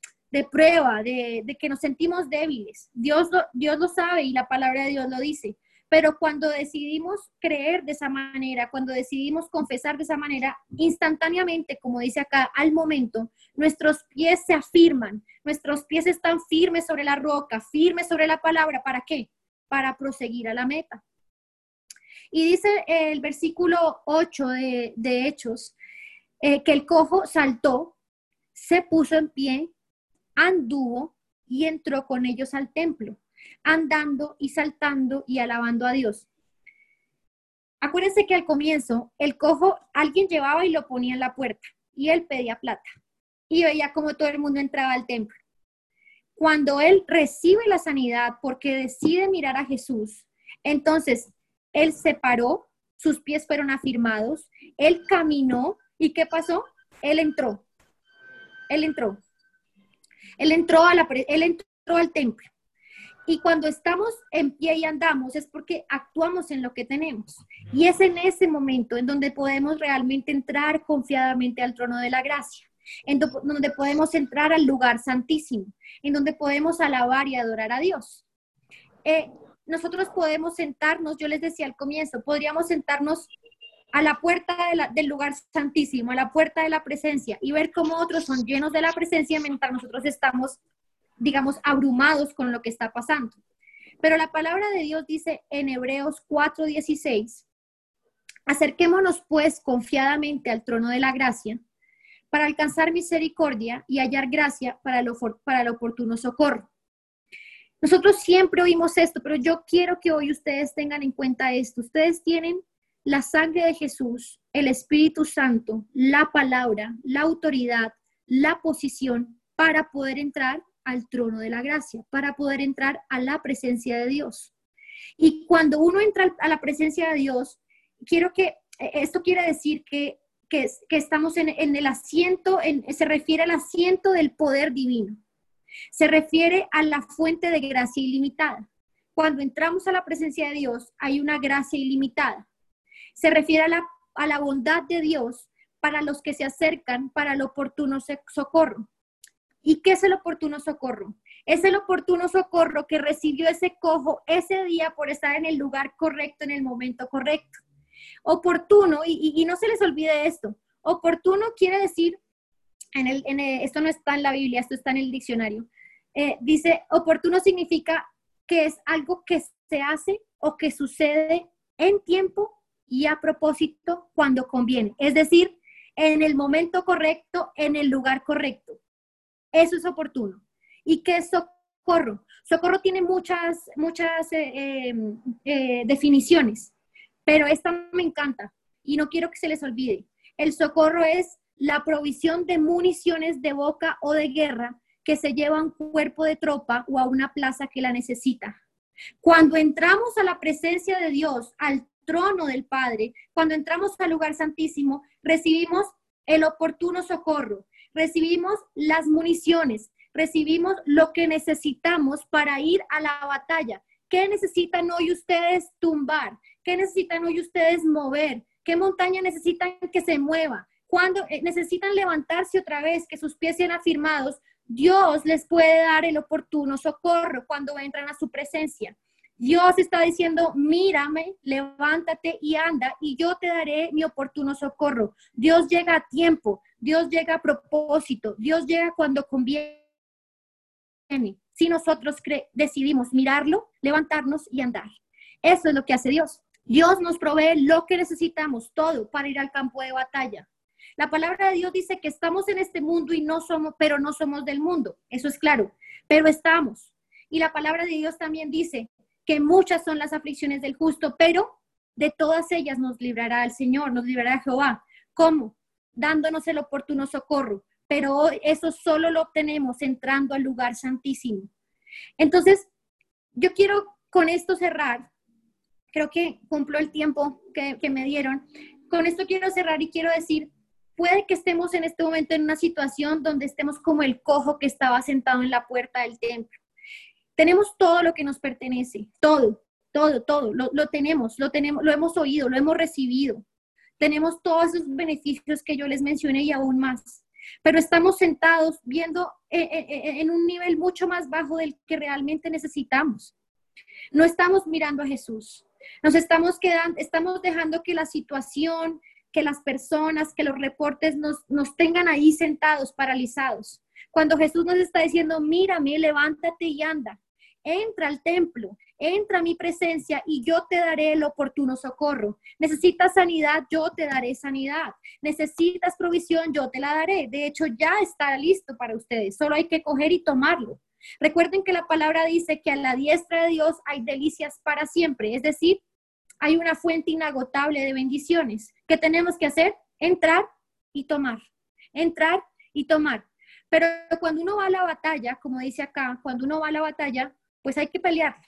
prueba, 0.51 1.03
de, 1.03 1.57
que 1.59 1.69
nos 1.69 1.81
sentimos 1.81 2.29
débiles. 2.29 2.91
Dios 2.93 3.29
Dios 3.53 3.79
lo 3.79 3.89
sabe 3.89 4.23
y 4.23 4.33
la 4.33 4.47
palabra 4.47 4.85
de 4.85 4.91
Dios 4.91 5.07
lo 5.09 5.19
dice. 5.19 5.57
Pero 5.91 6.19
cuando 6.19 6.51
decidimos 6.51 7.31
creer 7.41 7.83
de 7.83 7.93
esa 7.93 8.11
manera, 8.11 8.69
cuando 8.71 8.93
decidimos 8.93 9.49
confesar 9.49 9.97
de 9.97 10.03
esa 10.03 10.19
manera, 10.19 10.59
instantáneamente, 10.77 11.79
como 11.81 12.01
dice 12.01 12.21
acá, 12.21 12.51
al 12.55 12.73
momento, 12.73 13.31
nuestros 13.55 14.05
pies 14.11 14.45
se 14.47 14.53
afirman, 14.53 15.25
nuestros 15.45 15.87
pies 15.87 16.07
están 16.07 16.41
firmes 16.49 16.87
sobre 16.87 17.05
la 17.05 17.17
roca, 17.17 17.63
firmes 17.73 18.07
sobre 18.07 18.27
la 18.27 18.39
palabra. 18.39 18.83
¿Para 18.83 19.03
qué? 19.07 19.31
Para 19.69 19.97
proseguir 19.97 20.49
a 20.49 20.55
la 20.55 20.67
meta. 20.67 21.03
Y 22.31 22.45
dice 22.45 22.85
el 22.87 23.21
versículo 23.21 24.03
8 24.05 24.49
de, 24.49 25.27
Hechos, 25.27 25.75
eh, 26.43 26.63
que 26.63 26.73
el 26.73 26.85
cojo 26.85 27.25
saltó, 27.25 27.97
se 28.53 28.83
puso 28.83 29.17
en 29.17 29.31
pie, 29.31 29.71
anduvo 30.39 31.17
y 31.47 31.65
entró 31.65 32.07
con 32.07 32.27
ellos 32.27 32.55
al 32.55 32.73
templo 32.73 33.17
andando 33.63 34.37
y 34.39 34.51
saltando 34.51 35.25
y 35.27 35.39
alabando 35.39 35.87
a 35.87 35.93
Dios. 35.93 36.29
Acuérdense 37.81 38.27
que 38.27 38.35
al 38.35 38.45
comienzo 38.45 39.13
el 39.19 39.37
cojo 39.37 39.79
alguien 39.93 40.27
llevaba 40.27 40.67
y 40.67 40.71
lo 40.71 40.87
ponía 40.89 41.15
en 41.15 41.21
la 41.21 41.35
puerta 41.35 41.69
y 41.95 42.11
él 42.11 42.27
pedía 42.27 42.59
plata 42.61 42.89
y 43.49 43.65
veía 43.65 43.93
como 43.93 44.15
todo 44.15 44.29
el 44.29 44.39
mundo 44.39 44.61
entraba 44.61 44.93
al 44.93 45.07
templo. 45.07 45.37
Cuando 46.35 46.81
él 46.81 47.05
recibe 47.07 47.63
la 47.67 47.79
sanidad 47.79 48.37
porque 48.43 48.77
decide 48.77 49.29
mirar 49.29 49.57
a 49.57 49.65
Jesús, 49.65 50.25
entonces 50.63 51.33
él 51.73 51.93
se 51.93 52.15
paró, 52.15 52.69
sus 52.97 53.21
pies 53.21 53.47
fueron 53.47 53.71
afirmados, 53.71 54.49
él 54.77 55.03
caminó 55.09 55.79
y 55.99 56.13
¿qué 56.13 56.27
pasó? 56.27 56.65
Él 57.03 57.19
entró. 57.19 57.65
Él 58.69 58.85
entró. 58.85 59.19
Él 60.39 60.53
entró, 60.53 60.83
al 60.85 62.13
templo. 62.13 62.47
Y 63.27 63.41
cuando 63.41 63.69
estamos 63.69 64.09
en 64.31 64.57
pie 64.57 64.77
y 64.77 64.85
andamos 64.85 65.37
es 65.37 65.47
porque 65.47 65.85
actuamos 65.89 66.51
en 66.51 66.63
lo 66.63 66.73
que 66.73 66.87
tenemos. 66.87 67.37
Y 67.73 67.87
es 67.87 68.01
en 68.01 68.17
ese 68.17 68.49
momento 68.49 68.97
en 68.97 69.07
donde 69.07 69.31
podemos 69.31 69.79
realmente 69.79 70.33
entrar 70.33 70.85
confiadamente 70.87 71.63
al 71.63 71.75
trono 71.75 71.99
de 71.99 72.11
la 72.11 72.23
gracia, 72.23 72.67
en 73.05 73.19
donde 73.19 73.71
podemos 73.71 74.15
entrar 74.15 74.53
al 74.53 74.65
lugar 74.65 74.99
santísimo, 74.99 75.67
en 76.03 76.15
donde 76.15 76.33
podemos 76.33 76.81
alabar 76.81 77.29
y 77.29 77.37
adorar 77.37 77.73
a 77.73 77.81
Dios. 77.81 78.25
Eh, 79.05 79.31
nosotros 79.67 80.09
podemos 80.09 80.55
sentarnos, 80.55 81.19
yo 81.19 81.29
les 81.29 81.43
decía 81.43 81.67
al 81.67 81.77
comienzo, 81.77 82.23
podríamos 82.23 82.69
sentarnos 82.69 83.29
a 83.93 84.03
la 84.03 84.21
puerta 84.21 84.57
del 84.95 85.07
lugar 85.07 85.35
santísimo, 85.53 86.13
a 86.13 86.15
la 86.15 86.33
puerta 86.33 86.63
de 86.63 86.69
la 86.69 86.85
presencia 86.85 87.39
y 87.41 87.53
ver 87.53 87.73
cómo 87.73 87.97
otros 87.97 88.25
son 88.25 88.45
llenos 88.45 88.73
de 88.73 88.83
la 88.83 88.93
presencia 88.93 89.41
mientras 89.41 89.73
nosotros 89.73 90.05
estamos 90.05 90.61
digamos, 91.19 91.59
abrumados 91.63 92.33
con 92.33 92.53
lo 92.53 92.63
que 92.63 92.71
está 92.71 92.93
pasando. 92.93 93.37
Pero 94.01 94.17
la 94.17 94.31
palabra 94.31 94.69
de 94.71 94.83
Dios 94.83 95.07
dice 95.07 95.43
en 95.51 95.69
Hebreos 95.69 96.23
4:16, 96.29 97.47
acerquémonos 98.47 99.25
pues 99.29 99.61
confiadamente 99.61 100.51
al 100.51 100.65
trono 100.65 100.89
de 100.89 101.01
la 101.01 101.13
gracia 101.13 101.59
para 102.31 102.47
alcanzar 102.47 102.93
misericordia 102.93 103.85
y 103.89 103.99
hallar 103.99 104.29
gracia 104.31 104.79
para, 104.83 105.03
lo, 105.03 105.17
para 105.45 105.63
el 105.63 105.69
oportuno 105.69 106.17
socorro. 106.17 106.71
Nosotros 107.81 108.21
siempre 108.21 108.63
oímos 108.63 108.99
esto, 108.99 109.21
pero 109.23 109.37
yo 109.37 109.65
quiero 109.67 109.99
que 110.01 110.13
hoy 110.13 110.31
ustedes 110.31 110.75
tengan 110.75 111.03
en 111.03 111.13
cuenta 111.13 111.53
esto. 111.53 111.81
Ustedes 111.81 112.23
tienen 112.23 112.61
la 113.09 113.23
sangre 113.23 113.65
de 113.65 113.73
Jesús, 113.73 114.39
el 114.53 114.69
Espíritu 114.69 115.25
Santo, 115.25 115.87
la 115.95 116.29
palabra, 116.31 116.95
la 117.03 117.23
autoridad, 117.23 117.95
la 118.27 118.61
posición 118.61 119.41
para 119.57 119.91
poder 119.91 120.19
entrar 120.19 120.63
al 120.85 121.09
trono 121.09 121.39
de 121.39 121.49
la 121.49 121.63
gracia, 121.63 122.05
para 122.11 122.35
poder 122.35 122.61
entrar 122.61 123.01
a 123.09 123.19
la 123.19 123.41
presencia 123.41 123.97
de 123.97 124.09
Dios. 124.09 124.53
Y 125.17 125.47
cuando 125.47 125.79
uno 125.79 126.03
entra 126.03 126.37
a 126.39 126.49
la 126.49 126.61
presencia 126.61 127.09
de 127.09 127.21
Dios, 127.21 127.59
quiero 128.05 128.35
que, 128.35 128.57
e, 128.79 128.91
esto 129.01 129.23
quiere 129.23 129.47
decir 129.47 129.85
que, 129.85 130.21
que, 130.51 130.69
estamos 130.91 131.39
en, 131.39 131.49
el 131.49 131.87
asiento, 131.87 132.59
se 132.91 133.05
refiere 133.07 133.45
al 133.45 133.53
asiento 133.53 134.13
del 134.13 134.33
poder 134.33 134.75
divino, 134.75 135.17
se 135.93 136.09
refiere 136.09 136.69
a 136.73 136.83
la 136.83 137.01
fuente 137.01 137.51
de 137.51 137.61
gracia 137.61 138.03
ilimitada. 138.03 138.69
Cuando 139.15 139.41
entramos 139.41 139.89
a 139.89 139.93
la 139.93 140.05
presencia 140.05 140.51
de 140.51 140.57
Dios, 140.57 140.93
hay 140.99 141.21
una 141.21 141.39
gracia 141.39 141.79
ilimitada. 141.79 142.47
Se 143.19 143.31
refiere 143.31 143.65
a 143.65 143.69
la, 143.69 143.89
a 144.15 144.27
la 144.29 144.39
bondad 144.39 144.85
de 144.85 145.01
Dios 145.01 145.49
para 145.81 146.03
los 146.03 146.23
que 146.23 146.35
se 146.35 146.45
acercan 146.45 147.11
para 147.11 147.33
el 147.33 147.43
oportuno 147.43 147.99
socorro. 148.29 148.89
¿Y 149.61 149.83
qué 149.83 149.93
es 149.93 150.05
el 150.05 150.13
oportuno 150.13 150.61
socorro? 150.61 151.15
Es 151.45 151.65
el 151.65 151.75
oportuno 151.75 152.29
socorro 152.29 152.87
que 152.87 152.99
recibió 152.99 153.49
ese 153.49 153.77
cojo 153.81 154.23
ese 154.29 154.65
día 154.65 154.95
por 154.97 155.11
estar 155.11 155.35
en 155.35 155.47
el 155.47 155.57
lugar 155.57 155.95
correcto, 155.97 156.45
en 156.45 156.53
el 156.53 156.63
momento 156.63 157.09
correcto. 157.09 157.59
Oportuno, 158.23 159.01
y, 159.05 159.45
no 159.47 159.57
se 159.57 159.67
les 159.67 159.83
olvide 159.83 160.27
esto, 160.29 160.55
oportuno 160.83 161.47
quiere 161.57 161.81
decir, 161.81 162.19
en 162.93 163.09
el, 163.09 163.25
esto 163.63 163.81
no 163.81 163.89
está 163.89 164.15
en 164.15 164.23
la 164.23 164.33
Biblia, 164.33 164.61
esto 164.61 164.77
está 164.77 164.93
en 164.93 164.99
el 164.99 165.11
diccionario, 165.11 165.67
eh, 166.15 166.39
dice, 166.41 166.85
oportuno 166.91 167.41
significa 167.41 168.07
que 168.47 168.67
es 168.67 168.79
algo 168.87 169.25
que 169.27 169.43
se 169.69 169.83
hace 169.83 170.21
o 170.39 170.57
que 170.57 170.71
sucede 170.71 171.51
en 171.77 172.01
tiempo 172.05 172.58
y 172.89 173.07
a 173.07 173.21
propósito 173.21 174.11
cuando 174.15 174.47
conviene. 174.47 174.95
Es 174.99 175.15
decir, 175.15 175.59
en 175.97 176.23
el 176.23 176.35
momento 176.35 176.85
correcto, 176.85 177.53
en 177.57 177.77
el 177.77 177.89
lugar 177.89 178.23
correcto. 178.23 178.81
Eso 179.53 179.77
es 179.77 179.85
oportuno. 179.85 180.41
¿Y 180.85 181.03
qué 181.03 181.19
es 181.19 181.31
socorro? 181.31 182.25
Socorro 182.45 182.81
tiene 182.81 183.03
muchas, 183.03 183.69
muchas 183.77 184.33
eh, 184.33 184.89
em, 184.89 185.21
eh, 185.45 185.83
definiciones, 185.87 186.73
pero 187.25 187.47
esta 187.47 187.73
me 187.93 188.03
encanta 188.03 188.55
y 188.83 188.97
no 188.97 189.09
quiero 189.09 189.31
que 189.31 189.39
se 189.39 189.49
les 189.49 189.63
olvide. 189.63 190.07
El 190.37 190.53
socorro 190.53 191.05
es 191.05 191.39
la 191.57 191.85
provisión 191.85 192.47
de 192.47 192.59
municiones 192.59 193.43
de 193.43 193.53
boca 193.53 193.99
o 194.01 194.13
de 194.13 194.29
guerra 194.29 194.81
que 195.05 195.17
se 195.17 195.33
lleva 195.33 195.59
a 195.59 195.63
un 195.63 195.71
cuerpo 195.71 196.25
de 196.25 196.37
tropa 196.37 196.85
o 196.89 196.99
a 196.99 197.09
una 197.09 197.33
plaza 197.35 197.67
que 197.67 197.83
la 197.83 197.93
necesita. 197.93 198.57
Cuando 199.21 199.57
entramos 199.57 200.17
a 200.17 200.23
la 200.23 200.39
presencia 200.39 200.99
de 200.99 201.11
Dios, 201.11 201.55
al 201.59 201.87
trono 202.09 202.47
del 202.47 202.65
Padre, 202.65 203.13
cuando 203.35 203.55
entramos 203.55 203.93
al 203.99 204.11
lugar 204.11 204.35
santísimo, 204.35 205.03
recibimos 205.23 205.85
el 206.25 206.43
oportuno 206.43 207.03
socorro, 207.03 207.67
recibimos 207.93 208.59
las 208.75 209.07
municiones, 209.07 209.91
recibimos 210.15 210.75
lo 210.87 211.13
que 211.13 211.29
necesitamos 211.29 212.25
para 212.31 212.61
ir 212.61 212.81
a 212.89 213.03
la 213.03 213.27
batalla. 213.27 213.83
¿Qué 214.09 214.27
necesitan 214.27 214.91
hoy 214.91 215.13
ustedes 215.13 215.69
tumbar? 215.81 216.39
¿Qué 216.65 216.79
necesitan 216.79 217.27
hoy 217.27 217.41
ustedes 217.41 217.85
mover? 217.85 218.43
¿Qué 218.65 218.75
montaña 218.75 219.21
necesitan 219.21 219.79
que 219.93 220.01
se 220.01 220.19
mueva? 220.19 220.67
Cuando 220.87 221.27
eh, 221.29 221.43
necesitan 221.43 221.95
levantarse 221.95 222.59
otra 222.59 222.81
vez, 222.81 223.07
que 223.07 223.19
sus 223.19 223.37
pies 223.37 223.59
sean 223.59 223.71
afirmados, 223.73 224.41
Dios 224.65 225.27
les 225.27 225.47
puede 225.47 225.83
dar 225.83 226.07
el 226.07 226.17
oportuno 226.17 226.79
socorro 226.79 227.45
cuando 227.47 227.79
entran 227.79 228.09
a 228.09 228.15
su 228.15 228.31
presencia. 228.31 228.97
Dios 229.39 229.79
está 229.79 230.03
diciendo, 230.03 230.53
mírame, 230.57 231.37
levántate 231.43 232.39
y 232.43 232.57
anda 232.57 232.97
y 233.01 233.15
yo 233.17 233.37
te 233.37 233.47
daré 233.47 233.91
mi 233.93 234.03
oportuno 234.03 234.57
socorro. 234.57 235.15
Dios 235.33 235.69
llega 235.69 235.95
a 235.95 236.07
tiempo, 236.09 236.61
Dios 236.79 237.09
llega 237.09 237.35
a 237.35 237.43
propósito, 237.43 238.35
Dios 238.37 238.67
llega 238.67 238.93
cuando 238.97 239.25
conviene. 239.29 239.79
Si 241.53 241.69
nosotros 241.69 242.17
decidimos 242.53 243.13
mirarlo, 243.13 243.71
levantarnos 243.81 244.49
y 244.51 244.61
andar. 244.61 244.91
Eso 245.41 245.69
es 245.69 245.75
lo 245.75 245.85
que 245.85 245.95
hace 245.95 246.11
Dios. 246.11 246.43
Dios 246.65 247.01
nos 247.01 247.17
provee 247.17 247.63
lo 247.63 247.87
que 247.87 247.97
necesitamos, 247.97 248.73
todo 248.75 249.09
para 249.09 249.29
ir 249.29 249.39
al 249.39 249.53
campo 249.53 249.81
de 249.83 249.93
batalla. 249.93 250.49
La 250.97 251.11
palabra 251.11 251.51
de 251.51 251.55
Dios 251.55 251.73
dice 251.73 252.01
que 252.01 252.09
estamos 252.09 252.49
en 252.49 252.59
este 252.59 252.81
mundo 252.81 253.15
y 253.15 253.21
no 253.21 253.41
somos, 253.41 253.75
pero 253.79 254.01
no 254.01 254.13
somos 254.13 254.45
del 254.45 254.59
mundo. 254.59 254.99
Eso 255.11 255.29
es 255.29 255.39
claro, 255.39 255.73
pero 256.09 256.27
estamos. 256.27 256.93
Y 257.31 257.39
la 257.39 257.53
palabra 257.53 257.85
de 257.85 257.93
Dios 257.93 258.19
también 258.19 258.51
dice 258.51 258.91
que 259.29 259.41
muchas 259.41 259.85
son 259.85 259.99
las 259.99 260.15
aflicciones 260.15 260.63
del 260.63 260.75
justo, 260.75 261.15
pero 261.19 261.61
de 261.95 262.11
todas 262.17 262.51
ellas 262.51 262.79
nos 262.79 262.99
librará 262.99 263.45
el 263.45 263.51
Señor, 263.51 263.93
nos 263.93 264.07
librará 264.07 264.41
Jehová. 264.41 264.83
¿Cómo? 265.13 265.55
Dándonos 265.93 266.49
el 266.49 266.57
oportuno 266.57 267.07
socorro. 267.07 267.63
Pero 267.87 268.31
eso 268.43 268.73
solo 268.73 269.11
lo 269.11 269.21
obtenemos 269.21 269.83
entrando 269.83 270.35
al 270.35 270.45
lugar 270.45 270.77
santísimo. 270.77 271.43
Entonces, 272.17 272.69
yo 273.33 273.53
quiero 273.53 273.99
con 274.09 274.31
esto 274.31 274.57
cerrar. 274.57 275.11
Creo 275.93 276.09
que 276.09 276.41
cumplo 276.49 276.79
el 276.79 276.91
tiempo 276.91 277.43
que, 277.53 277.79
que 277.79 277.91
me 277.91 278.07
dieron. 278.07 278.47
Con 278.89 279.05
esto 279.05 279.27
quiero 279.27 279.51
cerrar 279.51 279.83
y 279.83 279.91
quiero 279.91 280.11
decir, 280.11 280.51
puede 280.97 281.27
que 281.27 281.35
estemos 281.35 281.75
en 281.75 281.85
este 281.85 282.03
momento 282.03 282.35
en 282.35 282.45
una 282.45 282.57
situación 282.57 283.23
donde 283.23 283.45
estemos 283.45 283.79
como 283.79 284.03
el 284.03 284.23
cojo 284.23 284.59
que 284.59 284.67
estaba 284.67 285.03
sentado 285.03 285.43
en 285.43 285.51
la 285.51 285.67
puerta 285.67 286.01
del 286.01 286.19
templo 286.19 286.59
tenemos 287.39 287.77
todo 287.79 288.03
lo 288.03 288.15
que 288.15 288.25
nos 288.25 288.41
pertenece, 288.41 289.07
todo, 289.21 289.63
todo, 289.93 290.25
todo, 290.25 290.53
lo, 290.53 290.87
tenemos, 290.89 291.39
lo 291.39 291.53
tenemos, 291.53 291.85
lo 291.85 291.93
hemos 291.93 292.17
oído, 292.17 292.49
lo 292.49 292.57
hemos 292.57 292.77
recibido. 292.77 293.45
Tenemos 293.97 294.43
todos 294.43 294.75
esos 294.75 294.89
beneficios 294.89 295.63
que 295.63 295.77
yo 295.77 295.87
les 295.87 296.03
mencioné 296.03 296.43
y 296.43 296.51
aún 296.51 296.81
más. 296.81 297.25
Pero 297.63 297.79
estamos 297.79 298.19
sentados 298.19 298.81
viendo 298.83 299.31
eh, 299.51 299.61
eh, 299.61 299.87
eh, 299.89 300.21
en 300.21 300.33
un 300.33 300.47
nivel 300.47 300.79
mucho 300.79 301.07
más 301.07 301.31
bajo 301.31 301.59
del 301.59 301.77
que 301.87 301.97
realmente 301.97 302.51
necesitamos. 302.51 303.37
No 304.11 304.25
estamos 304.25 304.67
mirando 304.67 305.05
a 305.05 305.07
Jesús. 305.07 305.65
Nos 306.03 306.17
estamos 306.17 306.59
quedando, 306.59 306.99
estamos 306.99 307.41
dejando 307.41 307.85
que 307.85 307.95
la 307.95 308.07
situación, 308.07 309.01
que 309.31 309.45
las 309.45 309.61
personas, 309.61 310.35
que 310.35 310.43
los 310.43 310.59
reportes 310.59 311.17
nos, 311.17 311.37
nos 311.49 311.77
tengan 311.77 312.09
ahí 312.09 312.33
sentados, 312.33 312.93
paralizados. 312.93 313.81
Cuando 314.11 314.37
Jesús 314.37 314.65
nos 314.65 314.79
está 314.79 315.03
diciendo, 315.03 315.41
mírame, 315.41 316.01
levántate 316.01 316.65
y 316.65 316.83
anda 316.83 317.21
entra 317.69 318.09
al 318.09 318.23
templo, 318.23 318.77
entra 318.99 319.39
a 319.39 319.43
mi 319.43 319.55
presencia 319.55 320.23
y 320.27 320.43
yo 320.43 320.67
te 320.69 320.77
daré 320.77 321.13
el 321.13 321.23
oportuno 321.23 321.77
socorro. 321.77 322.39
Necesitas 322.59 323.15
sanidad, 323.15 323.65
yo 323.71 323.91
te 323.91 324.07
daré 324.07 324.35
sanidad. 324.35 324.95
Necesitas 325.21 325.95
provisión, 325.99 326.53
yo 326.53 326.71
te 326.71 326.81
la 326.81 326.95
daré. 326.95 327.29
De 327.29 327.47
hecho, 327.47 327.67
ya 327.67 327.93
está 328.03 328.37
listo 328.39 328.77
para 328.77 328.97
ustedes, 328.97 329.37
solo 329.37 329.55
hay 329.55 329.69
que 329.69 329.83
coger 329.83 330.13
y 330.13 330.25
tomarlo. 330.25 330.81
Recuerden 331.21 331.63
que 331.63 331.73
la 331.73 331.87
palabra 331.87 332.25
dice 332.25 332.61
que 332.63 332.73
a 332.73 332.77
la 332.77 332.97
diestra 332.97 333.45
de 333.45 333.51
Dios 333.51 333.77
hay 333.85 334.03
delicias 334.03 334.61
para 334.65 334.87
siempre, 334.87 335.35
es 335.35 335.43
decir, 335.43 335.81
hay 336.41 336.57
una 336.57 336.75
fuente 336.75 337.11
inagotable 337.11 337.81
de 337.81 337.93
bendiciones. 337.93 338.73
¿Qué 338.87 338.97
tenemos 338.97 339.37
que 339.39 339.47
hacer? 339.47 339.75
Entrar 339.99 340.45
y 340.93 341.05
tomar. 341.05 341.39
Entrar 341.93 342.43
y 342.73 342.87
tomar. 342.87 343.25
Pero 343.69 343.87
cuando 344.21 344.43
uno 344.43 344.57
va 344.57 344.67
a 344.67 344.71
la 344.71 344.83
batalla, 344.83 345.39
como 345.43 345.59
dice 345.59 345.83
acá, 345.83 346.19
cuando 346.23 346.47
uno 346.47 346.61
va 346.61 346.69
a 346.69 346.73
la 346.73 346.81
batalla, 346.81 347.35
pues 347.63 347.79
hay 347.79 347.89
que 347.89 348.01
pelearla. 348.01 348.45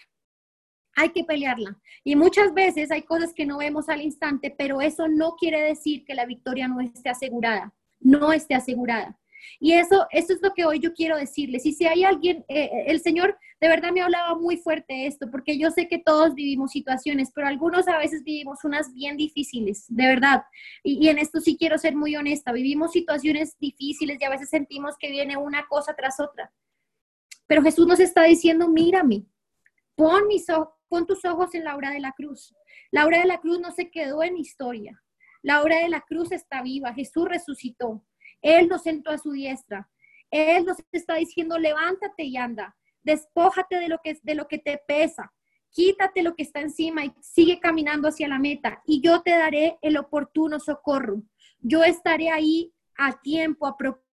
Hay 0.96 1.10
que 1.10 1.24
pelearla. 1.24 1.80
Y 2.04 2.16
muchas 2.16 2.52
veces 2.52 2.90
hay 2.90 3.02
cosas 3.02 3.32
que 3.32 3.46
no 3.46 3.58
vemos 3.58 3.88
al 3.88 4.02
instante, 4.02 4.54
pero 4.56 4.80
eso 4.80 5.08
no 5.08 5.36
quiere 5.36 5.62
decir 5.62 6.04
que 6.04 6.14
la 6.14 6.26
victoria 6.26 6.68
no 6.68 6.80
esté 6.80 7.10
asegurada. 7.10 7.72
No 8.00 8.32
esté 8.32 8.54
asegurada. 8.54 9.20
Y 9.58 9.72
eso, 9.72 10.06
eso 10.10 10.32
es 10.32 10.42
lo 10.42 10.52
que 10.52 10.64
hoy 10.64 10.80
yo 10.80 10.92
quiero 10.92 11.16
decirles. 11.16 11.64
Y 11.66 11.72
si 11.72 11.86
hay 11.86 12.04
alguien, 12.04 12.44
eh, 12.48 12.64
eh, 12.64 12.84
el 12.86 13.00
Señor 13.00 13.38
de 13.60 13.68
verdad 13.68 13.92
me 13.92 14.00
hablaba 14.00 14.34
muy 14.34 14.56
fuerte 14.56 15.06
esto, 15.06 15.30
porque 15.30 15.58
yo 15.58 15.70
sé 15.70 15.86
que 15.86 15.98
todos 15.98 16.34
vivimos 16.34 16.70
situaciones, 16.70 17.30
pero 17.34 17.46
algunos 17.46 17.86
a 17.88 17.98
veces 17.98 18.24
vivimos 18.24 18.64
unas 18.64 18.92
bien 18.94 19.16
difíciles, 19.16 19.84
de 19.88 20.06
verdad. 20.06 20.44
Y, 20.82 21.04
y 21.04 21.08
en 21.08 21.18
esto 21.18 21.40
sí 21.40 21.56
quiero 21.58 21.76
ser 21.78 21.94
muy 21.94 22.16
honesta. 22.16 22.52
Vivimos 22.52 22.92
situaciones 22.92 23.56
difíciles 23.58 24.18
y 24.20 24.24
a 24.24 24.30
veces 24.30 24.48
sentimos 24.48 24.96
que 24.98 25.10
viene 25.10 25.36
una 25.36 25.66
cosa 25.66 25.94
tras 25.94 26.20
otra. 26.20 26.50
Pero 27.50 27.62
Jesús 27.62 27.84
nos 27.84 27.98
está 27.98 28.22
diciendo, 28.22 28.68
mírame, 28.68 29.26
pon, 29.96 30.28
mis 30.28 30.46
pon 30.88 31.04
tus 31.04 31.24
ojos 31.24 31.52
en 31.56 31.64
la 31.64 31.74
obra 31.74 31.90
de 31.90 31.98
la 31.98 32.12
cruz. 32.12 32.54
La 32.92 33.04
obra 33.04 33.18
de 33.18 33.24
la 33.24 33.40
cruz 33.40 33.58
no 33.58 33.72
se 33.72 33.90
quedó 33.90 34.22
en 34.22 34.36
historia. 34.36 35.02
La 35.42 35.60
obra 35.60 35.78
de 35.78 35.88
la 35.88 36.02
cruz 36.02 36.30
está 36.30 36.62
viva. 36.62 36.94
Jesús 36.94 37.28
resucitó. 37.28 38.06
Él 38.40 38.68
nos 38.68 38.84
sentó 38.84 39.10
a 39.10 39.18
su 39.18 39.32
diestra. 39.32 39.90
Él 40.30 40.64
nos 40.64 40.76
está 40.92 41.16
diciendo, 41.16 41.58
levántate 41.58 42.22
y 42.22 42.36
anda. 42.36 42.76
Despójate 43.02 43.80
de 43.80 43.88
lo 43.88 43.98
que, 43.98 44.16
de 44.22 44.36
lo 44.36 44.46
que 44.46 44.58
te 44.58 44.80
pesa. 44.86 45.32
Quítate 45.70 46.22
lo 46.22 46.36
que 46.36 46.44
está 46.44 46.60
encima 46.60 47.04
y 47.04 47.12
sigue 47.20 47.58
caminando 47.58 48.06
hacia 48.06 48.28
la 48.28 48.38
meta. 48.38 48.80
Y 48.86 49.00
yo 49.00 49.22
te 49.22 49.32
daré 49.32 49.76
el 49.82 49.96
oportuno 49.96 50.60
socorro. 50.60 51.24
Yo 51.58 51.82
estaré 51.82 52.30
ahí 52.30 52.72
a 52.96 53.20
tiempo, 53.20 53.66
a 53.66 53.76
propósito 53.76 54.09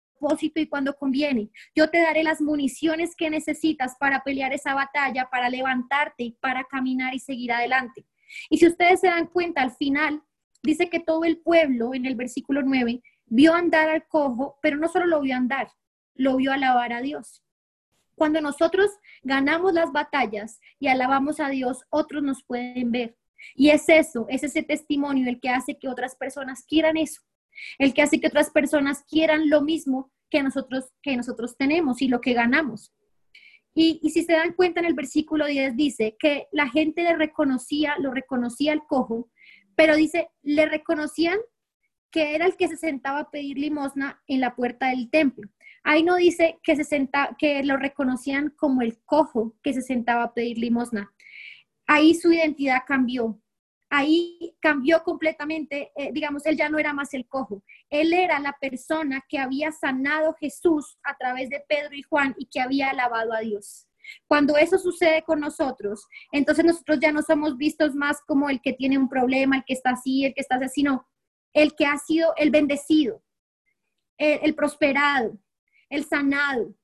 y 0.57 0.67
cuando 0.67 0.97
conviene. 0.97 1.51
Yo 1.75 1.91
te 1.91 2.01
daré 2.01 2.23
las 2.23 2.41
municiones 2.41 3.15
que 3.17 3.31
necesitas 3.31 3.97
para 3.99 4.23
pelear 4.23 4.53
esa 4.53 4.75
batalla, 4.75 5.29
para 5.31 5.49
levantarte 5.49 6.25
y 6.25 6.31
para 6.33 6.65
caminar 6.65 7.15
y 7.15 7.19
seguir 7.19 7.53
adelante. 7.53 8.07
Y 8.49 8.59
si 8.59 8.67
ustedes 8.67 9.01
se 9.01 9.09
dan 9.09 9.27
cuenta, 9.27 9.63
al 9.63 9.73
final, 9.73 10.23
dice 10.63 10.89
que 10.89 11.01
todo 11.01 11.25
el 11.25 11.39
pueblo, 11.39 11.95
en 11.95 12.07
el 12.07 12.15
versículo 12.15 12.63
9, 12.63 13.03
vio 13.27 13.55
andar 13.55 13.89
al 13.89 14.07
cojo, 14.07 14.59
pero 14.63 14.77
no 14.77 14.89
solo 14.89 15.07
lo 15.07 15.21
vio 15.21 15.37
andar, 15.37 15.69
lo 16.15 16.37
vio 16.37 16.53
alabar 16.53 16.93
a 16.93 17.01
Dios. 17.01 17.43
Cuando 18.15 18.41
nosotros 18.41 18.91
ganamos 19.23 19.73
las 19.73 19.93
batallas 19.93 20.61
y 20.79 20.89
alabamos 20.89 21.41
a 21.41 21.49
Dios, 21.49 21.83
otros 21.91 22.23
nos 22.23 22.45
pueden 22.45 22.93
ver. 22.93 23.17
Y 23.55 23.71
es 23.71 23.89
eso, 23.89 24.27
es 24.29 24.43
ese 24.43 24.63
testimonio 24.63 25.29
el 25.29 25.41
que 25.41 25.51
hace 25.51 25.79
que 25.79 25.89
otras 25.89 26.17
personas 26.17 26.65
quieran 26.67 26.97
eso, 26.97 27.23
el 27.79 27.95
que 27.95 28.03
hace 28.03 28.21
que 28.21 28.29
otras 28.29 28.51
personas 28.51 29.05
quieran 29.09 29.49
lo 29.49 29.63
mismo 29.63 30.13
que 30.31 30.43
nosotros, 30.43 30.93
que 31.03 31.17
nosotros 31.17 31.57
tenemos 31.57 32.03
y 32.03 32.09
lo 32.09 32.21
que 32.21 32.33
ganamos. 32.33 32.93
Y, 33.75 34.01
si 34.11 34.23
se 34.23 34.33
dan 34.33 34.53
cuenta 34.53 34.81
en 34.81 34.87
el 34.87 34.95
versículo 34.95 35.47
10 35.47 35.77
dice 35.77 36.17
que 36.19 36.47
la 36.53 36.69
gente 36.69 37.03
le 37.03 37.17
reconocía, 37.17 37.97
lo 37.99 38.13
reconocía 38.13 38.73
el 38.73 38.85
cojo, 38.85 39.31
pero 39.75 39.97
dice, 39.97 40.29
le 40.43 40.67
reconocían 40.67 41.39
que 42.13 42.37
era 42.37 42.47
el 42.47 42.57
que 42.57 42.69
se 42.69 42.77
sentaba 42.77 43.19
a 43.19 43.31
pedir 43.31 43.59
limosna 43.59 44.23
en 44.29 44.41
la 44.41 44.55
puerta 44.55 44.91
del 44.91 45.11
templo. 45.11 45.51
Ahí 45.83 46.05
no 46.05 46.15
dice 46.15 46.61
que, 46.63 46.77
se 46.77 46.85
senta, 46.85 47.37
que 47.37 47.65
lo 47.65 47.77
reconocían 47.77 48.51
como 48.51 48.83
el 48.83 49.03
cojo 49.05 49.57
que 49.63 49.75
se 49.75 49.83
sentaba 49.83 50.23
a 50.23 50.35
pedir 50.35 50.59
limosna. 50.59 51.13
Ahí 51.89 52.15
su 52.15 52.33
identidad 52.33 52.83
cambió. 52.87 53.41
Ahí 53.91 54.57
cambió 54.61 55.03
completamente, 55.03 55.93
eh, 55.95 56.11
digamos, 56.13 56.45
él 56.47 56.57
ya 56.57 56.69
no 56.69 56.79
era 56.79 56.93
más 56.93 57.15
el 57.15 57.27
cojo. 57.27 57.63
Él 57.91 58.13
era 58.13 58.41
la 58.41 58.57
persona 58.61 59.25
que 59.29 59.39
había 59.39 59.71
sanado 59.73 60.35
Jesús 60.35 60.99
a 61.05 61.17
través 61.17 61.49
de 61.51 61.65
Pedro 61.69 61.95
y 61.95 62.03
Juan 62.03 62.35
y 62.39 62.47
que 62.47 62.61
había 62.61 62.91
alabado 62.91 63.33
a 63.33 63.41
Dios. 63.41 63.87
Cuando 64.27 64.57
eso 64.57 64.79
sucede 64.79 65.23
con 65.23 65.41
nosotros, 65.41 66.07
entonces 66.33 66.65
nosotros 66.65 66.99
ya 67.01 67.13
no 67.13 67.23
somos 67.23 67.57
vistos 67.57 67.95
más 67.95 68.21
como 68.27 68.51
el 68.51 68.61
que 68.61 68.73
tiene 68.73 68.99
un 68.99 69.09
problema, 69.09 69.57
el 69.57 69.65
que 69.65 69.75
está 69.75 69.91
así, 69.91 70.25
el 70.25 70.35
que 70.35 70.41
está 70.41 70.57
así, 70.57 70.83
sino 70.83 71.07
el 71.53 71.75
que 71.75 71.87
ha 71.87 71.97
sido 71.97 72.35
el 72.37 72.51
bendecido, 72.51 73.23
el 74.19 74.55
prosperado, 74.55 75.39
el 75.89 76.05
sanado, 76.05 76.75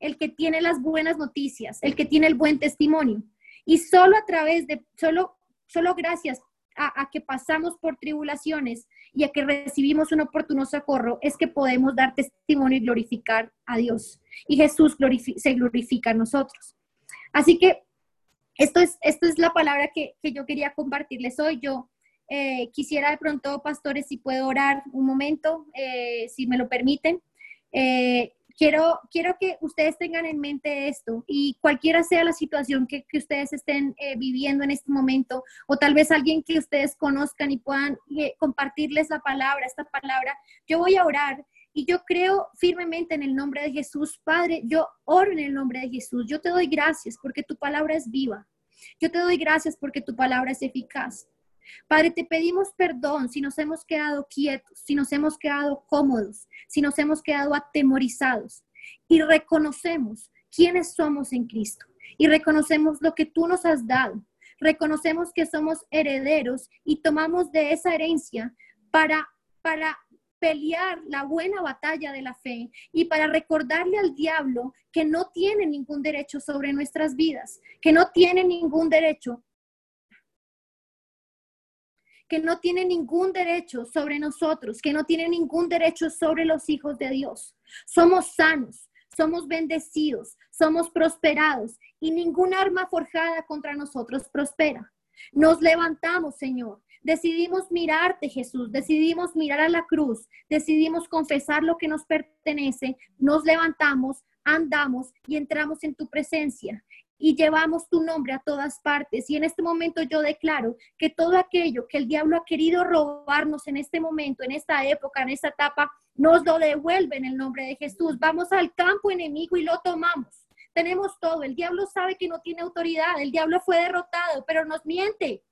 el 0.00 0.18
que 0.18 0.28
tiene 0.28 0.60
las 0.60 0.80
buenas 0.80 1.16
noticias, 1.16 1.78
el 1.82 1.94
que 1.94 2.04
tiene 2.04 2.26
el 2.26 2.34
buen 2.34 2.58
testimonio. 2.58 3.22
Y 3.64 3.78
solo 3.78 4.16
a 4.16 4.24
través 4.24 4.66
de, 4.66 4.84
solo, 4.96 5.35
solo 5.66 5.94
gracias 5.94 6.40
a, 6.76 7.08
que 7.10 7.20
pasamos 7.20 7.76
por 7.78 7.96
tribulaciones 7.96 8.86
y 9.12 9.24
a 9.24 9.30
que 9.30 9.44
recibimos 9.44 10.12
un 10.12 10.20
oportuno 10.20 10.66
socorro, 10.66 11.18
es 11.22 11.36
que 11.36 11.48
podemos 11.48 11.96
dar 11.96 12.14
testimonio 12.14 12.78
y 12.78 12.82
glorificar 12.82 13.52
a 13.64 13.78
Dios. 13.78 14.20
Y 14.46 14.56
Jesús 14.56 14.96
se 15.36 15.54
glorifica 15.54 16.10
a 16.10 16.14
nosotros. 16.14 16.76
Así 17.32 17.58
que 17.58 17.82
esto 18.58 18.80
es, 18.80 18.98
esto 19.00 19.26
es 19.26 19.38
la 19.38 19.52
palabra 19.52 19.90
que, 19.94 20.16
yo 20.22 20.44
quería 20.46 20.74
compartirles 20.74 21.38
hoy. 21.40 21.58
Yo 21.60 21.90
eh, 22.28 22.70
quisiera 22.72 23.10
de 23.10 23.18
pronto, 23.18 23.62
pastores, 23.62 24.06
si 24.08 24.18
puedo 24.18 24.46
orar 24.46 24.82
un 24.92 25.06
momento, 25.06 25.66
eh, 25.74 26.28
si 26.28 26.46
me 26.46 26.58
lo 26.58 26.68
permiten. 26.68 27.22
Eh, 27.72 28.32
quiero, 28.56 29.00
quiero 29.10 29.36
que 29.38 29.58
ustedes 29.60 29.98
tengan 29.98 30.26
en 30.26 30.40
mente 30.40 30.88
esto 30.88 31.24
y 31.26 31.56
cualquiera 31.60 32.02
sea 32.02 32.24
la 32.24 32.32
situación 32.32 32.86
que, 32.86 33.04
ustedes 33.12 33.52
estén 33.52 33.94
eh, 33.98 34.16
viviendo 34.16 34.64
en 34.64 34.70
este 34.70 34.90
momento 34.90 35.44
o 35.66 35.76
tal 35.76 35.94
vez 35.94 36.10
alguien 36.10 36.42
que 36.42 36.58
ustedes 36.58 36.96
conozcan 36.96 37.50
y 37.50 37.58
puedan 37.58 37.98
eh, 38.18 38.34
compartirles 38.38 39.08
la 39.10 39.20
palabra, 39.20 39.66
esta 39.66 39.84
palabra, 39.84 40.36
yo 40.66 40.78
voy 40.78 40.96
a 40.96 41.04
orar 41.04 41.44
y 41.72 41.84
yo 41.84 42.04
creo 42.04 42.48
firmemente 42.54 43.14
en 43.14 43.22
el 43.22 43.34
nombre 43.34 43.62
de 43.62 43.72
Jesús. 43.72 44.18
Padre, 44.24 44.62
yo 44.64 44.88
oro 45.04 45.30
en 45.32 45.38
el 45.38 45.52
nombre 45.52 45.80
de 45.80 45.90
Jesús. 45.90 46.24
Yo 46.26 46.40
te 46.40 46.48
doy 46.48 46.66
gracias 46.66 47.18
porque 47.20 47.42
tu 47.42 47.56
palabra 47.56 47.94
es 47.94 48.10
viva. 48.10 48.46
Yo 48.98 49.10
te 49.10 49.18
doy 49.18 49.36
gracias 49.36 49.76
porque 49.76 50.00
tu 50.00 50.16
palabra 50.16 50.52
es 50.52 50.62
eficaz. 50.62 51.28
Padre, 51.88 52.10
te 52.10 52.24
pedimos 52.24 52.72
perdón 52.76 53.28
si 53.28 53.40
nos 53.40 53.58
hemos 53.58 53.84
quedado 53.84 54.26
quietos, 54.28 54.78
si 54.84 54.94
nos 54.94 55.12
hemos 55.12 55.38
quedado 55.38 55.84
cómodos, 55.86 56.48
si 56.68 56.80
nos 56.80 56.98
hemos 56.98 57.22
quedado 57.22 57.54
atemorizados 57.54 58.64
y 59.08 59.22
reconocemos 59.22 60.30
quiénes 60.54 60.94
somos 60.94 61.32
en 61.32 61.46
Cristo 61.46 61.86
y 62.18 62.28
reconocemos 62.28 62.98
lo 63.00 63.14
que 63.14 63.26
tú 63.26 63.46
nos 63.46 63.64
has 63.64 63.86
dado. 63.86 64.24
Reconocemos 64.58 65.32
que 65.34 65.44
somos 65.44 65.84
herederos 65.90 66.70
y 66.84 67.02
tomamos 67.02 67.52
de 67.52 67.72
esa 67.72 67.94
herencia 67.94 68.54
para, 68.90 69.28
para 69.60 69.98
pelear 70.38 71.00
la 71.06 71.24
buena 71.24 71.60
batalla 71.60 72.12
de 72.12 72.22
la 72.22 72.34
fe 72.34 72.70
y 72.92 73.06
para 73.06 73.26
recordarle 73.26 73.98
al 73.98 74.14
diablo 74.14 74.72
que 74.92 75.04
no 75.04 75.30
tiene 75.32 75.66
ningún 75.66 76.02
derecho 76.02 76.40
sobre 76.40 76.72
nuestras 76.72 77.16
vidas, 77.16 77.60
que 77.80 77.92
no 77.92 78.10
tiene 78.12 78.44
ningún 78.44 78.88
derecho 78.88 79.42
que 82.28 82.38
no 82.38 82.58
tiene 82.58 82.84
ningún 82.84 83.32
derecho 83.32 83.84
sobre 83.84 84.18
nosotros, 84.18 84.80
que 84.80 84.92
no 84.92 85.04
tiene 85.04 85.28
ningún 85.28 85.68
derecho 85.68 86.10
sobre 86.10 86.44
los 86.44 86.68
hijos 86.68 86.98
de 86.98 87.10
Dios. 87.10 87.54
Somos 87.86 88.34
sanos, 88.34 88.88
somos 89.16 89.46
bendecidos, 89.48 90.36
somos 90.50 90.90
prosperados 90.90 91.78
y 92.00 92.10
ningún 92.10 92.54
arma 92.54 92.86
forjada 92.86 93.44
contra 93.46 93.74
nosotros 93.74 94.28
prospera. 94.32 94.92
Nos 95.32 95.60
levantamos, 95.60 96.36
Señor. 96.36 96.82
Decidimos 97.02 97.70
mirarte, 97.70 98.28
Jesús. 98.28 98.72
Decidimos 98.72 99.36
mirar 99.36 99.60
a 99.60 99.68
la 99.68 99.86
cruz. 99.86 100.28
Decidimos 100.50 101.08
confesar 101.08 101.62
lo 101.62 101.78
que 101.78 101.88
nos 101.88 102.04
pertenece. 102.04 102.96
Nos 103.18 103.44
levantamos, 103.44 104.24
andamos 104.44 105.12
y 105.26 105.36
entramos 105.36 105.82
en 105.84 105.94
tu 105.94 106.08
presencia 106.08 106.84
y 107.18 107.34
llevamos 107.34 107.88
tu 107.88 108.02
nombre 108.02 108.32
a 108.32 108.42
todas 108.44 108.80
partes. 108.80 109.28
Y 109.30 109.36
en 109.36 109.44
este 109.44 109.62
momento 109.62 110.02
yo 110.02 110.20
declaro 110.20 110.76
que 110.98 111.10
todo 111.10 111.36
aquello 111.36 111.86
que 111.88 111.98
el 111.98 112.08
diablo 112.08 112.36
ha 112.36 112.44
querido 112.44 112.84
robarnos 112.84 113.66
en 113.66 113.76
este 113.76 114.00
momento, 114.00 114.44
en 114.44 114.52
esta 114.52 114.86
época, 114.86 115.22
en 115.22 115.30
esta 115.30 115.48
etapa, 115.48 115.90
nos 116.14 116.44
lo 116.44 116.58
devuelve 116.58 117.16
en 117.16 117.24
el 117.24 117.36
nombre 117.36 117.64
de 117.66 117.76
Jesús. 117.76 118.18
Vamos 118.18 118.52
al 118.52 118.74
campo 118.74 119.10
enemigo 119.10 119.56
y 119.56 119.64
lo 119.64 119.80
tomamos. 119.84 120.46
Tenemos 120.72 121.18
todo. 121.20 121.42
El 121.42 121.54
diablo 121.54 121.86
sabe 121.86 122.16
que 122.16 122.28
no 122.28 122.40
tiene 122.40 122.62
autoridad. 122.62 123.20
El 123.20 123.30
diablo 123.30 123.60
fue 123.60 123.76
derrotado, 123.80 124.44
pero 124.46 124.64
nos 124.64 124.84
miente. 124.84 125.42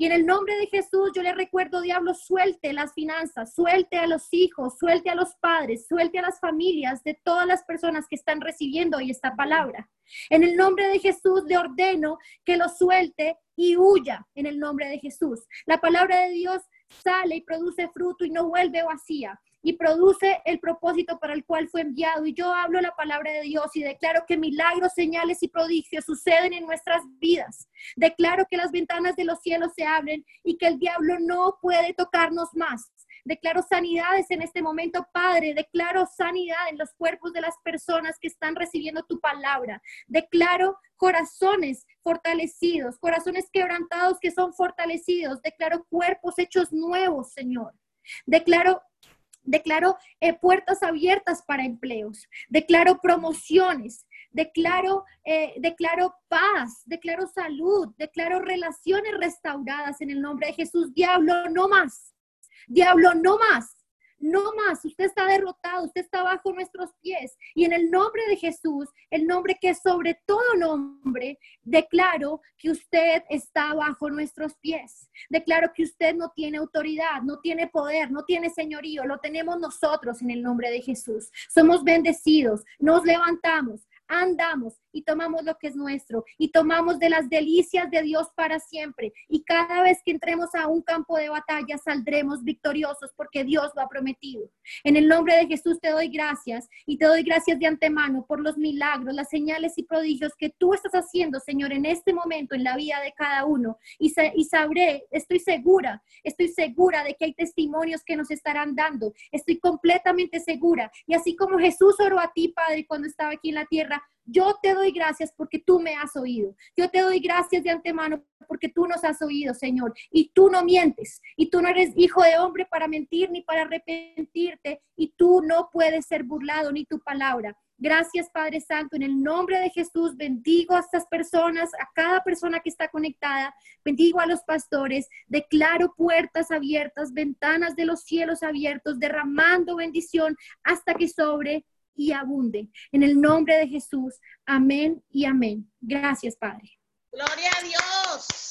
Y 0.00 0.06
en 0.06 0.12
el 0.12 0.24
nombre 0.24 0.56
de 0.56 0.66
Jesús 0.66 1.10
yo 1.14 1.22
le 1.22 1.34
recuerdo, 1.34 1.82
diablo, 1.82 2.14
suelte 2.14 2.72
las 2.72 2.94
finanzas, 2.94 3.54
suelte 3.54 3.98
a 3.98 4.06
los 4.06 4.28
hijos, 4.32 4.78
suelte 4.78 5.10
a 5.10 5.14
los 5.14 5.34
padres, 5.42 5.86
suelte 5.86 6.18
a 6.18 6.22
las 6.22 6.40
familias 6.40 7.04
de 7.04 7.20
todas 7.22 7.46
las 7.46 7.64
personas 7.64 8.06
que 8.08 8.16
están 8.16 8.40
recibiendo 8.40 8.96
hoy 8.96 9.10
esta 9.10 9.36
palabra. 9.36 9.90
En 10.30 10.42
el 10.42 10.56
nombre 10.56 10.88
de 10.88 11.00
Jesús 11.00 11.42
le 11.46 11.58
ordeno 11.58 12.16
que 12.46 12.56
lo 12.56 12.70
suelte 12.70 13.36
y 13.56 13.76
huya 13.76 14.26
en 14.34 14.46
el 14.46 14.58
nombre 14.58 14.88
de 14.88 15.00
Jesús. 15.00 15.46
La 15.66 15.82
palabra 15.82 16.22
de 16.22 16.30
Dios 16.30 16.62
sale 16.88 17.36
y 17.36 17.42
produce 17.42 17.86
fruto 17.88 18.24
y 18.24 18.30
no 18.30 18.48
vuelve 18.48 18.82
vacía 18.82 19.38
y 19.62 19.74
produce 19.74 20.40
el 20.44 20.58
propósito 20.58 21.18
para 21.18 21.34
el 21.34 21.44
cual 21.44 21.68
fue 21.68 21.82
enviado. 21.82 22.26
Y 22.26 22.34
yo 22.34 22.52
hablo 22.52 22.80
la 22.80 22.94
palabra 22.94 23.32
de 23.32 23.42
Dios 23.42 23.74
y 23.74 23.82
declaro 23.82 24.24
que 24.26 24.36
milagros, 24.36 24.92
señales 24.94 25.42
y 25.42 25.48
prodigios 25.48 26.04
suceden 26.04 26.52
en 26.52 26.66
nuestras 26.66 27.02
vidas. 27.18 27.68
Declaro 27.96 28.46
que 28.50 28.56
las 28.56 28.70
ventanas 28.70 29.16
de 29.16 29.24
los 29.24 29.40
cielos 29.40 29.72
se 29.74 29.84
abren 29.84 30.24
y 30.44 30.56
que 30.56 30.66
el 30.66 30.78
diablo 30.78 31.18
no 31.20 31.58
puede 31.60 31.94
tocarnos 31.94 32.48
más. 32.54 32.90
Declaro 33.24 33.62
sanidades 33.62 34.30
en 34.30 34.42
este 34.42 34.62
momento, 34.62 35.06
Padre. 35.12 35.54
Declaro 35.54 36.06
sanidad 36.06 36.68
en 36.70 36.78
los 36.78 36.92
cuerpos 36.94 37.32
de 37.32 37.42
las 37.42 37.54
personas 37.62 38.18
que 38.18 38.28
están 38.28 38.56
recibiendo 38.56 39.02
tu 39.02 39.20
palabra. 39.20 39.82
Declaro 40.06 40.78
corazones 40.96 41.86
fortalecidos, 42.02 42.98
corazones 42.98 43.48
quebrantados 43.52 44.18
que 44.20 44.30
son 44.30 44.54
fortalecidos. 44.54 45.42
Declaro 45.42 45.84
cuerpos 45.88 46.38
hechos 46.38 46.72
nuevos, 46.72 47.32
Señor. 47.32 47.74
Declaro 48.26 48.82
Declaro 49.50 49.96
eh, 50.20 50.32
puertas 50.32 50.82
abiertas 50.82 51.42
para 51.42 51.64
empleos. 51.64 52.28
Declaro 52.48 53.00
promociones. 53.00 54.06
Declaro, 54.30 55.04
eh, 55.24 55.54
declaro 55.58 56.14
paz, 56.28 56.82
declaro 56.86 57.26
salud, 57.26 57.92
declaro 57.98 58.38
relaciones 58.40 59.12
restauradas 59.18 60.00
en 60.00 60.10
el 60.10 60.22
nombre 60.22 60.48
de 60.48 60.52
Jesús. 60.52 60.94
Diablo, 60.94 61.50
no 61.50 61.68
más. 61.68 62.14
Diablo, 62.68 63.14
no 63.14 63.38
más. 63.38 63.79
No 64.20 64.52
más, 64.54 64.84
usted 64.84 65.06
está 65.06 65.26
derrotado, 65.26 65.86
usted 65.86 66.02
está 66.02 66.22
bajo 66.22 66.52
nuestros 66.52 66.90
pies. 67.00 67.36
Y 67.54 67.64
en 67.64 67.72
el 67.72 67.90
nombre 67.90 68.22
de 68.28 68.36
Jesús, 68.36 68.88
el 69.10 69.26
nombre 69.26 69.56
que 69.58 69.70
es 69.70 69.80
sobre 69.80 70.20
todo 70.26 70.54
nombre, 70.56 71.38
declaro 71.62 72.42
que 72.58 72.70
usted 72.70 73.24
está 73.30 73.72
bajo 73.72 74.10
nuestros 74.10 74.54
pies. 74.58 75.10
Declaro 75.30 75.72
que 75.74 75.84
usted 75.84 76.14
no 76.14 76.30
tiene 76.36 76.58
autoridad, 76.58 77.22
no 77.22 77.40
tiene 77.40 77.66
poder, 77.66 78.10
no 78.10 78.24
tiene 78.24 78.50
señorío. 78.50 79.04
Lo 79.04 79.18
tenemos 79.18 79.58
nosotros 79.58 80.20
en 80.20 80.30
el 80.30 80.42
nombre 80.42 80.70
de 80.70 80.82
Jesús. 80.82 81.30
Somos 81.48 81.82
bendecidos, 81.82 82.62
nos 82.78 83.04
levantamos, 83.04 83.88
andamos 84.10 84.74
y 84.92 85.02
tomamos 85.02 85.44
lo 85.44 85.56
que 85.56 85.68
es 85.68 85.76
nuestro 85.76 86.24
y 86.36 86.50
tomamos 86.50 86.98
de 86.98 87.08
las 87.08 87.30
delicias 87.30 87.90
de 87.90 88.02
Dios 88.02 88.28
para 88.34 88.58
siempre. 88.58 89.12
Y 89.28 89.44
cada 89.44 89.82
vez 89.82 89.98
que 90.04 90.10
entremos 90.10 90.54
a 90.54 90.66
un 90.66 90.82
campo 90.82 91.16
de 91.16 91.28
batalla 91.28 91.78
saldremos 91.78 92.42
victoriosos 92.42 93.12
porque 93.16 93.44
Dios 93.44 93.70
lo 93.74 93.82
ha 93.82 93.88
prometido. 93.88 94.50
En 94.84 94.96
el 94.96 95.08
nombre 95.08 95.36
de 95.36 95.46
Jesús 95.46 95.80
te 95.80 95.90
doy 95.90 96.08
gracias 96.08 96.68
y 96.86 96.98
te 96.98 97.06
doy 97.06 97.22
gracias 97.22 97.58
de 97.58 97.66
antemano 97.66 98.26
por 98.26 98.40
los 98.40 98.58
milagros, 98.58 99.14
las 99.14 99.28
señales 99.28 99.78
y 99.78 99.84
prodigios 99.84 100.32
que 100.36 100.50
tú 100.50 100.74
estás 100.74 100.92
haciendo, 100.92 101.38
Señor, 101.38 101.72
en 101.72 101.86
este 101.86 102.12
momento 102.12 102.54
en 102.54 102.64
la 102.64 102.76
vida 102.76 103.00
de 103.00 103.12
cada 103.12 103.44
uno. 103.44 103.78
Y, 103.98 104.12
y 104.34 104.44
sabré, 104.44 105.06
estoy 105.10 105.38
segura, 105.38 106.02
estoy 106.24 106.48
segura 106.48 107.04
de 107.04 107.14
que 107.14 107.26
hay 107.26 107.34
testimonios 107.34 108.02
que 108.04 108.16
nos 108.16 108.30
estarán 108.30 108.74
dando. 108.74 109.12
Estoy 109.30 109.58
completamente 109.58 110.40
segura. 110.40 110.90
Y 111.06 111.14
así 111.14 111.36
como 111.36 111.58
Jesús 111.58 111.94
oró 112.00 112.18
a 112.18 112.32
ti, 112.32 112.48
Padre, 112.48 112.86
cuando 112.86 113.06
estaba 113.06 113.32
aquí 113.32 113.50
en 113.50 113.54
la 113.56 113.66
tierra, 113.66 113.99
yo 114.24 114.56
te 114.62 114.74
doy 114.74 114.92
gracias 114.92 115.32
porque 115.36 115.58
tú 115.58 115.80
me 115.80 115.96
has 115.96 116.14
oído. 116.16 116.54
Yo 116.76 116.88
te 116.88 117.00
doy 117.00 117.20
gracias 117.20 117.64
de 117.64 117.70
antemano 117.70 118.22
porque 118.46 118.68
tú 118.68 118.86
nos 118.86 119.02
has 119.04 119.20
oído, 119.22 119.54
Señor. 119.54 119.92
Y 120.10 120.30
tú 120.32 120.50
no 120.50 120.64
mientes. 120.64 121.20
Y 121.36 121.50
tú 121.50 121.60
no 121.60 121.68
eres 121.68 121.92
hijo 121.96 122.22
de 122.22 122.38
hombre 122.38 122.66
para 122.70 122.86
mentir 122.86 123.30
ni 123.30 123.42
para 123.42 123.62
arrepentirte. 123.62 124.82
Y 124.96 125.14
tú 125.16 125.42
no 125.42 125.68
puedes 125.72 126.06
ser 126.06 126.22
burlado 126.22 126.70
ni 126.70 126.84
tu 126.84 127.00
palabra. 127.00 127.56
Gracias, 127.82 128.28
Padre 128.28 128.60
Santo. 128.60 128.96
En 128.96 129.02
el 129.02 129.22
nombre 129.22 129.58
de 129.58 129.70
Jesús, 129.70 130.14
bendigo 130.14 130.74
a 130.76 130.80
estas 130.80 131.06
personas, 131.06 131.70
a 131.80 131.88
cada 131.94 132.22
persona 132.22 132.60
que 132.60 132.68
está 132.68 132.88
conectada. 132.88 133.54
Bendigo 133.82 134.20
a 134.20 134.26
los 134.26 134.42
pastores. 134.42 135.08
Declaro 135.26 135.94
puertas 135.96 136.50
abiertas, 136.50 137.14
ventanas 137.14 137.74
de 137.76 137.86
los 137.86 138.02
cielos 138.02 138.42
abiertos, 138.42 138.98
derramando 138.98 139.76
bendición 139.76 140.36
hasta 140.62 140.94
que 140.94 141.08
sobre 141.08 141.64
y 141.94 142.12
abunde. 142.12 142.68
En 142.92 143.02
el 143.02 143.20
nombre 143.20 143.56
de 143.56 143.68
Jesús. 143.68 144.14
Amén 144.46 145.02
y 145.10 145.24
amén. 145.24 145.70
Gracias, 145.80 146.36
Padre. 146.36 146.78
Gloria 147.12 147.50
a 147.58 147.62
Dios. 147.62 148.40